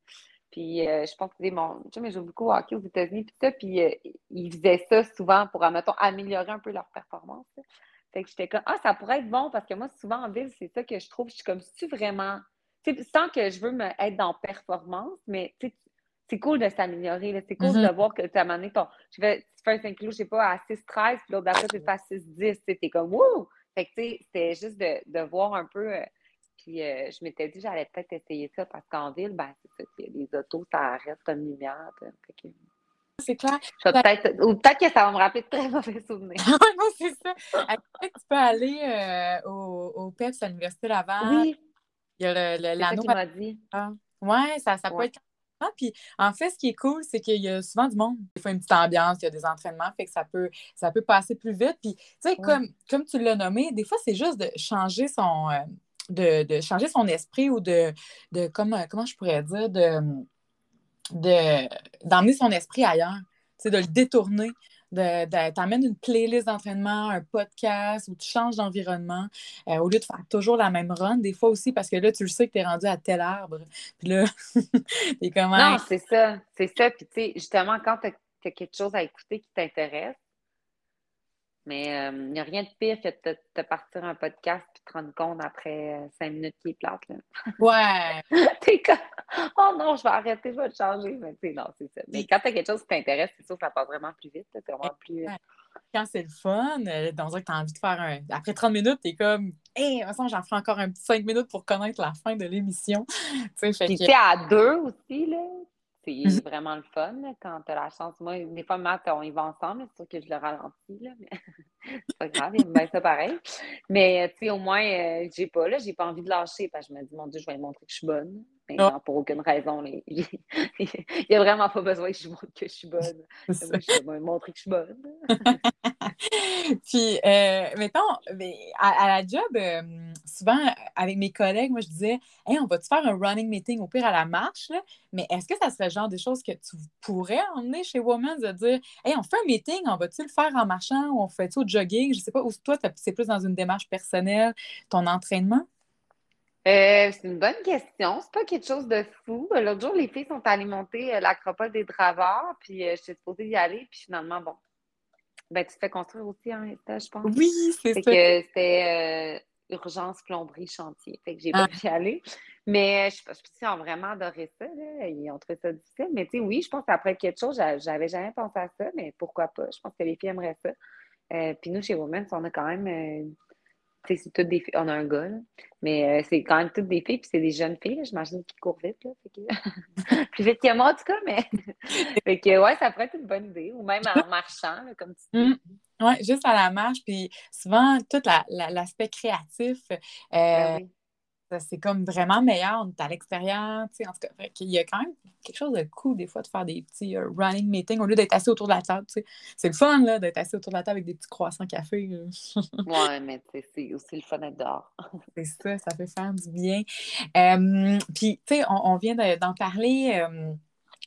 Puis 0.51 0.87
euh, 0.87 1.07
je 1.07 1.15
pense 1.17 1.31
que 1.33 1.51
mon 1.51 1.83
tu 1.85 1.91
sais, 1.95 2.01
mais 2.01 2.11
j'ai 2.11 2.21
beaucoup 2.21 2.51
hockey 2.51 2.75
aux 2.75 2.81
États-Unis, 2.81 3.25
puis 3.25 3.35
ça, 3.41 3.53
puis 3.53 3.83
euh, 3.83 3.91
ils 4.31 4.53
faisaient 4.53 4.85
ça 4.89 5.03
souvent 5.03 5.47
pour, 5.47 5.65
admettons, 5.65 5.93
améliorer 5.93 6.51
un 6.51 6.59
peu 6.59 6.71
leur 6.71 6.87
performance. 6.91 7.47
Fait 8.13 8.23
que 8.23 8.29
j'étais 8.29 8.49
comme, 8.49 8.63
ah, 8.67 8.77
ça 8.83 8.93
pourrait 8.95 9.21
être 9.21 9.31
bon, 9.31 9.51
parce 9.51 9.67
que 9.67 9.73
moi, 9.75 9.89
souvent 9.89 10.25
en 10.25 10.31
ville, 10.31 10.51
c'est 10.59 10.69
ça 10.69 10.85
que 10.85 10.99
je 10.99 11.09
trouve, 11.09 11.29
je 11.31 11.37
suis 11.37 11.45
comme, 11.45 11.61
si 11.61 11.75
tu 11.75 11.87
vraiment, 11.87 12.39
tu 12.85 12.95
sais, 12.95 13.05
sans 13.05 13.31
que 13.31 13.49
je 13.49 13.61
veux 13.61 13.73
me 13.73 13.89
être 13.99 14.17
dans 14.17 14.35
performance, 14.35 15.19
mais 15.27 15.55
tu 15.59 15.73
c'est 16.33 16.39
cool 16.39 16.59
de 16.59 16.69
s'améliorer. 16.71 17.45
C'est 17.47 17.57
cool 17.57 17.69
mm-hmm. 17.69 17.89
de 17.89 17.95
voir 17.95 18.15
que 18.15 18.23
tu 18.23 18.39
as 18.39 18.41
amené 18.41 18.71
ton. 18.71 18.87
Tu 19.11 19.21
fais, 19.21 19.41
tu 19.41 19.63
fais 19.63 19.73
un 19.73 19.83
5 19.83 19.99
kilos, 19.99 20.15
je 20.15 20.19
sais 20.19 20.25
pas, 20.25 20.53
à 20.53 20.57
6-13, 20.57 21.17
puis 21.17 21.25
l'autre 21.29 21.45
d'après, 21.45 21.67
tu 21.69 21.79
fais 21.79 21.91
à 21.91 21.97
6-10. 21.97 22.61
Tu 22.67 22.79
es 22.81 22.89
comme, 22.91 23.13
wouh! 23.13 23.49
Fait 23.75 23.85
que, 23.85 23.91
tu 23.91 24.03
sais, 24.03 24.19
c'était 24.23 24.55
juste 24.55 24.79
de, 24.79 25.03
de, 25.07 25.21
voir 25.27 25.55
un 25.55 25.67
peu. 25.67 25.95
Euh, 25.95 26.05
puis 26.57 26.83
euh, 26.83 27.11
je 27.11 27.23
m'étais 27.23 27.49
dit, 27.49 27.61
j'allais 27.61 27.89
peut-être 27.93 28.15
essayer 28.15 28.51
ça 28.57 28.65
parce 28.65 28.87
qu'en 28.89 29.13
ville, 29.13 29.33
ben, 29.33 29.53
c'est 29.61 29.85
ça, 29.85 30.09
des 30.09 30.29
autos, 30.35 30.65
ça 30.73 30.95
arrête 30.95 31.19
comme 31.23 31.41
lumière. 31.41 31.91
Que... 32.01 32.07
C'est 33.19 33.37
clair. 33.37 33.59
Peut 33.85 33.93
ou 34.43 34.55
peut-être 34.55 34.79
que 34.79 34.91
ça 34.91 35.05
va 35.05 35.13
me 35.13 35.19
rappeler 35.19 35.43
de 35.43 35.49
très 35.49 35.69
mauvais 35.69 36.01
souvenirs. 36.01 36.43
non, 36.49 36.87
c'est 36.97 37.15
ça. 37.23 37.35
Tu 38.03 38.09
peux 38.27 38.37
aller 38.37 38.81
euh, 38.83 39.51
au, 39.51 39.93
au 39.97 40.11
PEPS 40.13 40.43
à 40.43 40.49
l'Université 40.49 40.89
Laval. 40.89 41.43
Oui. 41.43 41.61
Il 42.19 42.25
y 42.25 42.29
a 42.29 42.57
le, 42.57 42.79
l'anneau. 42.79 43.03
dit. 43.37 43.61
Ouais, 44.23 44.59
ça, 44.61 44.79
ça 44.79 44.91
peut 44.91 45.03
être 45.03 45.19
puis 45.77 45.93
en 46.19 46.33
fait, 46.33 46.51
ce 46.51 46.59
qui 46.59 46.69
est 46.69 46.75
cool, 46.75 47.03
c'est 47.05 47.21
qu'il 47.21 47.41
y 47.41 47.49
a 47.49 47.63
souvent 47.63 47.89
du 47.89 47.97
monde. 47.97 48.17
Il 48.37 48.43
faut 48.43 48.49
une 48.49 48.59
petite 48.59 48.73
ambiance, 48.73 49.19
il 49.21 49.25
y 49.25 49.29
a 49.29 49.31
des 49.31 49.45
entraînements, 49.45 49.91
fait 49.97 50.07
que 50.07 50.11
ça 50.11 50.25
peut, 50.25 50.51
ça 50.75 50.91
peut 50.91 51.03
passer 51.03 51.35
plus 51.35 51.53
vite. 51.53 51.79
Puis, 51.81 51.95
tu 51.95 52.05
sais, 52.21 52.37
comme, 52.37 52.69
comme 52.89 53.05
tu 53.05 53.19
l'as 53.19 53.37
nommé, 53.37 53.73
des 53.73 53.85
fois, 53.85 53.99
c'est 54.05 54.15
juste 54.15 54.39
de 54.39 54.51
changer 54.57 55.09
son. 55.09 55.49
Euh, 55.51 55.61
de, 56.11 56.61
changer 56.61 56.89
son 56.89 57.07
esprit 57.07 57.49
ou 57.49 57.61
de, 57.61 57.93
de 58.33 58.49
comment, 58.49 58.85
comment 58.91 59.07
je 59.07 59.17
pourrais 59.17 59.43
dire, 59.43 59.71
de, 59.71 60.01
d'emmener 62.05 62.33
son 62.33 62.51
esprit 62.51 62.85
ailleurs, 62.85 63.19
c'est 63.57 63.71
de 63.71 63.79
le 63.79 63.87
détourner 63.87 64.51
de, 64.93 65.51
t'amènes 65.51 65.85
une 65.85 65.97
playlist 65.97 66.47
d'entraînement, 66.47 67.09
un 67.09 67.21
podcast 67.23 68.09
où 68.09 68.15
tu 68.15 68.29
changes 68.29 68.57
d'environnement 68.57 69.27
euh, 69.69 69.79
au 69.79 69.89
lieu 69.89 69.99
de 69.99 70.05
faire 70.05 70.23
toujours 70.29 70.57
la 70.57 70.71
même 70.71 70.91
run. 70.91 71.17
Des 71.17 71.33
fois 71.33 71.49
aussi, 71.49 71.73
parce 71.73 71.89
que 71.89 71.97
là, 71.97 72.13
tu 72.13 72.25
le 72.25 72.29
sais 72.29 72.47
que 72.47 72.53
tu 72.53 72.59
es 72.59 72.65
rendu 72.65 72.87
à 72.87 72.97
tel 72.97 73.21
arbre. 73.21 73.61
Puis 73.99 74.09
là, 74.09 74.25
t'es 75.21 75.31
comment. 75.31 75.57
Non, 75.57 75.77
c'est 75.87 75.99
ça. 75.99 76.39
C'est 76.57 76.71
ça. 76.77 76.91
Puis 76.91 77.07
tu 77.07 77.13
sais, 77.15 77.33
justement, 77.35 77.79
quand 77.85 77.99
tu 77.99 78.09
as, 78.09 78.51
quelque 78.51 78.77
chose 78.77 78.95
à 78.95 79.03
écouter 79.03 79.41
qui 79.41 79.49
t'intéresse, 79.55 80.17
mais 81.65 81.85
il 81.85 81.91
euh, 81.91 82.11
n'y 82.11 82.41
a 82.41 82.43
rien 82.43 82.63
de 82.65 82.69
pire 82.79 83.01
que 83.01 83.09
de 83.09 83.39
te 83.55 83.61
partir 83.63 84.05
un 84.05 84.15
podcast 84.15 84.67
et 84.75 84.81
te 84.85 84.93
rendre 84.93 85.15
compte 85.15 85.43
après 85.43 85.95
euh, 85.95 86.09
cinq 86.19 86.33
minutes 86.33 86.57
qu'il 86.61 86.73
est 86.73 86.75
plate. 86.75 87.03
Là. 87.09 87.17
Ouais. 87.61 88.23
T'es 88.61 88.83
comme 88.83 88.97
Oh 89.57 89.77
non, 89.79 89.97
je 89.97 90.03
vais 90.03 90.09
arrêter, 90.09 90.53
je 90.53 90.61
vais 90.61 90.69
te 90.69 90.77
changer. 90.77 91.13
Mais 91.21 91.33
tu 91.35 91.49
sais, 91.49 91.53
non, 91.53 91.67
c'est 91.79 91.91
ça. 91.95 92.03
Mais 92.09 92.27
quand 92.27 92.41
tu 92.41 92.49
as 92.49 92.53
quelque 92.53 92.67
chose 92.67 92.83
qui 92.83 92.89
t'intéresse, 92.89 93.31
c'est 93.37 93.47
sûr 93.47 93.57
que 93.57 93.65
ça 93.65 93.71
passe 93.71 93.87
vraiment 93.87 94.13
plus 94.21 94.31
vite. 94.31 94.47
C'est 94.53 94.67
vraiment 94.67 94.95
plus. 94.99 95.27
Euh, 95.27 95.31
quand 95.95 96.05
c'est 96.07 96.23
le 96.23 96.29
fun, 96.29 96.79
dans 97.13 97.37
un 97.37 97.41
que 97.41 97.47
tu 97.47 97.53
as 97.53 97.57
envie 97.57 97.73
de 97.73 97.79
faire 97.79 98.01
un. 98.01 98.19
Après 98.31 98.55
30 98.55 98.73
minutes, 98.73 98.99
tu 99.03 99.11
es 99.11 99.15
comme 99.15 99.53
Hé, 99.77 100.01
hey, 100.01 100.05
j'en 100.29 100.43
ferai 100.43 100.57
encore 100.57 100.79
un 100.79 100.91
petit 100.91 101.03
5 101.03 101.25
minutes 101.25 101.49
pour 101.49 101.65
connaître 101.65 102.01
la 102.01 102.13
fin 102.13 102.37
de 102.37 102.45
l'émission. 102.45 103.07
tu 103.59 103.73
sais, 103.73 103.87
que... 103.87 104.13
à 104.13 104.49
deux 104.49 104.81
aussi, 104.81 105.27
là. 105.27 105.39
C'est 106.05 106.11
mhm. 106.11 106.41
vraiment 106.41 106.75
le 106.75 106.83
fun 106.83 107.15
quand 107.41 107.61
tu 107.65 107.73
as 107.73 107.75
la 107.77 107.91
chance. 107.91 108.19
Moi, 108.21 108.45
des 108.45 108.65
fois, 108.65 108.77
Matt, 108.77 109.03
on 109.07 109.23
y 109.23 109.31
va 109.31 109.45
ensemble, 109.45 109.87
c'est 109.89 109.97
sûr 109.97 110.09
que 110.09 110.21
je 110.21 110.29
le 110.29 110.37
ralentis, 110.37 110.99
là, 111.01 111.11
mais 111.19 111.29
c'est 112.09 112.19
pas 112.19 112.29
grave, 112.29 112.53
il 112.59 112.67
me 112.67 112.73
met 112.73 112.89
ça 112.89 113.01
pareil. 113.01 113.39
Mais 113.89 114.29
tu 114.31 114.47
sais, 114.47 114.51
au 114.51 114.59
moins, 114.59 114.83
euh, 114.83 115.29
j'ai 115.35 115.47
pas, 115.47 115.69
là, 115.69 115.79
j'ai 115.79 115.93
pas 115.93 116.07
envie 116.07 116.23
de 116.23 116.29
lâcher 116.29 116.69
parce 116.69 116.89
que 116.89 116.95
je 116.95 116.99
me 116.99 117.05
dis, 117.05 117.15
mon 117.15 117.29
Dieu, 117.29 117.41
je 117.41 117.47
vais 117.47 117.55
lui 117.55 117.61
montrer 117.61 117.87
que 117.87 117.93
je 117.93 117.99
suis 117.99 118.07
bonne. 118.07 118.45
Mais 118.69 118.77
non, 118.77 119.01
pour 119.05 119.17
aucune 119.17 119.41
raison. 119.41 119.83
il 120.07 120.27
n'y 121.29 121.37
a 121.37 121.39
vraiment 121.39 121.69
pas 121.69 121.83
besoin 121.83 122.11
que 122.11 122.19
je 122.19 122.29
montre 122.29 122.47
que 122.55 122.67
je 122.67 122.73
suis 122.73 122.89
bonne. 122.89 123.23
Moi, 123.49 123.57
je 123.59 124.11
vais 124.11 124.21
montrer 124.21 124.53
que 124.53 124.59
je 124.59 124.63
suis 124.63 124.71
bonne. 124.71 124.97
Puis, 126.87 127.19
euh, 127.25 127.67
mettons, 127.77 128.01
à, 128.79 129.07
la 129.09 129.27
job, 129.27 129.43
euh, 129.57 130.12
souvent, 130.25 130.59
avec 130.97 131.17
mes 131.17 131.31
collègues, 131.31 131.71
moi, 131.71 131.81
je 131.81 131.89
disais, 131.89 132.21
hey, 132.47 132.59
on 132.61 132.67
va-tu 132.67 132.89
faire 132.89 133.07
un 133.07 133.19
running 133.19 133.49
meeting 133.49 133.81
au 133.81 133.89
pire 133.89 134.05
à 134.05 134.13
la 134.13 134.25
marche? 134.25 134.69
Là? 134.71 134.81
Mais 135.13 135.27
est-ce 135.31 135.47
que 135.47 135.55
ça 135.61 135.71
serait 135.71 135.85
le 135.85 135.91
genre 135.91 136.09
de 136.09 136.17
choses 136.17 136.43
que 136.43 136.53
tu 136.53 136.77
pourrais 137.01 137.41
emmener 137.55 137.85
chez 137.85 137.99
Women 137.99 138.39
de 138.41 138.53
dire, 138.53 138.81
hey, 139.05 139.15
on 139.17 139.23
fait 139.23 139.37
un 139.37 139.47
meeting, 139.47 139.81
on 139.87 139.97
va-tu 139.97 140.23
le 140.23 140.29
faire 140.29 140.55
en 140.55 140.67
marchant 140.67 141.09
ou 141.11 141.23
on 141.23 141.29
fait-tu 141.29 141.59
au 141.61 141.65
jogging? 141.67 142.15
Je 142.15 142.21
sais 142.21 142.33
pas, 142.33 142.43
ou 142.43 142.51
toi, 142.65 142.77
c'est 142.97 143.13
plus 143.13 143.27
dans 143.27 143.41
une 143.41 143.55
démarche 143.55 143.89
personnelle, 143.89 144.55
ton 144.89 145.07
entraînement? 145.07 145.67
Euh, 146.67 147.11
c'est 147.11 147.25
une 147.25 147.41
bonne 147.41 147.61
question. 147.65 148.21
C'est 148.21 148.31
pas 148.33 148.45
quelque 148.45 148.67
chose 148.67 148.87
de 148.87 149.05
fou. 149.25 149.49
L'autre 149.51 149.81
jour, 149.81 149.95
les 149.95 150.07
filles 150.07 150.27
sont 150.29 150.43
allées 150.45 150.65
monter 150.65 151.15
euh, 151.15 151.21
l'acropole 151.21 151.73
des 151.73 151.83
Draveurs, 151.83 152.55
puis 152.61 152.87
euh, 152.87 152.95
j'étais 152.97 153.15
supposée 153.15 153.49
y 153.49 153.57
aller, 153.57 153.89
puis 153.91 154.01
finalement, 154.03 154.41
bon. 154.41 154.55
Ben, 155.51 155.67
tu 155.67 155.75
te 155.75 155.79
fais 155.81 155.91
construire 155.91 156.27
aussi 156.27 156.51
un 156.51 156.65
je 156.67 157.09
pense. 157.11 157.25
Oui, 157.37 157.51
c'est 157.83 157.95
ça. 157.95 158.01
que 158.01 158.43
c'était 158.43 159.45
urgence 159.73 160.23
plomberie 160.23 160.67
chantier. 160.67 161.21
Fait 161.25 161.35
que 161.35 161.43
j'ai 161.43 161.53
pas 161.53 161.65
ah. 161.65 161.69
pu 161.69 161.87
y 161.87 161.89
aller. 161.89 162.23
Mais 162.67 163.11
je 163.11 163.17
sais 163.17 163.25
pas, 163.25 163.35
si 163.35 163.67
ont 163.67 163.79
vraiment 163.79 164.13
adoré 164.13 164.51
ça. 164.59 164.67
Là. 164.67 165.09
Ils 165.09 165.31
ont 165.31 165.39
trouvé 165.39 165.59
ça 165.61 165.73
difficile. 165.73 166.09
Mais 166.13 166.25
tu 166.27 166.33
sais, 166.33 166.41
oui, 166.41 166.63
je 166.63 166.69
pense 166.69 166.85
qu'après 166.87 167.17
quelque 167.17 167.41
chose, 167.41 167.61
j'avais 167.79 168.09
jamais 168.09 168.33
pensé 168.33 168.59
à 168.59 168.69
ça, 168.69 168.85
mais 168.95 169.15
pourquoi 169.19 169.49
pas? 169.49 169.67
Je 169.75 169.81
pense 169.81 169.93
que 169.99 170.05
les 170.05 170.17
filles 170.17 170.31
aimeraient 170.31 170.57
ça. 170.63 170.71
puis 171.61 171.71
nous, 171.71 171.83
chez 171.83 171.95
Women, 171.95 172.27
on 172.31 172.45
a 172.45 172.51
quand 172.51 172.67
même 172.67 173.35
c'est 174.09 174.33
toutes 174.33 174.49
des 174.49 174.61
filles. 174.61 174.75
On 174.77 174.89
a 174.89 174.95
un 174.95 175.05
gars, 175.05 175.29
mais 175.81 176.21
euh, 176.21 176.27
c'est 176.29 176.43
quand 176.43 176.57
même 176.57 176.71
toutes 176.71 176.89
des 176.89 177.03
filles, 177.07 177.19
puis 177.19 177.29
c'est 177.31 177.41
des 177.41 177.51
jeunes 177.51 177.77
filles, 177.81 178.01
j'imagine, 178.05 178.45
qui 178.45 178.57
courent 178.57 178.79
vite. 178.83 178.97
Là, 179.05 179.13
Plus 180.33 180.45
vite 180.45 180.61
que 180.61 180.75
moi, 180.75 180.93
en 180.93 180.95
tout 180.95 181.05
cas, 181.05 181.19
mais. 181.25 181.45
fait 182.25 182.41
que, 182.41 182.63
ouais, 182.63 182.77
ça 182.77 182.91
pourrait 182.91 183.07
être 183.07 183.19
une 183.19 183.27
bonne 183.27 183.47
idée. 183.47 183.73
Ou 183.75 183.83
même 183.83 184.03
en 184.15 184.29
marchant, 184.29 184.85
comme 184.99 185.15
tu 185.15 185.25
dis. 185.33 185.49
Mmh. 185.51 185.57
Oui, 186.03 186.15
juste 186.21 186.45
à 186.45 186.55
la 186.55 186.71
marche. 186.71 186.99
Puis 187.05 187.31
souvent, 187.51 187.99
tout 188.11 188.23
l'aspect 188.49 189.09
créatif. 189.09 189.81
Euh, 190.35 190.79
ben 191.51 191.61
c'est 191.61 191.79
comme 191.79 192.05
vraiment 192.05 192.41
meilleur. 192.43 192.83
On 192.85 192.89
est 192.89 193.01
à 193.01 193.09
l'extérieur, 193.09 193.87
tu 193.91 193.97
sais, 193.97 194.09
en 194.09 194.13
tout 194.13 194.21
cas. 194.21 194.45
il 194.61 194.71
y 194.71 194.79
a 194.79 194.85
quand 194.85 194.99
même 195.01 195.13
quelque 195.45 195.57
chose 195.57 195.73
de 195.73 195.83
cool, 195.83 196.17
des 196.17 196.27
fois, 196.27 196.41
de 196.41 196.47
faire 196.47 196.65
des 196.65 196.83
petits 196.83 197.15
euh, 197.15 197.29
running 197.37 197.69
meetings 197.69 198.01
au 198.01 198.07
lieu 198.07 198.15
d'être 198.15 198.33
assis 198.33 198.49
autour 198.49 198.69
de 198.69 198.73
la 198.73 198.81
table, 198.81 199.07
tu 199.07 199.15
sais. 199.15 199.25
C'est 199.57 199.69
le 199.69 199.75
fun, 199.75 200.03
là, 200.03 200.19
d'être 200.19 200.39
assis 200.39 200.57
autour 200.57 200.73
de 200.73 200.79
la 200.79 200.83
table 200.83 200.99
avec 200.99 201.05
des 201.05 201.15
petits 201.15 201.29
croissants 201.29 201.67
café. 201.67 202.09
ouais, 202.87 203.21
mais 203.21 203.43
c'est 203.75 203.93
aussi 203.93 204.17
le 204.17 204.23
fun 204.23 204.39
d'être 204.39 204.57
dehors. 204.57 204.95
c'est 205.37 205.45
ça, 205.45 205.79
ça 205.79 205.95
fait 205.95 206.07
faire 206.07 206.33
du 206.33 206.49
bien. 206.49 206.83
Puis, 208.15 208.41
tu 208.47 208.55
sais, 208.55 208.65
on, 208.71 208.97
vient 208.97 209.15
d'en 209.37 209.53
parler 209.53 210.25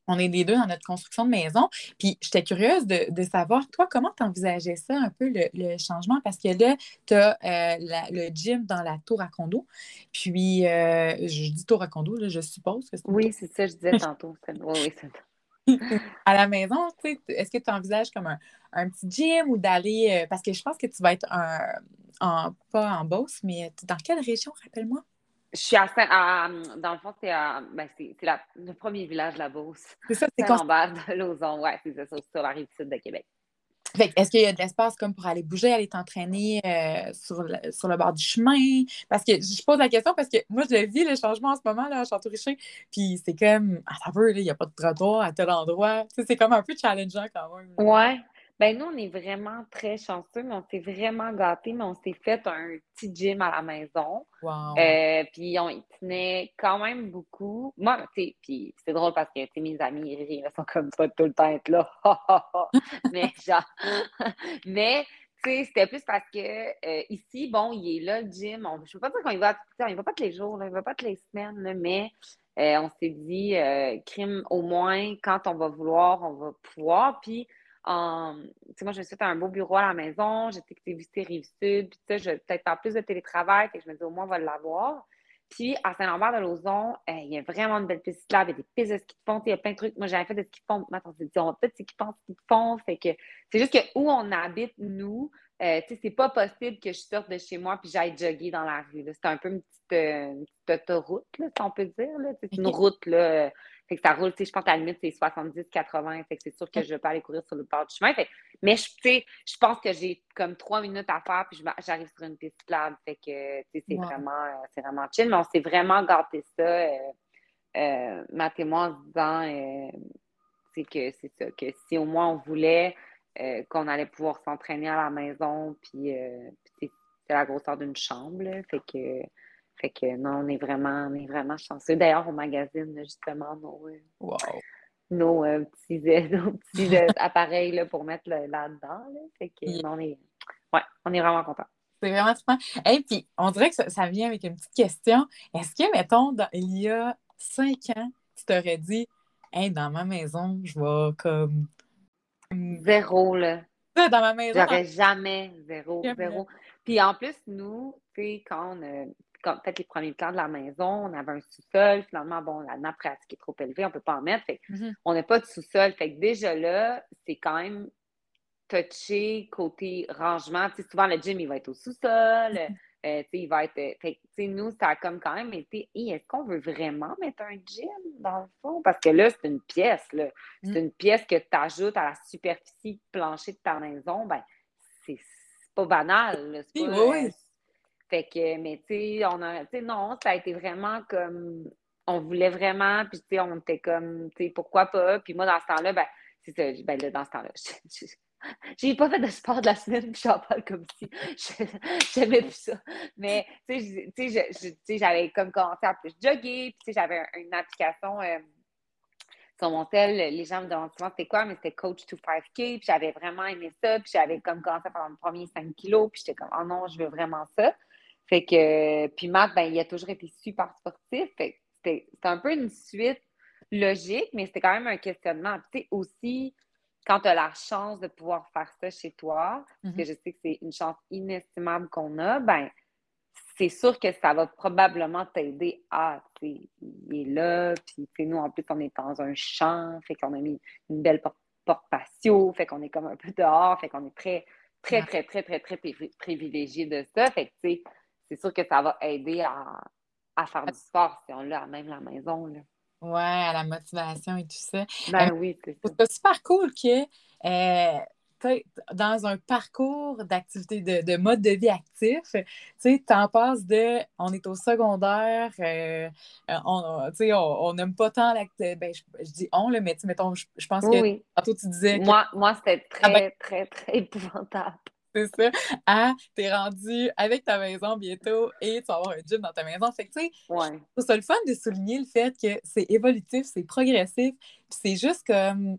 on 0.07 0.19
est 0.19 0.27
les 0.27 0.45
deux 0.45 0.55
dans 0.55 0.67
notre 0.67 0.85
construction 0.85 1.25
de 1.25 1.29
maison. 1.29 1.69
Puis 1.97 2.17
j'étais 2.21 2.43
curieuse 2.43 2.85
de, 2.85 3.23
savoir, 3.23 3.67
toi, 3.71 3.87
comment 3.89 4.11
tu 4.15 4.23
envisageais 4.23 4.75
ça 4.75 4.95
un 4.95 5.09
peu, 5.09 5.31
le, 5.31 5.77
changement? 5.77 6.19
Parce 6.23 6.37
que 6.37 6.49
là, 6.49 6.75
tu 7.05 7.13
as 7.13 7.37
euh, 7.43 8.05
le 8.11 8.29
gym 8.33 8.65
dans 8.65 8.81
la 8.81 8.97
tour 9.05 9.21
à 9.21 9.27
condo. 9.27 9.65
Puis, 10.11 10.65
euh, 10.67 11.15
je 11.27 11.51
dis 11.51 11.65
tour 11.65 11.81
à 11.81 11.87
condo, 11.87 12.15
là, 12.15 12.29
je 12.29 12.41
suppose 12.41 12.89
que 12.89 12.97
c'est. 12.97 13.07
Oui, 13.07 13.33
c'est 13.33 13.51
ça, 13.51 13.67
je 13.67 13.73
disais 13.73 13.97
tantôt. 13.97 14.35
oui, 14.47 14.55
oui, 14.59 14.93
c'est 14.95 15.09
à 16.25 16.35
la 16.35 16.47
maison, 16.47 16.89
est-ce 17.27 17.49
que 17.49 17.57
tu 17.57 17.71
envisages 17.71 18.11
comme 18.11 18.37
un, 18.71 18.89
petit 18.89 19.09
gym 19.09 19.49
ou 19.49 19.57
d'aller. 19.57 20.21
Euh, 20.23 20.27
parce 20.29 20.43
que 20.43 20.53
je 20.53 20.61
pense 20.61 20.77
que 20.77 20.85
tu 20.85 21.01
vas 21.01 21.13
être 21.13 21.25
en, 22.21 22.51
pas 22.71 22.97
en 22.99 23.05
Beauce, 23.05 23.39
mais 23.43 23.73
dans 23.83 23.97
quelle 23.97 24.19
région, 24.19 24.51
rappelle-moi? 24.63 25.03
Je 25.55 25.61
suis 25.61 25.75
à, 25.75 25.87
Saint, 25.87 26.49
dans 26.77 26.93
le 26.93 26.99
fond, 26.99 27.13
c'est 27.21 27.29
ben 27.29 27.87
le 28.55 28.73
premier 28.73 29.05
village 29.05 29.35
de 29.35 29.39
la 29.39 29.49
Beauce. 29.49 29.95
C'est 30.07 30.15
ça, 30.15 30.27
c'est 30.37 30.45
Saint-Lambert 30.45 30.93
de 31.07 31.13
Lauson, 31.13 31.59
ouais, 31.61 31.79
c'est 31.83 31.95
ça, 31.95 32.05
sur 32.05 32.41
la 32.41 32.49
rive 32.49 32.67
sud 32.77 32.89
de 32.89 32.97
Québec. 32.97 33.25
Est-ce 33.97 34.29
qu'il 34.29 34.41
y 34.41 34.45
a 34.45 34.51
de 34.51 34.57
l'espace 34.57 34.95
comme 34.95 35.13
pour 35.13 35.25
aller 35.25 35.43
bouger, 35.43 35.71
aller 35.71 35.87
t'entraîner 35.87 36.61
euh, 36.65 37.13
sur, 37.13 37.41
le, 37.43 37.71
sur 37.71 37.87
le 37.87 37.95
bord 37.97 38.13
du 38.13 38.23
chemin? 38.23 38.83
Parce 39.09 39.23
que 39.23 39.33
je 39.33 39.63
pose 39.63 39.77
la 39.77 39.89
question 39.89 40.13
parce 40.15 40.29
que 40.29 40.39
moi, 40.49 40.63
je 40.69 40.85
vis 40.85 41.05
le 41.05 41.15
changement 41.15 41.51
en 41.51 41.55
ce 41.55 41.61
moment 41.63 41.87
là, 41.87 42.01
à 42.01 42.03
Château-Richer. 42.03 42.57
Puis 42.91 43.21
c'est 43.23 43.35
comme, 43.35 43.81
ah, 43.85 43.95
ça 44.03 44.11
veut, 44.13 44.35
il 44.35 44.43
n'y 44.43 44.49
a 44.49 44.55
pas 44.55 44.65
de 44.65 44.73
trottoir 44.75 45.21
à 45.21 45.31
tel 45.31 45.49
endroit. 45.49 46.05
c'est 46.13 46.35
comme 46.35 46.53
un 46.53 46.63
peu 46.63 46.73
challengeant 46.79 47.27
quand 47.33 47.55
même. 47.55 47.73
Ouais. 47.77 48.19
Ben 48.57 48.77
nous, 48.77 48.85
on 48.85 48.97
est 48.97 49.09
vraiment 49.09 49.65
très 49.69 49.97
chanceux, 49.97 50.41
mais 50.41 50.55
on 50.55 50.63
s'est 50.71 50.79
vraiment 50.79 51.33
gâtés, 51.33 51.73
mais 51.73 51.83
on 51.83 51.93
s'est 51.93 52.15
fait 52.23 52.47
un 52.47 52.77
petit 52.93 53.13
gym 53.13 53.41
à 53.41 53.51
la 53.51 53.61
maison. 53.61 54.25
Wow. 54.41 54.77
Euh, 54.77 55.25
puis 55.33 55.59
on 55.59 55.67
y 55.67 55.83
tenait 55.99 56.53
quand 56.57 56.79
même 56.79 57.11
beaucoup. 57.11 57.73
Moi, 57.77 57.97
tu 58.15 58.23
sais, 58.23 58.35
puis 58.41 58.73
c'est 58.85 58.93
drôle 58.93 59.13
parce 59.13 59.29
que 59.35 59.59
mes 59.59 59.77
amis, 59.81 60.17
ils 60.29 60.49
sont 60.55 60.63
comme 60.71 60.89
ça 60.95 61.05
tout 61.09 61.25
le 61.25 61.33
temps 61.33 61.49
être 61.49 61.67
là. 61.67 61.91
mais 63.11 63.33
genre, 63.45 63.65
mais 64.65 65.05
tu 65.43 65.51
sais, 65.51 65.63
c'était 65.65 65.87
plus 65.87 66.03
parce 66.05 66.25
que 66.33 66.39
euh, 66.39 67.03
ici, 67.09 67.49
bon, 67.49 67.73
il 67.73 67.97
est 67.97 68.05
là 68.05 68.21
le 68.21 68.31
gym. 68.31 68.65
On, 68.65 68.77
je 68.77 68.83
ne 68.83 68.93
veux 68.93 68.99
pas 69.01 69.09
dire 69.09 69.21
qu'on 69.21 69.31
y 69.31 69.37
va, 69.37 69.57
on 69.81 69.95
va 69.95 70.03
pas 70.03 70.13
tous 70.13 70.23
les 70.23 70.31
jours, 70.31 70.57
là, 70.57 70.67
il 70.67 70.71
va 70.71 70.81
pas 70.81 70.95
toutes 70.95 71.09
les 71.09 71.19
semaines, 71.29 71.61
là, 71.61 71.73
mais 71.73 72.09
euh, 72.57 72.79
on 72.79 72.89
s'est 73.01 73.09
dit, 73.09 73.53
crime, 74.05 74.43
au 74.49 74.61
moins, 74.61 75.13
quand 75.21 75.45
on 75.47 75.55
va 75.55 75.67
vouloir, 75.67 76.23
on 76.23 76.35
va 76.35 76.51
pouvoir. 76.73 77.19
Puis 77.19 77.49
moi, 77.85 78.91
je 78.91 78.99
me 78.99 79.03
suis 79.03 79.15
fait 79.15 79.21
un 79.21 79.35
beau 79.35 79.47
bureau 79.47 79.77
à 79.77 79.87
la 79.87 79.93
maison, 79.93 80.49
j'étais 80.51 80.75
visiter 80.85 81.23
Rive-Sud, 81.23 81.89
puis 81.89 81.99
ça, 82.07 82.17
je 82.17 82.31
vais 82.31 82.37
peut-être 82.37 82.63
faire 82.63 82.81
plus 82.81 82.93
de 82.93 83.01
télétravail, 83.01 83.69
fait 83.69 83.79
que 83.79 83.83
je 83.85 83.89
me 83.89 83.95
dis 83.95 84.03
au 84.03 84.09
moins, 84.09 84.25
on 84.25 84.27
va 84.27 84.39
l'avoir. 84.39 85.05
Puis 85.49 85.75
à 85.83 85.93
Saint-Lambert-de-Lauzon, 85.93 86.95
euh, 87.09 87.13
il 87.13 87.33
y 87.33 87.37
a 87.37 87.43
vraiment 87.43 87.79
de 87.79 87.85
belles 87.85 88.01
pistes 88.01 88.31
là, 88.31 88.43
il 88.43 88.49
y 88.49 88.51
a 88.51 88.55
des 88.55 88.65
pistes 88.75 88.91
de 88.91 88.97
ski 88.97 89.15
de 89.15 89.31
fond, 89.31 89.41
il 89.45 89.49
y 89.49 89.53
a 89.53 89.57
plein 89.57 89.71
de 89.71 89.77
trucs. 89.77 89.95
Moi, 89.95 90.07
j'avais 90.07 90.25
fait 90.25 90.33
des 90.33 90.43
ski 90.43 90.59
de 90.59 90.65
fond. 90.67 90.85
Maintenant, 90.89 91.11
on 91.11 91.17
s'est 91.17 91.25
dit, 91.25 91.39
on 91.39 91.45
va 91.45 91.57
peut-être 91.61 91.75
ski 91.75 91.85
de 91.85 92.35
fond, 92.47 92.77
fait 92.79 92.97
que 92.97 93.09
c'est 93.51 93.59
juste 93.59 93.71
que 93.71 93.79
où 93.93 94.09
on 94.09 94.31
habite, 94.31 94.73
nous, 94.79 95.29
euh, 95.61 95.81
tu 95.87 95.93
sais, 95.93 95.99
c'est 96.01 96.11
pas 96.11 96.29
possible 96.29 96.79
que 96.79 96.91
je 96.91 96.99
sorte 96.99 97.29
de 97.29 97.37
chez 97.37 97.57
moi 97.57 97.77
puis 97.77 97.89
j'aille 97.89 98.17
jogger 98.17 98.51
dans 98.51 98.63
la 98.63 98.81
rue. 98.81 99.05
C'est 99.05 99.25
un 99.25 99.37
peu 99.37 99.49
une 99.49 99.61
petite, 99.61 99.93
euh, 99.93 100.73
autoroute, 100.73 101.27
là, 101.39 101.47
si 101.55 101.61
on 101.61 101.71
peut 101.71 101.85
dire. 101.85 102.09
C'est 102.41 102.57
une 102.57 102.67
route, 102.67 103.05
là. 103.05 103.51
Fait 103.87 103.95
que 103.97 104.01
ça 104.01 104.13
roule, 104.13 104.31
tu 104.31 104.37
sais, 104.39 104.45
je 104.45 104.51
pense 104.51 104.67
à 104.67 104.71
la 104.71 104.77
limite, 104.77 104.97
c'est 105.01 105.09
70-80. 105.09 106.25
Fait 106.25 106.37
que 106.37 106.43
c'est 106.43 106.55
sûr 106.55 106.69
que 106.71 106.81
je 106.81 106.89
vais 106.89 106.97
pas 106.97 107.09
aller 107.09 107.21
courir 107.21 107.43
sur 107.45 107.55
le 107.55 107.63
bord 107.63 107.85
du 107.85 107.95
chemin. 107.95 108.13
Fait, 108.13 108.27
mais 108.61 108.75
je, 108.75 108.87
je 109.03 109.57
pense 109.59 109.79
que 109.79 109.93
j'ai 109.93 110.23
comme 110.35 110.55
trois 110.55 110.81
minutes 110.81 111.09
à 111.09 111.21
faire, 111.21 111.45
puis 111.49 111.63
j'arrive 111.85 112.09
sur 112.15 112.25
une 112.25 112.37
piste 112.37 112.63
plate. 112.65 112.95
Fait 113.05 113.15
que, 113.15 113.61
tu 113.61 113.67
sais, 113.73 113.83
c'est 113.87 113.95
vraiment, 113.95 114.63
c'est 114.73 114.81
vraiment 114.81 115.07
chill. 115.11 115.29
Mais 115.29 115.35
on 115.35 115.43
s'est 115.43 115.59
vraiment 115.59 116.03
gâté 116.03 116.43
ça, 116.57 116.63
euh, 116.63 116.97
euh, 117.77 118.23
ma 118.31 118.49
témoin, 118.49 118.89
en 118.89 118.97
se 118.97 119.05
disant, 119.05 119.91
c'est 120.73 120.83
que 120.83 121.11
c'est 121.11 121.31
ça, 121.37 121.51
que 121.51 121.65
si 121.87 121.97
au 121.97 122.05
moins 122.05 122.27
on 122.27 122.37
voulait 122.37 122.95
euh, 123.39 123.63
qu'on 123.69 123.87
allait 123.89 124.05
pouvoir 124.05 124.39
s'entraîner 124.43 124.87
à 124.87 124.95
la 124.95 125.09
maison, 125.09 125.75
puis, 125.81 126.17
euh, 126.17 126.49
c'est 126.79 126.89
la 127.29 127.45
grosseur 127.45 127.75
d'une 127.75 127.95
chambre, 127.95 128.43
fait 128.69 128.79
que, 128.79 129.27
fait 129.77 129.89
que 129.89 130.15
non, 130.17 130.43
on 130.43 130.47
est 130.47 130.57
vraiment, 130.57 131.07
on 131.09 131.13
est 131.15 131.27
vraiment 131.27 131.57
chanceux. 131.57 131.95
D'ailleurs, 131.95 132.27
on 132.27 132.31
magazine 132.31 132.97
justement 132.97 133.55
nos, 133.57 133.87
euh, 133.87 134.37
nos, 135.11 135.43
petits, 135.65 135.99
petits 135.99 136.97
appareils 137.17 137.71
là, 137.71 137.85
pour 137.85 138.03
mettre 138.03 138.29
là-dedans. 138.29 139.05
fait 139.37 139.49
que 139.49 139.85
on 139.85 139.99
est, 139.99 140.17
ouais, 140.73 140.81
on 141.05 141.13
est 141.13 141.19
vraiment 141.19 141.43
contents. 141.43 141.67
C'est 142.01 142.11
vraiment 142.11 142.35
super. 142.35 142.57
Et 142.85 143.01
puis, 143.01 143.27
on 143.37 143.51
dirait 143.51 143.69
que 143.69 143.89
ça, 143.89 144.07
vient 144.07 144.27
avec 144.27 144.43
une 144.43 144.55
petite 144.55 144.73
question. 144.73 145.25
Est-ce 145.53 145.73
que, 145.75 145.91
mettons, 145.91 146.35
il 146.53 146.79
y 146.79 146.89
a 146.89 147.17
cinq 147.37 147.89
ans, 147.95 148.11
tu 148.35 148.45
t'aurais 148.45 148.77
dit, 148.77 149.07
hey, 149.53 149.71
dans 149.71 149.89
ma 149.89 150.03
maison, 150.03 150.59
je 150.63 150.79
vais 150.79 151.15
comme 151.17 151.67
Zéro, 152.81 153.35
là. 153.35 153.61
Dans 153.95 154.21
ma 154.21 154.33
maison. 154.33 154.59
J'aurais 154.59 154.85
jamais 154.85 155.53
zéro, 155.67 156.03
zéro. 156.17 156.47
Puis 156.83 157.01
en 157.01 157.13
plus, 157.13 157.35
nous, 157.47 157.95
tu 158.13 158.21
sais, 158.21 158.43
quand 158.47 158.77
on 158.77 158.83
a 158.83 159.05
fait 159.63 159.77
les 159.77 159.85
premiers 159.85 160.13
plans 160.13 160.31
de 160.31 160.37
la 160.37 160.47
maison, 160.47 161.07
on 161.07 161.13
avait 161.13 161.33
un 161.33 161.41
sous-sol. 161.41 162.03
Finalement, 162.09 162.41
bon, 162.41 162.59
la 162.61 162.77
nappe 162.77 162.97
pratique 162.97 163.33
est 163.33 163.39
trop 163.39 163.55
élevée, 163.59 163.85
on 163.85 163.89
ne 163.89 163.93
peut 163.93 163.99
pas 163.99 164.15
en 164.15 164.21
mettre. 164.21 164.45
Fait 164.45 164.59
mm-hmm. 164.69 164.93
On 165.05 165.13
n'a 165.13 165.23
pas 165.23 165.39
de 165.39 165.45
sous-sol. 165.45 165.93
Fait 165.93 166.13
que 166.13 166.19
déjà 166.19 166.55
là, 166.55 167.03
c'est 167.25 167.37
quand 167.37 167.55
même 167.55 167.89
touché 168.67 169.47
côté 169.51 170.07
rangement. 170.09 170.69
Tu 170.69 170.81
sais, 170.81 170.89
souvent, 170.89 171.07
le 171.07 171.17
gym, 171.17 171.39
il 171.39 171.47
va 171.47 171.57
être 171.57 171.69
au 171.69 171.73
sous-sol. 171.73 172.53
Mm-hmm. 172.53 172.75
Euh, 173.05 173.23
il 173.33 173.47
va 173.47 173.65
être. 173.65 173.77
Euh, 173.77 174.47
nous, 174.47 174.71
ça 174.71 174.89
a 174.89 174.95
comme 174.95 175.19
quand 175.19 175.35
même 175.35 175.53
été. 175.53 175.89
Est-ce 175.93 176.25
qu'on 176.27 176.43
veut 176.43 176.59
vraiment 176.59 177.15
mettre 177.21 177.43
un 177.43 177.55
gym 177.63 177.87
dans 178.19 178.39
le 178.39 178.47
fond? 178.61 178.81
Parce 178.81 178.99
que 178.99 179.09
là, 179.09 179.29
c'est 179.29 179.47
une 179.47 179.61
pièce. 179.61 180.07
Là. 180.11 180.29
C'est 180.63 180.81
mm. 180.81 180.85
une 180.85 180.91
pièce 180.91 181.25
que 181.25 181.35
tu 181.35 181.47
ajoutes 181.51 181.97
à 181.97 182.05
la 182.05 182.15
superficie 182.27 182.99
plancher 183.11 183.53
de 183.53 183.59
ta 183.59 183.79
maison. 183.79 184.25
Ben, 184.25 184.43
c'est 185.05 185.19
pas 185.75 185.85
banal. 185.85 186.65
oui, 186.75 186.87
oui. 186.87 187.31
Fait 188.09 188.25
que, 188.31 188.57
mais 188.57 188.83
tu 188.87 188.93
sais, 188.93 189.25
on 189.25 189.41
a. 189.41 189.63
non, 189.81 190.17
ça 190.21 190.31
a 190.31 190.35
été 190.35 190.53
vraiment 190.53 191.01
comme. 191.09 191.69
On 192.07 192.19
voulait 192.19 192.49
vraiment, 192.51 193.03
puis 193.05 193.19
tu 193.19 193.25
sais, 193.31 193.39
on 193.39 193.57
était 193.57 193.79
comme, 193.79 194.29
tu 194.35 194.45
sais, 194.45 194.49
pourquoi 194.51 194.85
pas? 194.85 195.19
Puis 195.19 195.33
moi, 195.33 195.47
dans 195.47 195.59
ce 195.59 195.65
temps-là, 195.65 195.91
ben, 195.91 196.05
c'est 196.43 196.51
ça, 196.51 196.83
ben 196.83 197.01
là, 197.01 197.09
dans 197.09 197.25
ce 197.25 197.31
temps-là, 197.31 197.51
J'ai 198.77 198.95
pas 198.95 199.09
fait 199.09 199.19
de 199.19 199.27
sport 199.27 199.61
de 199.61 199.65
la 199.65 199.75
semaine, 199.75 200.11
puis 200.11 200.21
j'en 200.23 200.39
parle 200.39 200.63
comme 200.63 200.85
si 200.95 201.09
j'aimais 202.13 202.41
plus 202.43 202.51
ça. 202.51 202.79
Mais, 203.17 203.47
tu 203.67 203.79
sais, 204.15 204.97
j'avais 204.97 205.31
comme 205.31 205.51
commencé 205.51 205.83
à 205.83 205.95
plus 205.95 206.13
jogger, 206.21 206.75
puis 206.83 206.93
j'avais 206.93 207.25
une 207.37 207.53
application 207.53 208.21
euh, 208.21 208.37
sur 209.57 209.71
mon 209.71 209.85
tel. 209.85 210.15
Les 210.15 210.45
gens 210.45 210.61
me 210.61 210.67
demandaient 210.67 210.93
souvent 210.95 211.09
c'était 211.09 211.27
quoi, 211.27 211.45
mais 211.45 211.55
c'était 211.55 211.71
Coach 211.71 212.05
to 212.05 212.17
5K, 212.17 212.53
puis 212.53 212.81
j'avais 212.83 213.11
vraiment 213.13 213.45
aimé 213.45 213.71
ça, 213.81 213.99
puis 213.99 214.11
j'avais 214.13 214.39
comme 214.41 214.61
commencé 214.61 214.87
à 214.87 214.91
faire 214.91 215.09
mon 215.09 215.15
premier 215.15 215.47
5 215.47 215.73
kilos, 215.75 216.11
puis 216.11 216.21
j'étais 216.23 216.35
comme, 216.35 216.49
oh 216.55 216.63
non, 216.63 216.87
je 216.87 216.99
veux 216.99 217.09
vraiment 217.09 217.45
ça. 217.57 217.75
Fait 218.27 218.43
que, 218.43 219.07
puis 219.15 219.27
Matt, 219.27 219.53
ben, 219.55 219.71
il 219.71 219.79
a 219.79 219.85
toujours 219.85 220.09
été 220.09 220.27
super 220.27 220.73
sportif. 220.79 221.29
Fait 221.37 221.59
c'était 221.83 222.07
un 222.23 222.39
peu 222.39 222.51
une 222.51 222.69
suite 222.69 223.21
logique, 223.71 224.29
mais 224.33 224.47
c'était 224.47 224.61
quand 224.61 224.73
même 224.73 224.87
un 224.87 224.97
questionnement. 224.97 225.59
Tu 225.71 225.79
sais, 225.79 225.87
aussi, 225.91 226.55
quand 227.05 227.19
tu 227.19 227.27
as 227.27 227.35
la 227.35 227.53
chance 227.53 227.99
de 227.99 228.07
pouvoir 228.07 228.49
faire 228.51 228.71
ça 228.79 228.89
chez 228.89 229.11
toi, 229.11 229.63
parce 229.83 229.95
que 229.95 230.01
mm-hmm. 230.01 230.05
je 230.07 230.13
sais 230.13 230.33
que 230.33 230.39
c'est 230.41 230.57
une 230.61 230.71
chance 230.71 230.97
inestimable 231.11 231.87
qu'on 231.89 232.17
a, 232.17 232.39
ben 232.39 232.69
c'est 233.57 233.69
sûr 233.69 233.99
que 233.99 234.11
ça 234.11 234.33
va 234.33 234.47
probablement 234.47 235.25
t'aider 235.27 235.85
à, 235.89 236.21
il 236.41 236.67
est 237.11 237.25
là, 237.25 237.73
puis 237.85 238.07
nous, 238.25 238.37
en 238.37 238.49
plus, 238.49 238.65
on 238.69 238.79
est 238.79 238.95
dans 238.95 239.21
un 239.21 239.33
champ, 239.33 239.99
fait 240.05 240.15
qu'on 240.15 240.33
a 240.33 240.39
mis 240.39 240.59
une 240.89 241.01
belle 241.01 241.21
porte, 241.21 241.37
patio, 241.89 242.53
fait 242.53 242.65
qu'on 242.65 242.81
est 242.81 242.89
comme 242.89 243.07
un 243.07 243.15
peu 243.15 243.31
dehors, 243.31 243.79
fait 243.79 243.89
qu'on 243.89 244.05
est 244.05 244.15
très, 244.15 244.45
très, 244.81 245.01
très, 245.03 245.23
très, 245.23 245.43
très, 245.43 245.59
très, 245.59 245.79
privilégié 246.19 246.85
de 246.85 247.05
ça. 247.15 247.31
Fait 247.31 247.51
que, 247.63 247.69
c'est 248.29 248.39
sûr 248.39 248.53
que 248.53 248.65
ça 248.67 248.81
va 248.81 248.97
aider 249.01 249.41
à, 249.41 250.45
faire 250.47 250.65
du 250.65 250.77
sport 250.77 251.21
si 251.25 251.33
on 251.33 251.41
l'a 251.41 251.65
même 251.65 251.87
la 251.87 251.99
maison, 251.99 252.47
là. 252.47 252.59
Ouais, 253.01 253.21
à 253.21 253.53
la 253.53 253.63
motivation 253.65 254.37
et 254.37 254.43
tout 254.43 254.55
ça. 254.57 254.85
Ben 255.11 255.31
oui, 255.33 255.59
c'est 255.63 255.73
ça. 255.73 255.93
C'est 255.99 256.11
super 256.13 256.41
cool 256.43 256.71
que 256.73 257.03
euh, 257.45 257.99
dans 258.93 259.25
un 259.25 259.37
parcours 259.37 260.23
d'activité, 260.23 260.81
de, 260.81 261.17
mode 261.17 261.41
de 261.41 261.51
vie 261.51 261.69
actif, 261.69 262.35
tu 262.81 263.01
en 263.09 263.27
passes 263.27 263.65
de 263.65 263.99
on 264.17 264.31
est 264.33 264.45
au 264.47 264.55
secondaire, 264.55 265.51
euh, 265.59 266.09
on 266.65 267.73
n'aime 267.73 267.95
pas 267.95 268.11
tant 268.11 268.33
l'activité. 268.33 268.75
Ben, 268.75 268.93
je, 268.93 269.31
dis 269.31 269.49
on, 269.51 269.69
le 269.69 269.81
mais 269.81 269.97
mettons, 270.03 270.33
je, 270.35 270.67
pense 270.67 270.85
que 270.85 271.01
oui. 271.01 271.23
tantôt 271.35 271.53
tu 271.53 271.67
disais. 271.67 271.99
Moi, 271.99 272.27
moi 272.33 272.55
c'était 272.55 272.85
très, 272.89 273.01
ah 273.03 273.09
ben 273.09 273.31
très, 273.39 273.65
très 273.65 273.97
épouvantable. 273.97 274.77
C'est 275.15 275.27
ça. 275.35 275.51
Ah, 275.85 276.13
t'es 276.35 276.53
rendu 276.53 277.09
avec 277.15 277.45
ta 277.45 277.57
maison 277.57 277.95
bientôt 277.95 278.51
et 278.59 278.81
tu 278.81 278.85
vas 278.87 278.95
avoir 278.95 279.15
un 279.15 279.21
gym 279.25 279.39
dans 279.41 279.53
ta 279.53 279.63
maison. 279.63 279.91
Fait 279.91 280.07
que, 280.07 280.13
tu 280.13 280.25
sais, 280.25 280.31
ouais. 280.49 280.79
c'est 280.97 281.15
le 281.15 281.21
fun 281.21 281.35
de 281.47 281.53
souligner 281.53 281.99
le 281.99 282.05
fait 282.05 282.35
que 282.37 282.59
c'est 282.63 282.85
évolutif, 282.89 283.45
c'est 283.45 283.63
progressif, 283.63 284.35
puis 284.35 284.79
c'est 284.83 284.95
juste 284.95 285.25
comme 285.25 285.77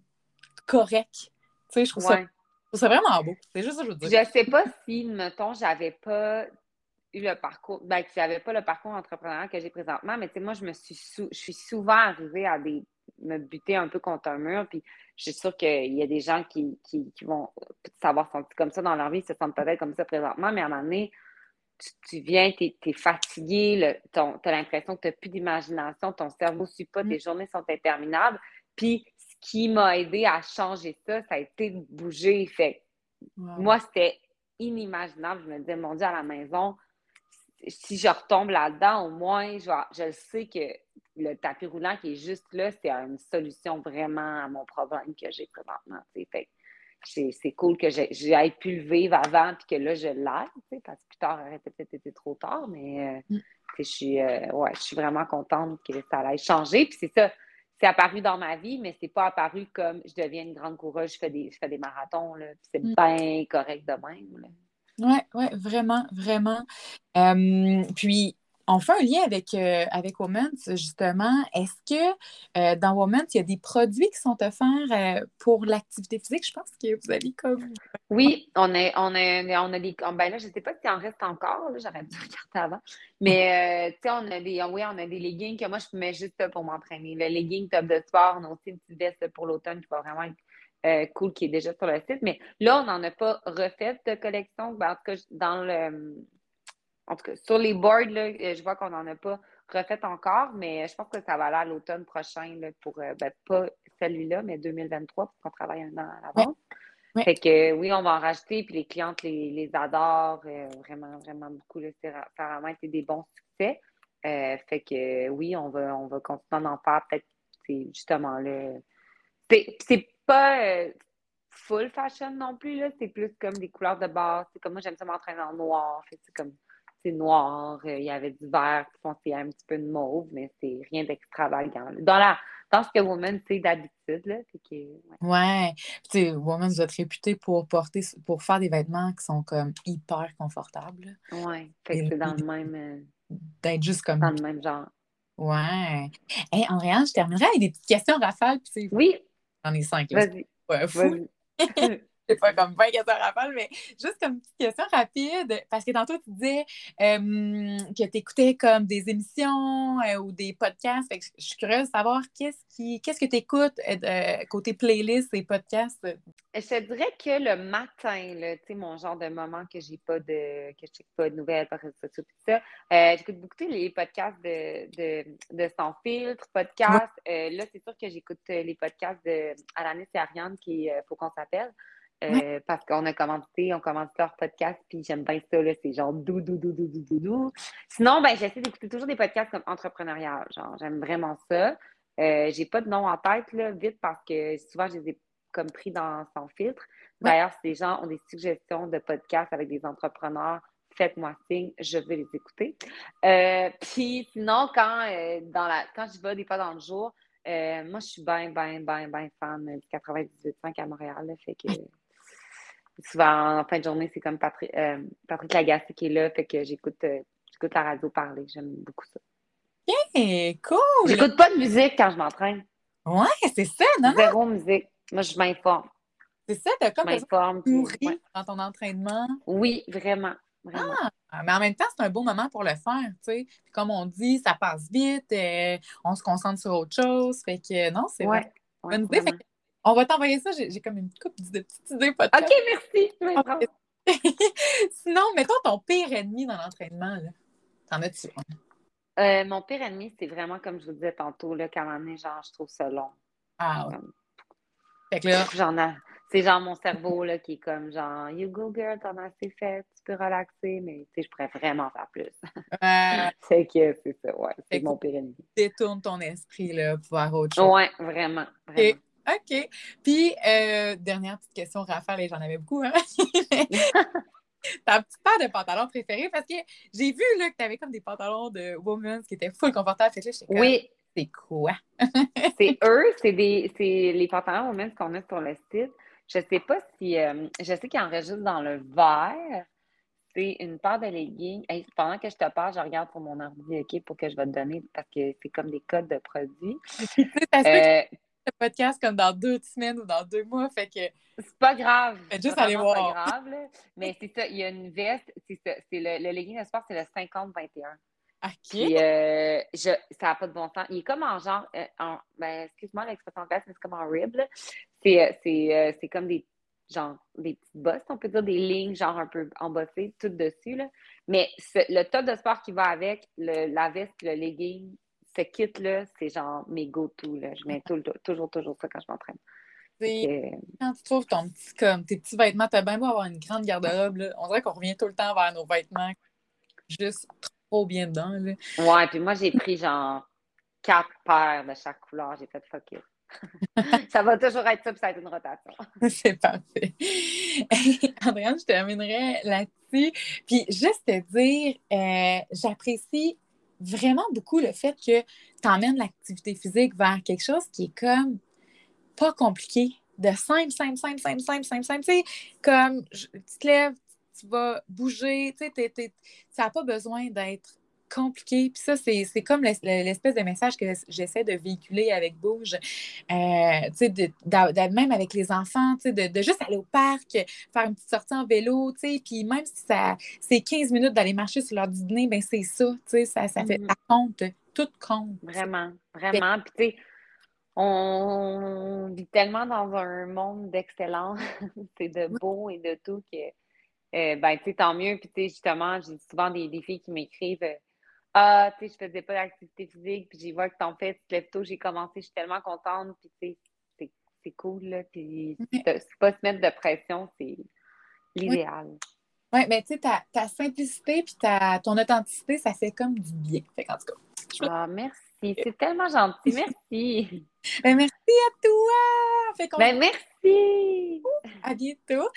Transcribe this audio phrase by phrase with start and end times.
[0.66, 1.12] correct.
[1.12, 1.30] Tu
[1.70, 2.20] sais, je trouve ça
[2.76, 3.36] c'est vraiment beau.
[3.54, 4.24] C'est juste ça que je veux dire.
[4.24, 6.46] Je sais pas si, mettons, j'avais pas
[7.12, 10.34] eu le parcours, ben, que j'avais pas le parcours entrepreneurial que j'ai présentement, mais tu
[10.34, 12.84] sais, moi, je me suis je suis souvent arrivée à des
[13.18, 14.82] me buter un peu contre un mur, puis
[15.16, 17.48] je suis sûre qu'il y a des gens qui, qui, vont
[18.00, 20.66] savoir sentir comme ça dans leur vie, se sentent peut-être comme ça présentement, mais à
[20.66, 21.10] un moment donné,
[22.08, 26.62] tu, viens, tu es, fatigué, tu as l'impression que tu n'as plus d'imagination, ton cerveau
[26.62, 27.20] ne suit pas, tes mm.
[27.20, 28.38] journées sont interminables,
[28.74, 29.04] puis
[29.40, 32.46] qui m'a aidé à changer ça, ça a été de bouger.
[32.46, 32.82] Fait
[33.36, 34.18] moi, c'était
[34.58, 35.42] inimaginable.
[35.44, 36.76] Je me disais, mon Dieu, à la maison,
[37.68, 40.60] si je retombe là-dedans, au moins, je, je sais que
[41.16, 45.30] le tapis roulant qui est juste là, c'est une solution vraiment à mon problème que
[45.30, 46.00] j'ai présentement.
[47.04, 51.08] C'est cool que j'aille pu le vivre avant puis que là, je l'aide, parce que
[51.08, 53.38] plus tard, ça aurait peut-être été trop tard, mais euh, mm.
[53.78, 56.86] je, suis, euh, ouais, je suis vraiment contente que ça allait changer.
[56.86, 57.32] Puis c'est ça,
[57.78, 61.12] c'est apparu dans ma vie, mais c'est pas apparu comme je deviens une grande coureuse,
[61.12, 62.34] je fais des, je fais des marathons.
[62.72, 62.94] C'est mm.
[62.94, 64.48] bien correct de même.
[64.98, 66.64] Oui, ouais, vraiment, vraiment.
[67.94, 68.36] puis,
[68.68, 71.44] on fait un lien avec, euh, avec Women's, justement.
[71.54, 72.16] Est-ce que
[72.58, 76.46] euh, dans Women's, il y a des produits qui sont offerts euh, pour l'activité physique?
[76.46, 77.72] Je pense que vous avez comme.
[78.10, 79.94] Oui, on a, on on a des.
[80.14, 82.16] Ben là, je ne sais pas si en reste encore, j'aurais dû
[82.52, 82.80] regarder avant.
[83.20, 84.62] Mais tu sais, on a des.
[84.70, 87.14] Oui, on a des leggings que moi, je mets juste pour m'entraîner.
[87.14, 90.00] Le legging top de sport, on a aussi une petite veste pour l'automne qui va
[90.00, 92.22] vraiment être cool qui est déjà sur le site.
[92.22, 94.74] Mais là, on n'en a pas refait de collection.
[94.74, 96.16] Ben, en tout cas, dans le,
[97.08, 99.40] en tout cas, sur les boards, là, euh, je vois qu'on n'en a pas
[99.72, 103.32] refait encore, mais je pense que ça va aller à l'automne prochain pour, euh, ben,
[103.46, 103.66] pas
[104.00, 106.56] celui-là, mais 2023 pour qu'on travaille un an à l'avance.
[107.24, 111.50] Fait que oui, on va en rajouter, puis les clientes les, adorent euh, vraiment, vraiment
[111.50, 111.80] beaucoup.
[112.02, 113.80] Ça a vraiment été des bons succès.
[114.22, 117.06] fait que oui, on va, on va continuer d'en faire.
[117.08, 117.26] Peut-être
[117.66, 118.82] c'est justement le.
[119.48, 120.88] C'est pas
[121.48, 122.90] full fashion non plus, là.
[122.98, 124.46] C'est plus comme des couleurs de base.
[124.52, 126.04] C'est comme moi, j'aime ça m'entraîner en noir.
[126.10, 126.52] c'est comme
[127.04, 130.80] noir, euh, il y avait du vert foncé un petit peu de mauve, mais c'est
[130.90, 131.90] rien d'extravagant.
[132.00, 132.38] Dans, la,
[132.72, 134.22] dans ce que Woman, c'est d'habitude.
[134.24, 134.36] Là,
[135.20, 135.72] ouais.
[136.10, 139.72] Tu sais, Woman doit être réputé pour porter, pour faire des vêtements qui sont comme
[139.84, 141.18] hyper confortables.
[141.32, 141.70] Ouais.
[141.86, 142.74] c'est dans le même.
[142.74, 144.20] Euh, d'être juste comme.
[144.20, 144.86] Dans le même genre.
[145.36, 146.10] Ouais.
[146.52, 148.58] Hé, hey, Andréane, je terminerai avec des petites questions rafales.
[148.92, 149.16] oui.
[149.64, 150.10] J'en ai cinq.
[150.12, 150.46] Vas-y.
[150.68, 151.28] Ouais, fou.
[152.28, 155.92] c'est pas comme 20 questions rafales, mais juste comme une petite question rapide, parce que
[155.92, 156.64] tantôt, tu disais
[156.98, 161.08] que tu écoutais comme des émissions euh, ou des podcasts.
[161.12, 165.42] je suis curieuse de savoir qu'est-ce, qui, qu'est-ce que tu écoutes euh, côté playlist et
[165.42, 166.06] podcasts?
[166.54, 170.18] Je te dirais que le matin, tu sais, mon genre de moment que j'ai pas
[170.18, 171.90] de que je pas de nouvelles par tout
[172.46, 172.62] ça,
[172.92, 177.20] euh, j'écoute beaucoup les podcasts de, de, de Sans filtre, podcasts.
[177.26, 181.72] là, c'est sûr que j'écoute les podcasts de Alanis et Ariane qui Faut qu'on s'appelle.
[182.24, 186.14] Euh, parce qu'on a commencé, on commence leur podcast, puis j'aime bien ça, c'est genre
[186.14, 187.52] dou, dou, dou, dou, dou, dou,
[187.90, 191.76] Sinon, ben, j'essaie d'écouter toujours des podcasts comme entrepreneurial, genre, j'aime vraiment ça.
[192.18, 195.20] Euh, j'ai pas de nom en tête, là, vite, parce que souvent, je les ai
[195.52, 196.82] comme pris dans son filtre.
[197.20, 200.60] D'ailleurs, si les gens ont des suggestions de podcasts avec des entrepreneurs,
[200.96, 202.76] faites-moi signe, je vais les écouter.
[203.26, 205.06] Euh, puis sinon, quand,
[205.52, 207.14] dans la, quand je vais des fois dans le jour,
[207.46, 211.26] moi, je suis bien, bien, bien, bien fan du 98.5 à Montréal.
[211.26, 211.68] Là, fait que
[213.04, 216.44] souvent en fin de journée, c'est comme Patrick, euh, Patrick Lagacé qui est là, fait
[216.44, 217.20] que j'écoute euh,
[217.52, 218.46] j'écoute la radio parler.
[218.48, 219.20] J'aime beaucoup ça.
[219.88, 221.08] OK, cool!
[221.08, 222.64] J'écoute pas de musique quand je m'entraîne.
[223.04, 224.12] Ouais, c'est ça, non?
[224.16, 224.88] Zéro musique.
[225.12, 225.88] Moi, je m'informe.
[226.48, 229.28] C'est ça, t'as comme m'informe nourri dans ton entraînement.
[229.46, 230.34] Oui, vraiment.
[230.64, 230.94] Vraiment.
[231.30, 233.46] Ah, mais en même temps, c'est un beau moment pour le faire, tu sais.
[233.72, 237.40] comme on dit, ça passe vite, euh, on se concentre sur autre chose.
[237.44, 238.98] Fait que non, c'est ouais, ouais,
[239.86, 240.50] on va t'envoyer ça.
[240.52, 243.12] J'ai comme une coupe de petites idées OK, merci.
[245.02, 247.18] Sinon, mettons ton pire ennemi dans l'entraînement.
[247.90, 248.28] T'en as-tu?
[249.18, 251.98] Euh, mon pire ennemi, c'est vraiment comme je vous disais tantôt, là, qu'à un moment
[251.98, 253.10] donné, genre, je trouve ça long.
[253.58, 253.94] Ah, ouais.
[253.94, 254.12] Comme-
[255.12, 255.94] Fait que là, J'en ai.
[256.32, 259.48] C'est genre mon cerveau là, qui est comme genre You go girl, t'en as assez
[259.60, 262.22] fait, tu peux relaxer, mais tu sais, je pourrais vraiment faire plus.
[262.24, 265.36] euh, c'est que c'est ça, ouais, c'est mon pire ennemi.
[265.56, 267.72] détourne ton esprit là, pour voir autre chose.
[267.72, 268.98] Ouais, vraiment, vraiment.
[269.28, 269.68] OK.
[270.02, 272.82] Puis, euh, dernière petite question, Raphaël, et j'en avais beaucoup.
[272.82, 272.92] Hein?
[274.84, 276.54] Ta petite paire de pantalons préférés, parce que
[276.92, 280.12] j'ai vu là, que tu avais comme des pantalons de women's qui étaient full confortables.
[280.12, 281.72] Fait que là, comme, Oui, c'est quoi?
[282.58, 285.92] c'est eux, c'est les pantalons même qu'on a sur le site.
[286.28, 289.64] Je sais pas si euh, je sais qu'ils enregistrent dans le vert.
[290.34, 291.64] C'est une paire de leggings.
[291.68, 294.36] Hey, pendant que je te parle, je regarde sur mon ordi, OK, pour que je
[294.36, 296.76] vais te donner, parce que c'est comme des codes de produits.
[297.54, 298.02] Euh,
[298.46, 300.68] le podcast comme dans deux semaines ou dans deux mois.
[300.70, 301.00] Fait que,
[301.38, 302.18] C'est pas grave.
[302.30, 303.14] Faites juste aller voir.
[303.14, 303.66] pas grave, là.
[303.96, 306.64] Mais c'est ça, il y a une veste, c'est ça, c'est le, le legging de
[306.64, 307.96] sport, c'est le 50-21.
[308.44, 308.50] OK.
[308.68, 309.90] Puis, euh, je,
[310.20, 310.86] ça n'a pas de bon sens.
[310.90, 314.08] Il est comme en genre, euh, en, ben, excuse-moi l'expression anglaise, mais c'est comme en
[314.08, 314.46] rib, là.
[315.02, 316.46] C'est, euh, c'est, c'est comme des,
[316.92, 320.76] genre, des petites bosses, on peut dire, des lignes, genre un peu embossées, toutes dessus,
[320.76, 320.88] là.
[321.28, 324.94] Mais le top de sport qui va avec, le, la veste, le legging,
[325.36, 327.40] ce kit-là, c'est genre mes go-to.
[327.40, 329.36] Je mets tout toujours, toujours ça quand je m'entraîne.
[329.98, 333.38] Que, Quand tu trouves ton petit, comme, tes petits vêtements, t'as bien beau avoir une
[333.38, 334.30] grande garde-robe.
[334.38, 336.12] On dirait qu'on revient tout le temps vers nos vêtements
[336.88, 337.26] juste
[337.70, 338.30] trop bien dedans.
[338.30, 338.52] Là.
[338.78, 340.28] Ouais, puis moi, j'ai pris genre
[340.82, 342.36] quatre paires de chaque couleur.
[342.38, 343.02] J'ai fait fuck it.
[344.10, 345.72] ça va toujours être ça, puis ça va être une rotation.
[346.08, 346.94] C'est parfait.
[348.26, 350.12] Andréane, je terminerai là-dessus.
[350.46, 353.38] Puis juste te dire, euh, j'apprécie
[353.80, 358.38] vraiment beaucoup le fait que tu emmènes l'activité physique vers quelque chose qui est comme
[359.16, 362.04] pas compliqué, de simple, simple, simple, simple, simple, simple, simple.
[362.04, 362.24] Tu sais,
[362.62, 363.94] comme tu te lèves,
[364.38, 366.12] tu vas bouger, tu sais,
[366.50, 367.78] ça n'a pas besoin d'être
[368.08, 368.70] compliqué.
[368.70, 372.74] Puis ça, c'est c'est comme l'es- l'espèce de message que j'essaie de véhiculer avec Bouge.
[372.74, 377.30] Euh, tu sais, de- même avec les enfants, tu sais, de, juste aller au parc,
[377.32, 381.12] faire une petite sortie en vélo, tu sais, puis même si ça c'est 15 minutes
[381.14, 383.88] d'aller marcher sur l'heure du dîner, ben c'est ça, tu sais, ça, ça fait Mhm.
[383.88, 384.42] ça compte,
[384.74, 385.36] tout compte.
[385.42, 386.58] Vraiment, vraiment.
[386.60, 387.02] Puis, tu sais,
[387.74, 391.38] on vit tellement dans un monde d'excellence,
[391.98, 393.38] c'est de beau et de tout que,
[394.14, 395.18] euh, ben, tu sais, tant mieux.
[395.18, 397.62] Puis, tu sais, justement, j'ai souvent des, des filles qui m'écrivent
[398.38, 401.20] Ah, tu sais, je faisais pas d'activité physique, puis j'ai vois que t'en fais, tu
[401.26, 403.48] te lèves tôt, j'ai commencé, je suis tellement contente, puis, tu
[403.98, 404.10] sais,
[404.44, 405.02] c'est- cool, là.
[405.04, 407.56] Puis, c'est pas se mettre de pression, c'est
[408.34, 408.98] l'idéal.
[409.54, 413.32] Oui, mais tu sais, ta, ta simplicité puis ta, ton authenticité, ça fait comme du
[413.32, 413.62] bien.
[413.74, 415.16] Fait qu'en tout cas, Ah, merci.
[415.64, 416.52] C'est tellement gentil.
[416.52, 417.46] Merci.
[417.82, 419.54] ben merci à toi!
[419.56, 421.22] Fait Ben, merci.
[421.62, 422.28] à bientôt.